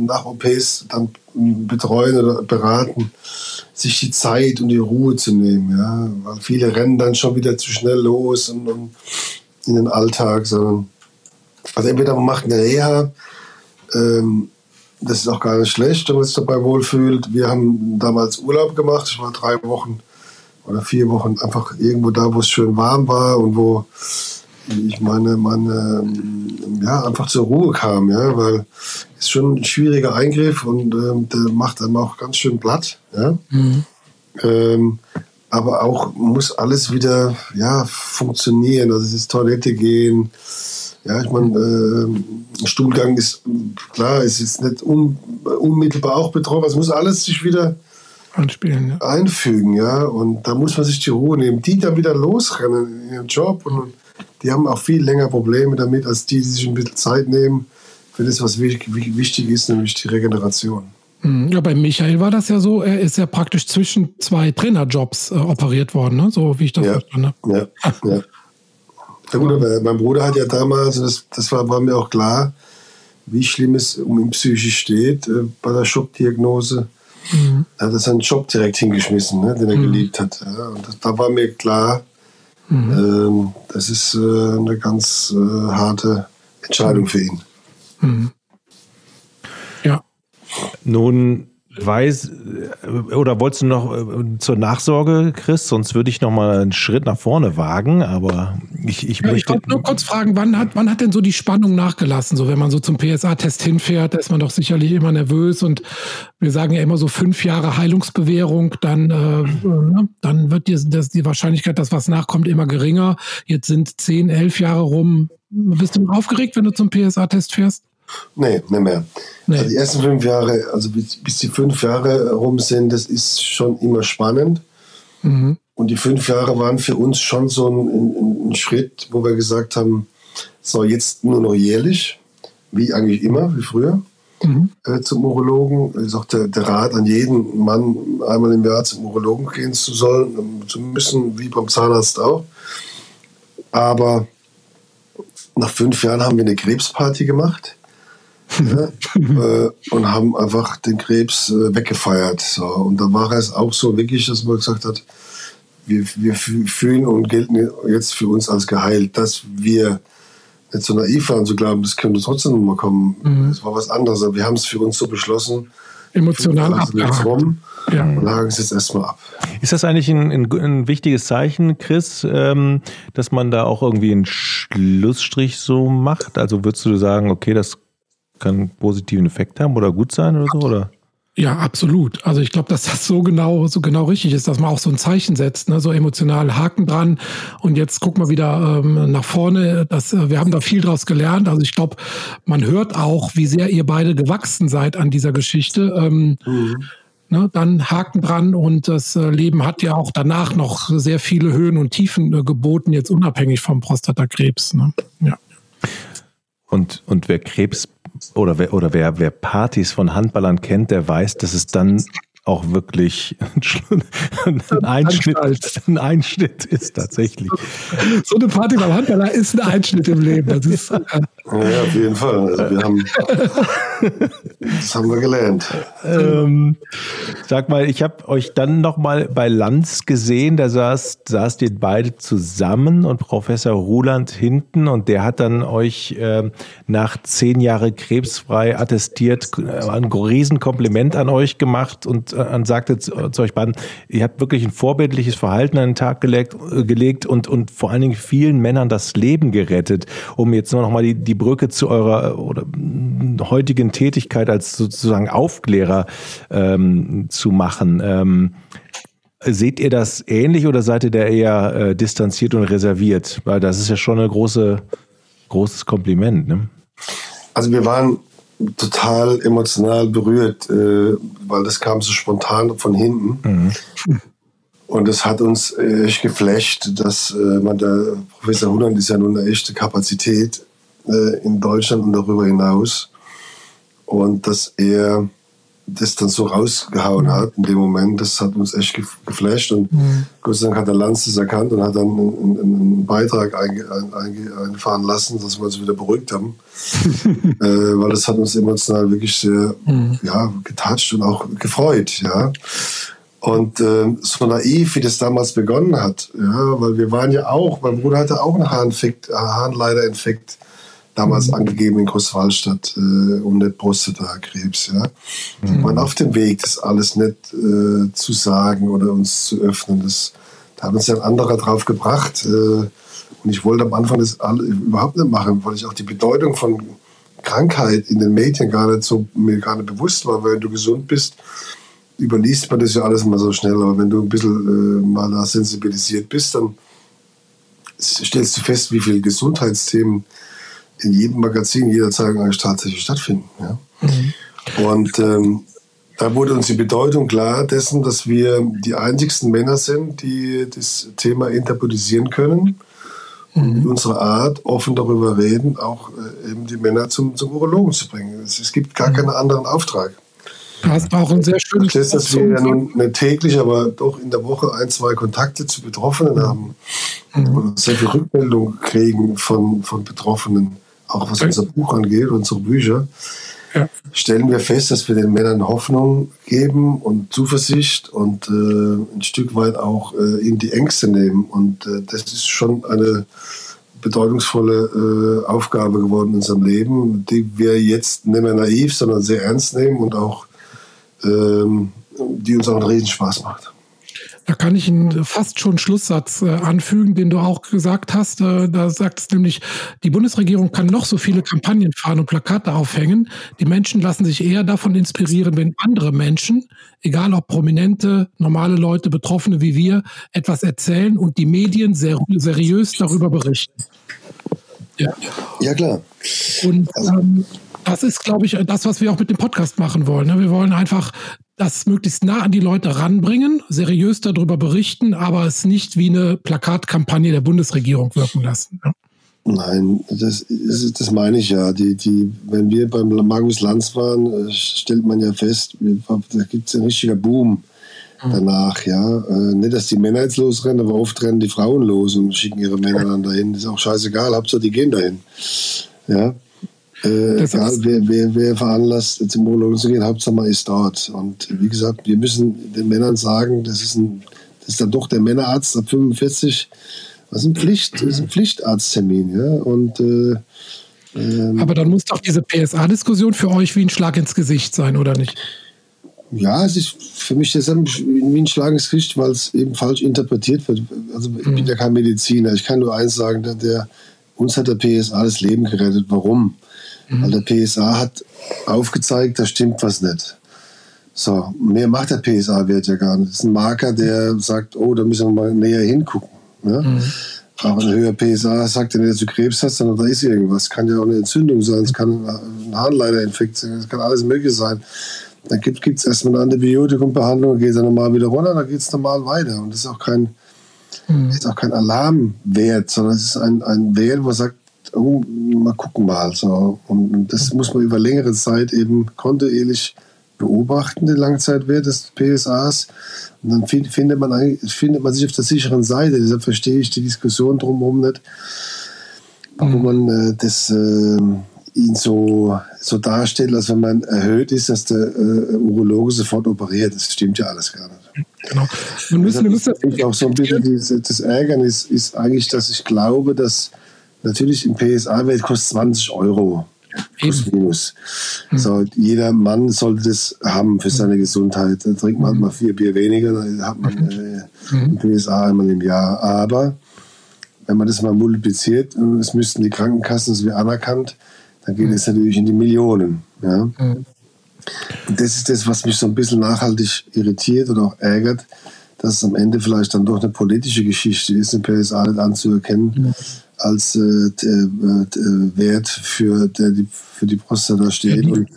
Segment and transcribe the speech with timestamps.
[0.05, 3.11] nach OPs dann betreuen oder beraten,
[3.73, 5.77] sich die Zeit und die Ruhe zu nehmen.
[5.77, 6.09] Ja?
[6.23, 8.95] Weil viele rennen dann schon wieder zu schnell los und, und
[9.65, 10.89] in den Alltag, sondern
[11.75, 13.11] also entweder man macht eine Reha,
[13.93, 14.49] ähm,
[14.99, 17.33] das ist auch gar nicht schlecht, wenn man sich dabei wohlfühlt.
[17.33, 19.07] Wir haben damals Urlaub gemacht.
[19.11, 19.99] Ich war drei Wochen
[20.65, 23.85] oder vier Wochen einfach irgendwo da, wo es schön warm war und wo
[24.67, 28.65] ich meine, meine, ähm, ja, einfach zur Ruhe kam, ja, weil
[29.17, 33.37] es schon ein schwieriger Eingriff und ähm, der macht einem auch ganz schön platt, ja.
[33.49, 33.83] Mhm.
[34.43, 34.99] Ähm,
[35.49, 38.91] aber auch muss alles wieder, ja, funktionieren.
[38.91, 40.31] Also es ist Toilette gehen,
[41.07, 43.41] ja, ich meine, äh, Stuhlgang ist
[43.93, 45.17] klar, es ist nicht un,
[45.59, 46.67] unmittelbar auch betroffen.
[46.67, 47.75] Es muss alles sich wieder
[48.33, 48.97] Anspielen, ja.
[48.97, 50.03] einfügen, ja.
[50.03, 51.61] Und da muss man sich die Ruhe nehmen.
[51.61, 53.93] Die dann wieder losrennen in ihren Job und
[54.43, 57.65] die haben auch viel länger Probleme damit, als die, die sich ein bisschen Zeit nehmen
[58.13, 60.83] für das, was wichtig ist, nämlich die Regeneration.
[61.21, 61.49] Mhm.
[61.49, 65.35] Ja, bei Michael war das ja so, er ist ja praktisch zwischen zwei Trainerjobs äh,
[65.35, 66.31] operiert worden, ne?
[66.31, 67.69] so wie ich das ja, verstanden habe.
[67.83, 68.21] Ja, ja.
[69.31, 72.53] Ja gut, aber mein Bruder hat ja damals, das, das war, war, mir auch klar,
[73.25, 76.87] wie schlimm es um ihn psychisch steht äh, bei der Schockdiagnose.
[77.31, 77.65] Mhm.
[77.77, 79.81] Er hat seinen Job direkt hingeschmissen, ne, den er mhm.
[79.83, 80.39] geliebt hat.
[80.45, 80.69] Ja.
[80.69, 82.03] Und das, da war mir klar,
[82.69, 82.91] mhm.
[82.91, 86.27] ähm, das ist äh, eine ganz äh, harte
[86.61, 87.07] Entscheidung mhm.
[87.07, 87.41] für ihn.
[87.99, 88.31] Mhm.
[89.83, 90.03] Ja.
[90.85, 91.49] Nun
[91.85, 92.31] weiß
[93.15, 95.67] oder wolltest du noch äh, zur Nachsorge, Chris?
[95.67, 98.03] Sonst würde ich noch mal einen Schritt nach vorne wagen.
[98.03, 99.55] Aber ich, ich ja, möchte.
[99.55, 102.37] Ich nur kurz fragen, wann hat, wann hat denn so die Spannung nachgelassen?
[102.37, 105.81] So, wenn man so zum PSA-Test hinfährt, da ist man doch sicherlich immer nervös und
[106.39, 111.09] wir sagen ja immer so fünf Jahre Heilungsbewährung, dann, äh, ne, dann wird die, das,
[111.09, 113.15] die Wahrscheinlichkeit, dass was nachkommt, immer geringer.
[113.45, 115.29] Jetzt sind zehn, elf Jahre rum.
[115.49, 117.83] Bist du aufgeregt, wenn du zum PSA-Test fährst?
[118.35, 119.03] Nee, nicht mehr.
[119.47, 119.57] Nee.
[119.57, 123.43] Also die ersten fünf Jahre, also bis, bis, die fünf Jahre rum sind, das ist
[123.43, 124.61] schon immer spannend.
[125.23, 125.57] Mhm.
[125.75, 129.35] Und die fünf Jahre waren für uns schon so ein, ein, ein, Schritt, wo wir
[129.35, 130.07] gesagt haben,
[130.61, 132.19] so jetzt nur noch jährlich,
[132.71, 134.01] wie eigentlich immer, wie früher,
[134.43, 134.69] mhm.
[134.85, 135.93] äh, zum Urologen.
[135.93, 139.73] Das ist auch der, der, Rat an jeden Mann, einmal im Jahr zum Urologen gehen
[139.73, 142.43] zu sollen, zu müssen, wie beim Zahnarzt auch.
[143.71, 144.27] Aber
[145.55, 147.76] nach fünf Jahren haben wir eine Krebsparty gemacht
[148.59, 148.91] ne?
[149.15, 152.41] äh, und haben einfach den Krebs äh, weggefeiert.
[152.41, 152.65] So.
[152.65, 155.03] Und da war es auch so wirklich, dass man gesagt hat,
[155.85, 157.55] wir, wir fühlen und gelten
[157.87, 160.01] jetzt für uns als geheilt, dass wir
[160.73, 163.15] nicht so naiv waren zu glauben, das könnte trotzdem nochmal kommen.
[163.23, 163.49] Mhm.
[163.49, 164.21] Das war was anderes.
[164.23, 165.71] Aber wir haben es für uns so beschlossen.
[166.13, 167.25] Emotional abgehakt.
[167.93, 168.03] Ja.
[168.03, 169.19] Und haken es jetzt erstmal ab.
[169.61, 172.81] Ist das eigentlich ein, ein, ein wichtiges Zeichen, Chris, ähm,
[173.13, 176.37] dass man da auch irgendwie einen Schlussstrich so macht?
[176.37, 177.77] Also würdest du sagen, okay, das
[178.39, 180.59] kann einen positiven Effekt haben oder gut sein oder so?
[180.67, 180.91] Oder?
[181.39, 182.25] Ja, absolut.
[182.25, 184.89] Also ich glaube, dass das so genau, so genau richtig ist, dass man auch so
[184.89, 185.79] ein Zeichen setzt, ne?
[185.79, 187.19] so emotional Haken dran.
[187.61, 189.85] Und jetzt guck mal wieder ähm, nach vorne.
[189.85, 191.47] Das, äh, wir haben da viel draus gelernt.
[191.47, 191.95] Also ich glaube,
[192.45, 195.93] man hört auch, wie sehr ihr beide gewachsen seid an dieser Geschichte.
[195.95, 196.83] Ähm, mhm.
[197.29, 201.51] Ne, dann Haken dran und das äh, Leben hat ja auch danach noch sehr viele
[201.51, 204.73] Höhen und Tiefen äh, geboten, jetzt unabhängig vom Prostatakrebs.
[204.73, 204.93] Ne?
[205.19, 205.37] Ja.
[206.69, 207.87] Und, und wer Krebs
[208.35, 212.03] oder wer, oder wer, wer Partys von Handballern kennt, der weiß, dass es dann
[212.47, 213.35] auch wirklich
[214.45, 215.37] ein Einschnitt,
[215.87, 217.49] ein Einschnitt ist tatsächlich.
[218.23, 220.47] So eine Party beim Handballer ist ein Einschnitt im Leben.
[220.47, 221.01] Das ist, äh,
[221.51, 222.47] Ja, auf jeden Fall.
[222.47, 223.05] Also wir haben,
[224.59, 225.73] das haben wir gelernt.
[226.03, 226.75] Ähm,
[227.47, 231.73] sag mal, ich habe euch dann noch mal bei Lanz gesehen, da saß, saßt ihr
[231.73, 236.51] beide zusammen und Professor Ruland hinten und der hat dann euch äh,
[236.85, 243.29] nach zehn Jahre krebsfrei attestiert, äh, ein Riesenkompliment an euch gemacht und äh, sagte zu,
[243.29, 243.75] zu, euch beiden,
[244.09, 247.91] ihr habt wirklich ein vorbildliches Verhalten an den Tag gelegt, äh, gelegt und, und vor
[247.91, 251.69] allen Dingen vielen Männern das Leben gerettet, um jetzt nur noch mal die, die Brücke
[251.69, 252.65] zu eurer oder
[253.49, 256.05] heutigen Tätigkeit als sozusagen Aufklärer
[256.49, 258.01] ähm, zu machen.
[258.03, 258.55] Ähm,
[259.41, 263.41] seht ihr das ähnlich oder seid ihr da eher äh, distanziert und reserviert?
[263.45, 264.81] Weil das ist ja schon ein große,
[265.49, 266.47] großes Kompliment.
[266.47, 266.69] Ne?
[267.53, 268.19] Also wir waren
[268.77, 271.15] total emotional berührt, äh,
[271.47, 273.39] weil das kam so spontan von hinten.
[273.43, 273.71] Mhm.
[274.87, 279.17] Und es hat uns äh, echt geflasht, dass äh, man der Professor Hunand ist ja
[279.17, 280.65] nun eine echte Kapazität
[281.07, 283.09] äh, in Deutschland und darüber hinaus.
[284.05, 285.27] Und dass er
[285.87, 289.71] das dann so rausgehauen hat in dem Moment, das hat uns echt geflasht.
[289.71, 290.25] Und mhm.
[290.41, 293.85] Gott sei Dank hat der Lanz das erkannt und hat dann einen, einen Beitrag einge,
[293.89, 296.55] einge, einfahren lassen, dass wir uns wieder beruhigt haben.
[297.61, 300.19] äh, weil das hat uns emotional wirklich sehr mhm.
[300.23, 302.21] ja, getatscht und auch gefreut.
[302.21, 302.51] Ja.
[303.39, 307.81] Und äh, so naiv, wie das damals begonnen hat, ja, weil wir waren ja auch,
[307.81, 309.29] mein Bruder hatte auch einen Harnleiderinfekt.
[309.33, 310.57] Harnleiderinfekt
[311.17, 311.55] damals mhm.
[311.55, 314.91] angegeben in Großwallstadt äh, und nicht Prostatakrebs.
[314.93, 315.07] Ja.
[315.61, 315.83] Mhm.
[315.83, 320.03] Waren auf dem Weg, das alles nicht äh, zu sagen oder uns zu öffnen.
[320.03, 320.33] Das,
[320.75, 322.45] da hat uns ja ein anderer drauf gebracht.
[322.45, 322.49] Äh,
[323.43, 326.55] und ich wollte am Anfang das alle, überhaupt nicht machen, weil ich auch die Bedeutung
[326.55, 326.81] von
[327.43, 330.43] Krankheit in den Medien gar nicht so mir gar nicht bewusst war.
[330.43, 331.35] Weil wenn du gesund bist,
[332.19, 333.75] überliest man das ja alles immer so schnell.
[333.75, 336.77] Aber wenn du ein bisschen äh, mal da sensibilisiert bist, dann
[337.99, 340.23] stellst du fest, wie viele Gesundheitsthemen
[341.01, 343.49] in jedem Magazin, jeder Zeitung eigentlich tatsächlich stattfinden.
[343.59, 343.77] Ja?
[344.01, 344.85] Mhm.
[344.85, 345.63] Und ähm,
[346.17, 351.09] da wurde uns die Bedeutung klar dessen, dass wir die einzigsten Männer sind, die das
[351.15, 352.79] Thema interpretisieren können
[353.53, 353.91] und mit mhm.
[353.91, 358.41] unserer Art offen darüber reden, auch äh, eben die Männer zum, zum Urologen zu bringen.
[358.43, 359.13] Es, es gibt gar mhm.
[359.13, 360.13] keinen anderen Auftrag.
[360.83, 364.19] Du hast auch ein sehr schönes Das, dass wir ja nun nicht täglich, aber doch
[364.19, 366.41] in der Woche ein, zwei Kontakte zu Betroffenen mhm.
[366.41, 366.75] haben
[367.35, 367.57] mhm.
[367.57, 370.77] und sehr viel Rückmeldung kriegen von, von Betroffenen
[371.07, 373.07] auch was unser Buch angeht, unsere Bücher,
[373.73, 373.89] ja.
[374.11, 378.51] stellen wir fest, dass wir den Männern Hoffnung geben und Zuversicht und äh,
[379.15, 381.45] ein Stück weit auch äh, ihnen die Ängste nehmen.
[381.45, 383.25] Und äh, das ist schon eine
[384.01, 389.43] bedeutungsvolle äh, Aufgabe geworden in unserem Leben, die wir jetzt nicht mehr naiv, sondern sehr
[389.43, 390.47] ernst nehmen und auch
[391.23, 393.71] ähm, die uns auch einen Riesenspaß macht.
[394.47, 398.39] Da kann ich einen fast schon Schlusssatz äh, anfügen, den du auch gesagt hast.
[398.39, 399.59] Äh, da sagt es nämlich,
[400.05, 403.29] die Bundesregierung kann noch so viele Kampagnen fahren und Plakate aufhängen.
[403.59, 406.63] Die Menschen lassen sich eher davon inspirieren, wenn andere Menschen,
[407.01, 412.93] egal ob prominente, normale Leute, Betroffene wie wir, etwas erzählen und die Medien sehr seriös
[412.93, 413.83] darüber berichten.
[414.97, 415.13] Ja,
[415.59, 416.01] ja klar.
[416.63, 417.45] Und ähm,
[417.83, 420.27] das ist, glaube ich, das, was wir auch mit dem Podcast machen wollen.
[420.27, 420.39] Ne?
[420.39, 421.11] Wir wollen einfach
[421.57, 426.37] das möglichst nah an die Leute ranbringen, seriös darüber berichten, aber es nicht wie eine
[426.37, 428.79] Plakatkampagne der Bundesregierung wirken lassen.
[428.85, 428.93] Ne?
[429.43, 431.71] Nein, das, das meine ich ja.
[431.71, 436.67] Die, die, wenn wir beim Magus Lanz waren, äh, stellt man ja fest, da gibt
[436.67, 437.63] es einen richtigen Boom
[438.23, 438.31] mhm.
[438.31, 438.85] danach.
[438.85, 439.19] Ja.
[439.23, 442.59] Äh, nicht, dass die Männer jetzt losrennen, aber oft rennen die Frauen los und schicken
[442.59, 443.53] ihre Männer dann dahin.
[443.53, 445.21] Das ist auch scheißegal, Hauptsache die gehen dahin.
[446.07, 446.35] Ja.
[447.03, 451.09] Äh, egal, wer, wer, wer veranlasst, zum Urologen zu gehen, Hauptsache man ist dort.
[451.09, 454.23] Und wie gesagt, wir müssen den Männern sagen, das ist, ein,
[454.59, 456.69] das ist dann doch der Männerarzt ab 45.
[457.29, 459.37] Das ist ein, Pflicht, das ist ein Pflichtarzttermin.
[459.37, 459.51] Ja?
[459.61, 460.35] Und, äh,
[461.15, 464.97] ähm, Aber dann muss doch diese PSA-Diskussion für euch wie ein Schlag ins Gesicht sein,
[464.97, 465.35] oder nicht?
[466.31, 470.01] Ja, es ist für mich deshalb wie ein Schlag ins Gesicht, weil es eben falsch
[470.01, 470.81] interpretiert wird.
[471.13, 471.55] Also ich mhm.
[471.55, 472.53] bin ja kein Mediziner.
[472.53, 473.87] Ich kann nur eins sagen, der, der
[474.35, 476.05] uns hat der PSA das Leben gerettet.
[476.09, 476.55] Warum?
[477.09, 477.23] Mhm.
[477.23, 478.23] Weil der PSA hat
[478.65, 480.37] aufgezeigt, da stimmt was nicht.
[481.13, 483.31] So, mehr macht der PSA-Wert ja gar nicht.
[483.31, 486.29] Das ist ein Marker, der sagt, oh, da müssen wir mal näher hingucken.
[486.63, 486.81] Ja?
[486.81, 487.01] Mhm.
[487.63, 490.69] Aber ein höherer PSA sagt ja nicht, dass du Krebs hast, sondern da ist irgendwas.
[490.69, 494.51] Kann ja auch eine Entzündung sein, es kann ein Harnleiterinfekt sein, es kann alles Mögliche
[494.51, 494.83] sein.
[495.49, 499.25] Dann gibt es erstmal eine Antibiotikumbehandlung, geht dann normal wieder runter, dann geht es normal
[499.25, 499.59] weiter.
[499.61, 500.35] Und das ist auch kein,
[501.07, 501.29] mhm.
[501.29, 504.55] ist auch kein Alarmwert, sondern es ist ein, ein Wert, wo man sagt,
[504.93, 506.33] oh, mal gucken mal.
[506.35, 506.79] So.
[506.87, 509.95] Und das muss man über längere Zeit eben kontinuierlich
[510.37, 512.87] beobachten, den Langzeitwert des PSAs.
[513.43, 516.19] Und dann find, findet, man, findet man sich auf der sicheren Seite.
[516.19, 518.21] Deshalb verstehe ich die Diskussion drumherum nicht.
[519.59, 519.73] mhm.
[519.73, 521.17] wo man äh, das äh,
[521.77, 526.95] ihn so, so darstellt, als wenn man erhöht ist, dass der äh, Urologe sofort operiert.
[526.95, 528.27] Das stimmt ja alles gar nicht.
[528.49, 528.67] Genau.
[529.11, 532.47] Man müssen, also, müssen das auch so ein bisschen dieses, das Ärgern ist, ist eigentlich,
[532.47, 533.71] dass ich glaube, dass
[534.23, 536.65] natürlich im PSA-Wert kostet 20 Euro.
[537.17, 537.93] Plus minus.
[538.51, 538.57] Mhm.
[538.57, 541.85] So, jeder Mann sollte das haben für seine Gesundheit.
[541.85, 544.41] Dann trinkt man mal vier Bier weniger, dann hat man äh,
[544.71, 546.21] ein PSA einmal im Jahr.
[546.23, 546.75] Aber
[547.67, 551.15] wenn man das mal multipliziert, und es müssten die Krankenkassen, das wird anerkannt,
[551.65, 553.23] dann geht es natürlich in die Millionen.
[553.41, 553.69] Ja?
[555.07, 558.45] Und das ist das, was mich so ein bisschen nachhaltig irritiert oder auch ärgert,
[558.97, 563.13] dass es am Ende vielleicht dann doch eine politische Geschichte ist, den PSA nicht anzuerkennen.
[563.57, 568.25] Als äh, äh, äh, Wert für, der die, für die Prostata steht.
[568.25, 568.49] Ja, und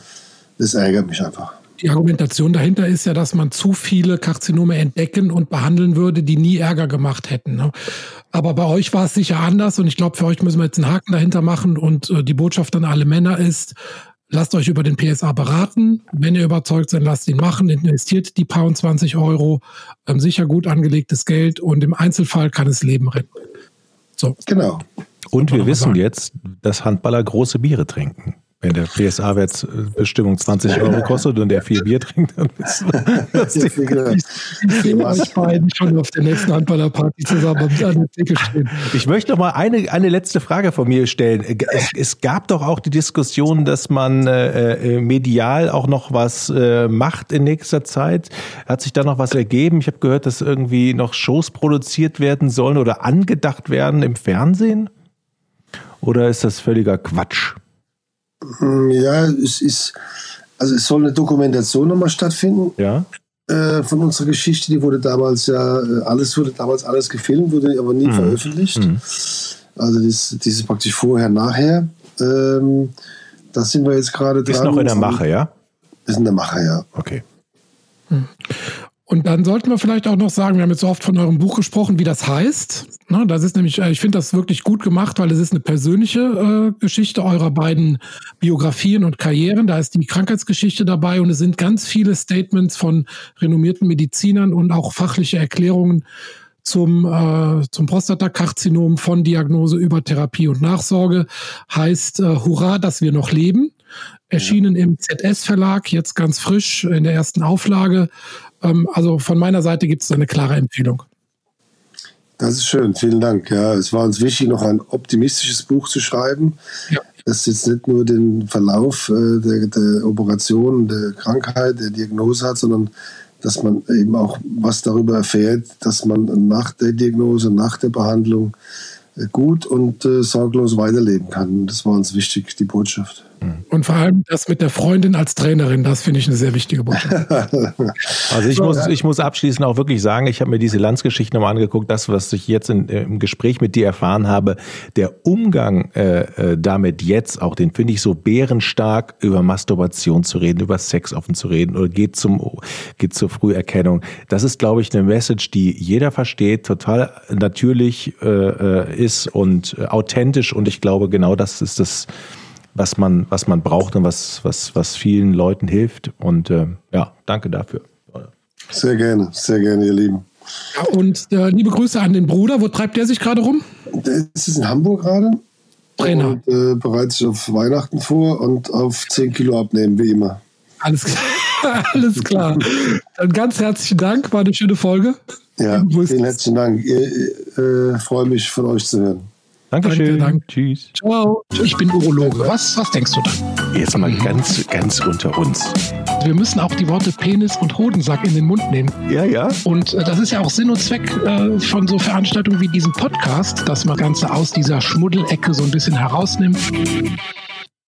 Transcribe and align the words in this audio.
das 0.59 0.75
ärgert 0.75 1.07
mich 1.07 1.23
einfach. 1.25 1.55
Die 1.81 1.89
Argumentation 1.89 2.53
dahinter 2.53 2.87
ist 2.87 3.07
ja, 3.07 3.15
dass 3.15 3.35
man 3.35 3.51
zu 3.51 3.73
viele 3.73 4.19
Karzinome 4.19 4.77
entdecken 4.77 5.31
und 5.31 5.49
behandeln 5.49 5.97
würde, 5.97 6.23
die 6.23 6.37
nie 6.37 6.59
Ärger 6.59 6.87
gemacht 6.87 7.31
hätten. 7.31 7.57
Ne? 7.57 7.73
Aber 8.33 8.53
bei 8.53 8.67
euch 8.67 8.93
war 8.93 9.07
es 9.07 9.15
sicher 9.15 9.41
anders 9.41 9.79
und 9.79 9.87
ich 9.87 9.97
glaube, 9.97 10.19
für 10.19 10.27
euch 10.27 10.43
müssen 10.43 10.59
wir 10.59 10.67
jetzt 10.67 10.79
einen 10.79 10.93
Haken 10.93 11.13
dahinter 11.13 11.41
machen 11.41 11.79
und 11.79 12.11
äh, 12.11 12.23
die 12.23 12.35
Botschaft 12.35 12.77
an 12.77 12.85
alle 12.85 13.07
Männer 13.07 13.39
ist, 13.39 13.75
lasst 14.29 14.55
euch 14.55 14.69
über 14.69 14.83
den 14.83 14.97
PSA 14.97 15.33
beraten. 15.33 16.03
Wenn 16.13 16.35
ihr 16.35 16.45
überzeugt 16.45 16.91
seid, 16.91 17.03
lasst 17.03 17.29
ihn 17.29 17.39
machen, 17.39 17.71
investiert 17.71 18.37
die 18.37 18.45
paar 18.45 18.65
und 18.65 18.77
20 18.77 19.17
Euro, 19.17 19.61
ähm, 20.07 20.21
sicher 20.21 20.45
gut 20.45 20.67
angelegtes 20.67 21.25
Geld 21.25 21.61
und 21.61 21.83
im 21.83 21.95
Einzelfall 21.95 22.51
kann 22.51 22.67
es 22.67 22.83
Leben 22.83 23.09
retten. 23.09 23.31
So. 24.21 24.37
Genau. 24.47 24.79
Und 25.31 25.51
wir 25.51 25.65
wissen 25.65 25.95
jetzt, 25.95 26.33
dass 26.61 26.85
Handballer 26.85 27.23
große 27.25 27.59
Biere 27.59 27.87
trinken. 27.87 28.35
Wenn 28.63 28.75
der 28.75 28.83
PSA-Wertbestimmung 28.83 30.37
20 30.37 30.83
Euro 30.83 31.01
kostet 31.07 31.39
und 31.39 31.49
der 31.49 31.63
vier 31.63 31.83
Bier 31.83 31.99
trinkt, 31.99 32.37
dann 32.37 32.51
ist 32.59 32.85
das 33.33 33.57
Ich 33.57 34.83
sehe 34.83 34.97
euch 34.99 35.33
beiden 35.33 35.71
schon 35.75 35.97
auf 35.97 36.11
der 36.11 36.25
nächsten 36.25 36.53
Handballerparty 36.53 37.25
zusammen 37.25 37.71
an 37.83 37.95
der 37.95 38.11
Theke 38.11 38.39
stehen. 38.39 38.69
Ich 38.93 39.07
möchte 39.07 39.33
noch 39.33 39.39
mal 39.39 39.53
eine, 39.53 39.91
eine 39.91 40.11
letzte 40.11 40.41
Frage 40.41 40.73
von 40.73 40.87
mir 40.89 41.07
stellen. 41.07 41.43
Es, 41.73 41.91
es 41.97 42.21
gab 42.21 42.49
doch 42.49 42.61
auch 42.61 42.81
die 42.81 42.91
Diskussion, 42.91 43.65
dass 43.65 43.89
man 43.89 44.27
äh, 44.27 44.97
äh, 44.97 45.01
medial 45.01 45.71
auch 45.71 45.87
noch 45.87 46.13
was 46.13 46.51
äh, 46.55 46.87
macht 46.87 47.33
in 47.33 47.45
nächster 47.45 47.83
Zeit. 47.83 48.29
Hat 48.67 48.83
sich 48.83 48.93
da 48.93 49.05
noch 49.05 49.17
was 49.17 49.33
ergeben? 49.33 49.81
Ich 49.81 49.87
habe 49.87 50.01
gehört, 50.01 50.27
dass 50.27 50.43
irgendwie 50.43 50.93
noch 50.93 51.15
Shows 51.15 51.51
produziert 51.51 52.21
werden 52.21 52.51
sollen 52.51 52.77
oder 52.77 53.07
angedacht 53.07 53.71
werden 53.71 54.03
im 54.03 54.17
Fernsehen? 54.17 54.91
Oder 56.03 56.29
ist 56.29 56.45
das 56.45 56.61
völliger 56.61 56.99
Quatsch? 56.99 57.55
Hm, 58.59 58.91
ja, 58.91 59.27
es 59.27 59.61
ist, 59.61 59.93
also 60.59 60.75
es 60.75 60.87
soll 60.87 61.03
eine 61.03 61.13
Dokumentation 61.13 61.89
nochmal 61.89 62.11
stattfinden. 62.11 62.73
Ja. 62.77 63.05
Äh, 63.49 63.83
von 63.83 64.01
unserer 64.01 64.27
Geschichte, 64.27 64.71
die 64.71 64.81
wurde 64.81 65.01
damals 65.01 65.47
ja, 65.47 65.81
äh, 65.81 66.03
alles 66.05 66.37
wurde 66.39 66.53
damals 66.53 66.85
alles 66.85 67.09
gefilmt, 67.09 67.51
wurde 67.51 67.77
aber 67.79 67.93
nie 67.93 68.07
mhm. 68.07 68.13
veröffentlicht. 68.13 68.79
Mhm. 68.79 69.01
Also 69.77 70.01
das, 70.01 70.37
das 70.39 70.47
ist 70.47 70.67
praktisch 70.67 70.95
vorher, 70.95 71.29
nachher. 71.29 71.89
Ähm, 72.21 72.91
da 73.53 73.65
sind 73.65 73.85
wir 73.85 73.97
jetzt 73.97 74.13
gerade 74.13 74.43
dran. 74.43 74.55
Ist 74.55 74.65
noch 74.65 74.77
in 74.77 74.87
der 74.87 74.95
Mache, 74.95 75.29
ja? 75.29 75.49
Ist 76.07 76.19
in 76.19 76.25
der 76.25 76.33
Mache, 76.33 76.63
ja. 76.63 76.85
Okay. 76.93 77.23
Und 79.11 79.27
dann 79.27 79.45
sollten 79.45 79.71
wir 79.71 79.79
vielleicht 79.79 80.07
auch 80.07 80.15
noch 80.15 80.31
sagen, 80.31 80.57
wir 80.57 80.63
haben 80.63 80.71
jetzt 80.71 80.83
so 80.83 80.89
oft 80.89 81.03
von 81.03 81.19
eurem 81.19 81.39
Buch 81.39 81.57
gesprochen, 81.57 81.99
wie 81.99 82.05
das 82.05 82.29
heißt. 82.29 82.87
Ne, 83.09 83.27
das 83.27 83.43
ist 83.43 83.57
nämlich, 83.57 83.81
äh, 83.81 83.91
ich 83.91 83.99
finde 83.99 84.19
das 84.19 84.33
wirklich 84.33 84.63
gut 84.63 84.85
gemacht, 84.85 85.19
weil 85.19 85.33
es 85.33 85.41
ist 85.41 85.51
eine 85.51 85.59
persönliche 85.59 86.21
äh, 86.21 86.73
Geschichte 86.79 87.25
eurer 87.25 87.51
beiden 87.51 87.99
Biografien 88.39 89.03
und 89.03 89.19
Karrieren. 89.19 89.67
Da 89.67 89.81
ist 89.81 89.97
die 89.97 90.07
Krankheitsgeschichte 90.07 90.85
dabei 90.85 91.21
und 91.21 91.29
es 91.29 91.39
sind 91.39 91.59
ganz 91.59 91.89
viele 91.89 92.15
Statements 92.15 92.77
von 92.77 93.05
renommierten 93.41 93.89
Medizinern 93.89 94.55
und 94.55 94.71
auch 94.71 94.93
fachliche 94.93 95.39
Erklärungen 95.39 96.05
zum, 96.63 97.05
äh, 97.05 97.67
zum 97.73 97.87
Prostatakarzinom 97.87 98.97
von 98.97 99.25
Diagnose 99.25 99.77
über 99.77 100.05
Therapie 100.05 100.47
und 100.47 100.63
Nachsorge. 100.63 101.27
Heißt, 101.75 102.21
äh, 102.21 102.37
hurra, 102.37 102.79
dass 102.79 103.01
wir 103.01 103.11
noch 103.11 103.33
leben. 103.33 103.73
Erschienen 104.29 104.77
im 104.77 105.01
ZS-Verlag, 105.01 105.93
jetzt 105.93 106.15
ganz 106.15 106.39
frisch 106.39 106.85
in 106.85 107.03
der 107.03 107.13
ersten 107.13 107.43
Auflage. 107.43 108.09
Ähm, 108.63 108.89
also 108.93 109.19
von 109.19 109.39
meiner 109.39 109.63
Seite 109.63 109.87
gibt 109.87 110.03
es 110.03 110.13
eine 110.13 110.27
klare 110.27 110.57
Empfehlung. 110.57 111.03
Das 112.39 112.55
ist 112.55 112.65
schön, 112.65 112.95
vielen 112.95 113.21
Dank. 113.21 113.51
Ja, 113.51 113.75
es 113.75 113.93
war 113.93 114.05
uns 114.05 114.21
wichtig, 114.23 114.49
noch 114.49 114.63
ein 114.63 114.81
optimistisches 114.81 115.63
Buch 115.63 115.89
zu 115.89 116.01
schreiben, 116.01 116.55
ja. 116.89 117.01
das 117.27 117.45
jetzt 117.45 117.67
nicht 117.67 117.87
nur 117.87 118.05
den 118.05 118.49
Verlauf 118.49 119.11
äh, 119.11 119.41
der, 119.41 119.67
der 119.67 120.07
Operation, 120.07 120.89
der 120.89 121.13
Krankheit, 121.13 121.79
der 121.79 121.91
Diagnose 121.91 122.49
hat, 122.49 122.57
sondern 122.57 122.89
dass 123.43 123.63
man 123.63 123.83
eben 123.89 124.15
auch 124.17 124.39
was 124.59 124.81
darüber 124.83 125.17
erfährt, 125.17 125.67
dass 125.81 126.05
man 126.05 126.49
nach 126.49 126.73
der 126.73 126.93
Diagnose, 126.93 127.51
nach 127.51 127.77
der 127.77 127.91
Behandlung 127.91 128.57
äh, 129.17 129.27
gut 129.31 129.67
und 129.67 130.05
äh, 130.07 130.23
sorglos 130.23 130.79
weiterleben 130.79 131.29
kann. 131.29 131.67
Das 131.67 131.85
war 131.85 131.93
uns 131.93 132.15
wichtig, 132.15 132.57
die 132.57 132.65
Botschaft. 132.65 133.25
Und 133.71 133.87
vor 133.87 133.95
allem 133.95 134.25
das 134.29 134.49
mit 134.49 134.61
der 134.61 134.69
Freundin 134.69 135.15
als 135.15 135.35
Trainerin, 135.35 135.83
das 135.83 136.03
finde 136.03 136.21
ich 136.21 136.27
eine 136.27 136.37
sehr 136.37 136.55
wichtige 136.55 136.85
Botschaft. 136.85 137.31
also 138.35 138.49
ich 138.49 138.61
muss, 138.61 138.87
ich 138.87 139.03
muss 139.03 139.19
abschließend 139.19 139.65
auch 139.65 139.77
wirklich 139.77 140.03
sagen, 140.03 140.27
ich 140.27 140.41
habe 140.41 140.51
mir 140.51 140.59
diese 140.59 140.77
Landsgeschichte 140.77 141.37
nochmal 141.37 141.53
angeguckt, 141.53 141.91
das, 141.91 142.09
was 142.09 142.33
ich 142.33 142.49
jetzt 142.49 142.69
in, 142.69 142.89
im 142.89 143.19
Gespräch 143.19 143.61
mit 143.61 143.75
dir 143.77 143.87
erfahren 143.87 144.29
habe, 144.29 144.57
der 144.97 145.27
Umgang 145.27 145.91
äh, 145.93 146.21
äh, 146.21 146.59
damit 146.59 147.01
jetzt 147.03 147.41
auch, 147.41 147.55
den 147.55 147.73
finde 147.73 147.95
ich 147.95 148.03
so 148.03 148.15
bärenstark, 148.15 149.15
über 149.21 149.43
Masturbation 149.43 150.23
zu 150.23 150.39
reden, 150.39 150.61
über 150.61 150.77
Sex 150.77 151.15
offen 151.15 151.35
zu 151.35 151.49
reden 151.49 151.77
oder 151.77 151.89
geht 151.89 152.17
zum 152.17 152.41
geht 152.99 153.15
zur 153.15 153.29
Früherkennung. 153.29 154.03
Das 154.29 154.43
ist, 154.43 154.59
glaube 154.59 154.81
ich, 154.81 154.93
eine 154.93 155.03
Message, 155.03 155.51
die 155.51 155.77
jeder 155.77 156.11
versteht, 156.11 156.67
total 156.67 157.13
natürlich 157.31 158.15
äh, 158.23 158.27
äh 158.27 158.97
ist 159.03 159.29
und 159.29 159.77
äh, 159.79 159.87
authentisch 159.87 160.53
und 160.53 160.69
ich 160.69 160.81
glaube, 160.81 161.09
genau 161.09 161.37
das 161.37 161.63
ist 161.63 161.79
das 161.79 162.07
was 162.75 162.97
man, 162.97 163.27
was 163.29 163.47
man 163.47 163.63
braucht 163.63 163.97
und 163.97 164.05
was, 164.05 164.41
was, 164.43 164.75
was 164.75 164.97
vielen 164.97 165.35
Leuten 165.35 165.69
hilft. 165.69 166.13
Und 166.19 166.51
äh, 166.51 166.67
ja, 166.93 167.13
danke 167.27 167.51
dafür. 167.51 167.83
Sehr 168.71 168.97
gerne, 168.97 169.29
sehr 169.33 169.59
gerne, 169.59 169.87
ihr 169.87 169.93
Lieben. 169.93 170.25
Ja, 170.77 170.85
und 170.97 171.27
äh, 171.33 171.51
liebe 171.51 171.71
Grüße 171.71 172.01
an 172.01 172.13
den 172.13 172.27
Bruder. 172.27 172.61
Wo 172.61 172.69
treibt 172.69 172.97
der 172.97 173.07
sich 173.07 173.21
gerade 173.21 173.43
rum? 173.43 173.63
Der 173.93 174.27
ist 174.33 174.49
in 174.49 174.69
Hamburg 174.69 175.03
gerade. 175.03 175.31
Trainer. 175.97 176.29
Und 176.29 176.49
äh, 176.49 176.75
bereitet 176.77 177.13
sich 177.13 177.27
auf 177.27 177.53
Weihnachten 177.53 178.01
vor 178.01 178.41
und 178.41 178.71
auf 178.71 179.07
10 179.09 179.33
Kilo 179.33 179.61
abnehmen, 179.61 179.99
wie 179.99 180.11
immer. 180.11 180.41
Alles 180.79 181.05
klar. 181.05 181.25
Alles 181.93 182.25
klar. 182.25 182.59
Dann 183.17 183.29
ganz 183.31 183.61
herzlichen 183.61 183.99
Dank. 183.99 184.33
War 184.33 184.41
eine 184.41 184.55
schöne 184.55 184.77
Folge. 184.77 185.15
Ja, 185.59 185.85
vielen 185.91 186.25
herzlichen 186.25 186.55
Dank. 186.55 186.83
Ich 186.83 187.59
äh, 187.59 187.99
freue 187.99 188.25
mich, 188.25 188.51
von 188.51 188.65
euch 188.67 188.87
zu 188.87 189.01
hören. 189.01 189.21
Dankeschön. 189.71 190.19
Danke, 190.19 190.33
danke. 190.33 190.47
Tschüss. 190.49 190.91
Ciao. 190.95 191.45
Ich 191.63 191.77
bin 191.77 191.91
Urologe. 191.91 192.41
Was, 192.41 192.77
was 192.77 192.91
denkst 192.91 193.13
du 193.13 193.21
da? 193.23 193.79
Jetzt 193.79 193.97
mal 193.97 194.13
ganz, 194.13 194.67
ganz 194.67 194.99
unter 195.01 195.37
uns. 195.39 195.73
Wir 196.25 196.35
müssen 196.35 196.59
auch 196.59 196.75
die 196.75 196.89
Worte 196.89 197.13
Penis 197.13 197.57
und 197.57 197.79
Hodensack 197.79 198.25
in 198.25 198.35
den 198.35 198.47
Mund 198.47 198.69
nehmen. 198.73 198.91
Ja, 199.09 199.25
ja. 199.25 199.49
Und 199.65 199.95
äh, 199.95 200.03
das 200.03 200.19
ist 200.19 200.33
ja 200.33 200.41
auch 200.41 200.51
Sinn 200.51 200.71
und 200.71 200.79
Zweck 200.79 201.09
äh, 201.25 201.59
von 201.61 201.87
so 201.87 201.99
Veranstaltungen 201.99 202.61
wie 202.61 202.69
diesem 202.69 202.93
Podcast, 202.93 203.69
dass 203.69 203.85
man 203.85 203.97
Ganze 203.97 204.31
aus 204.31 204.51
dieser 204.51 204.81
Schmuddelecke 204.81 205.55
so 205.55 205.63
ein 205.63 205.71
bisschen 205.71 205.97
herausnimmt. 205.97 206.59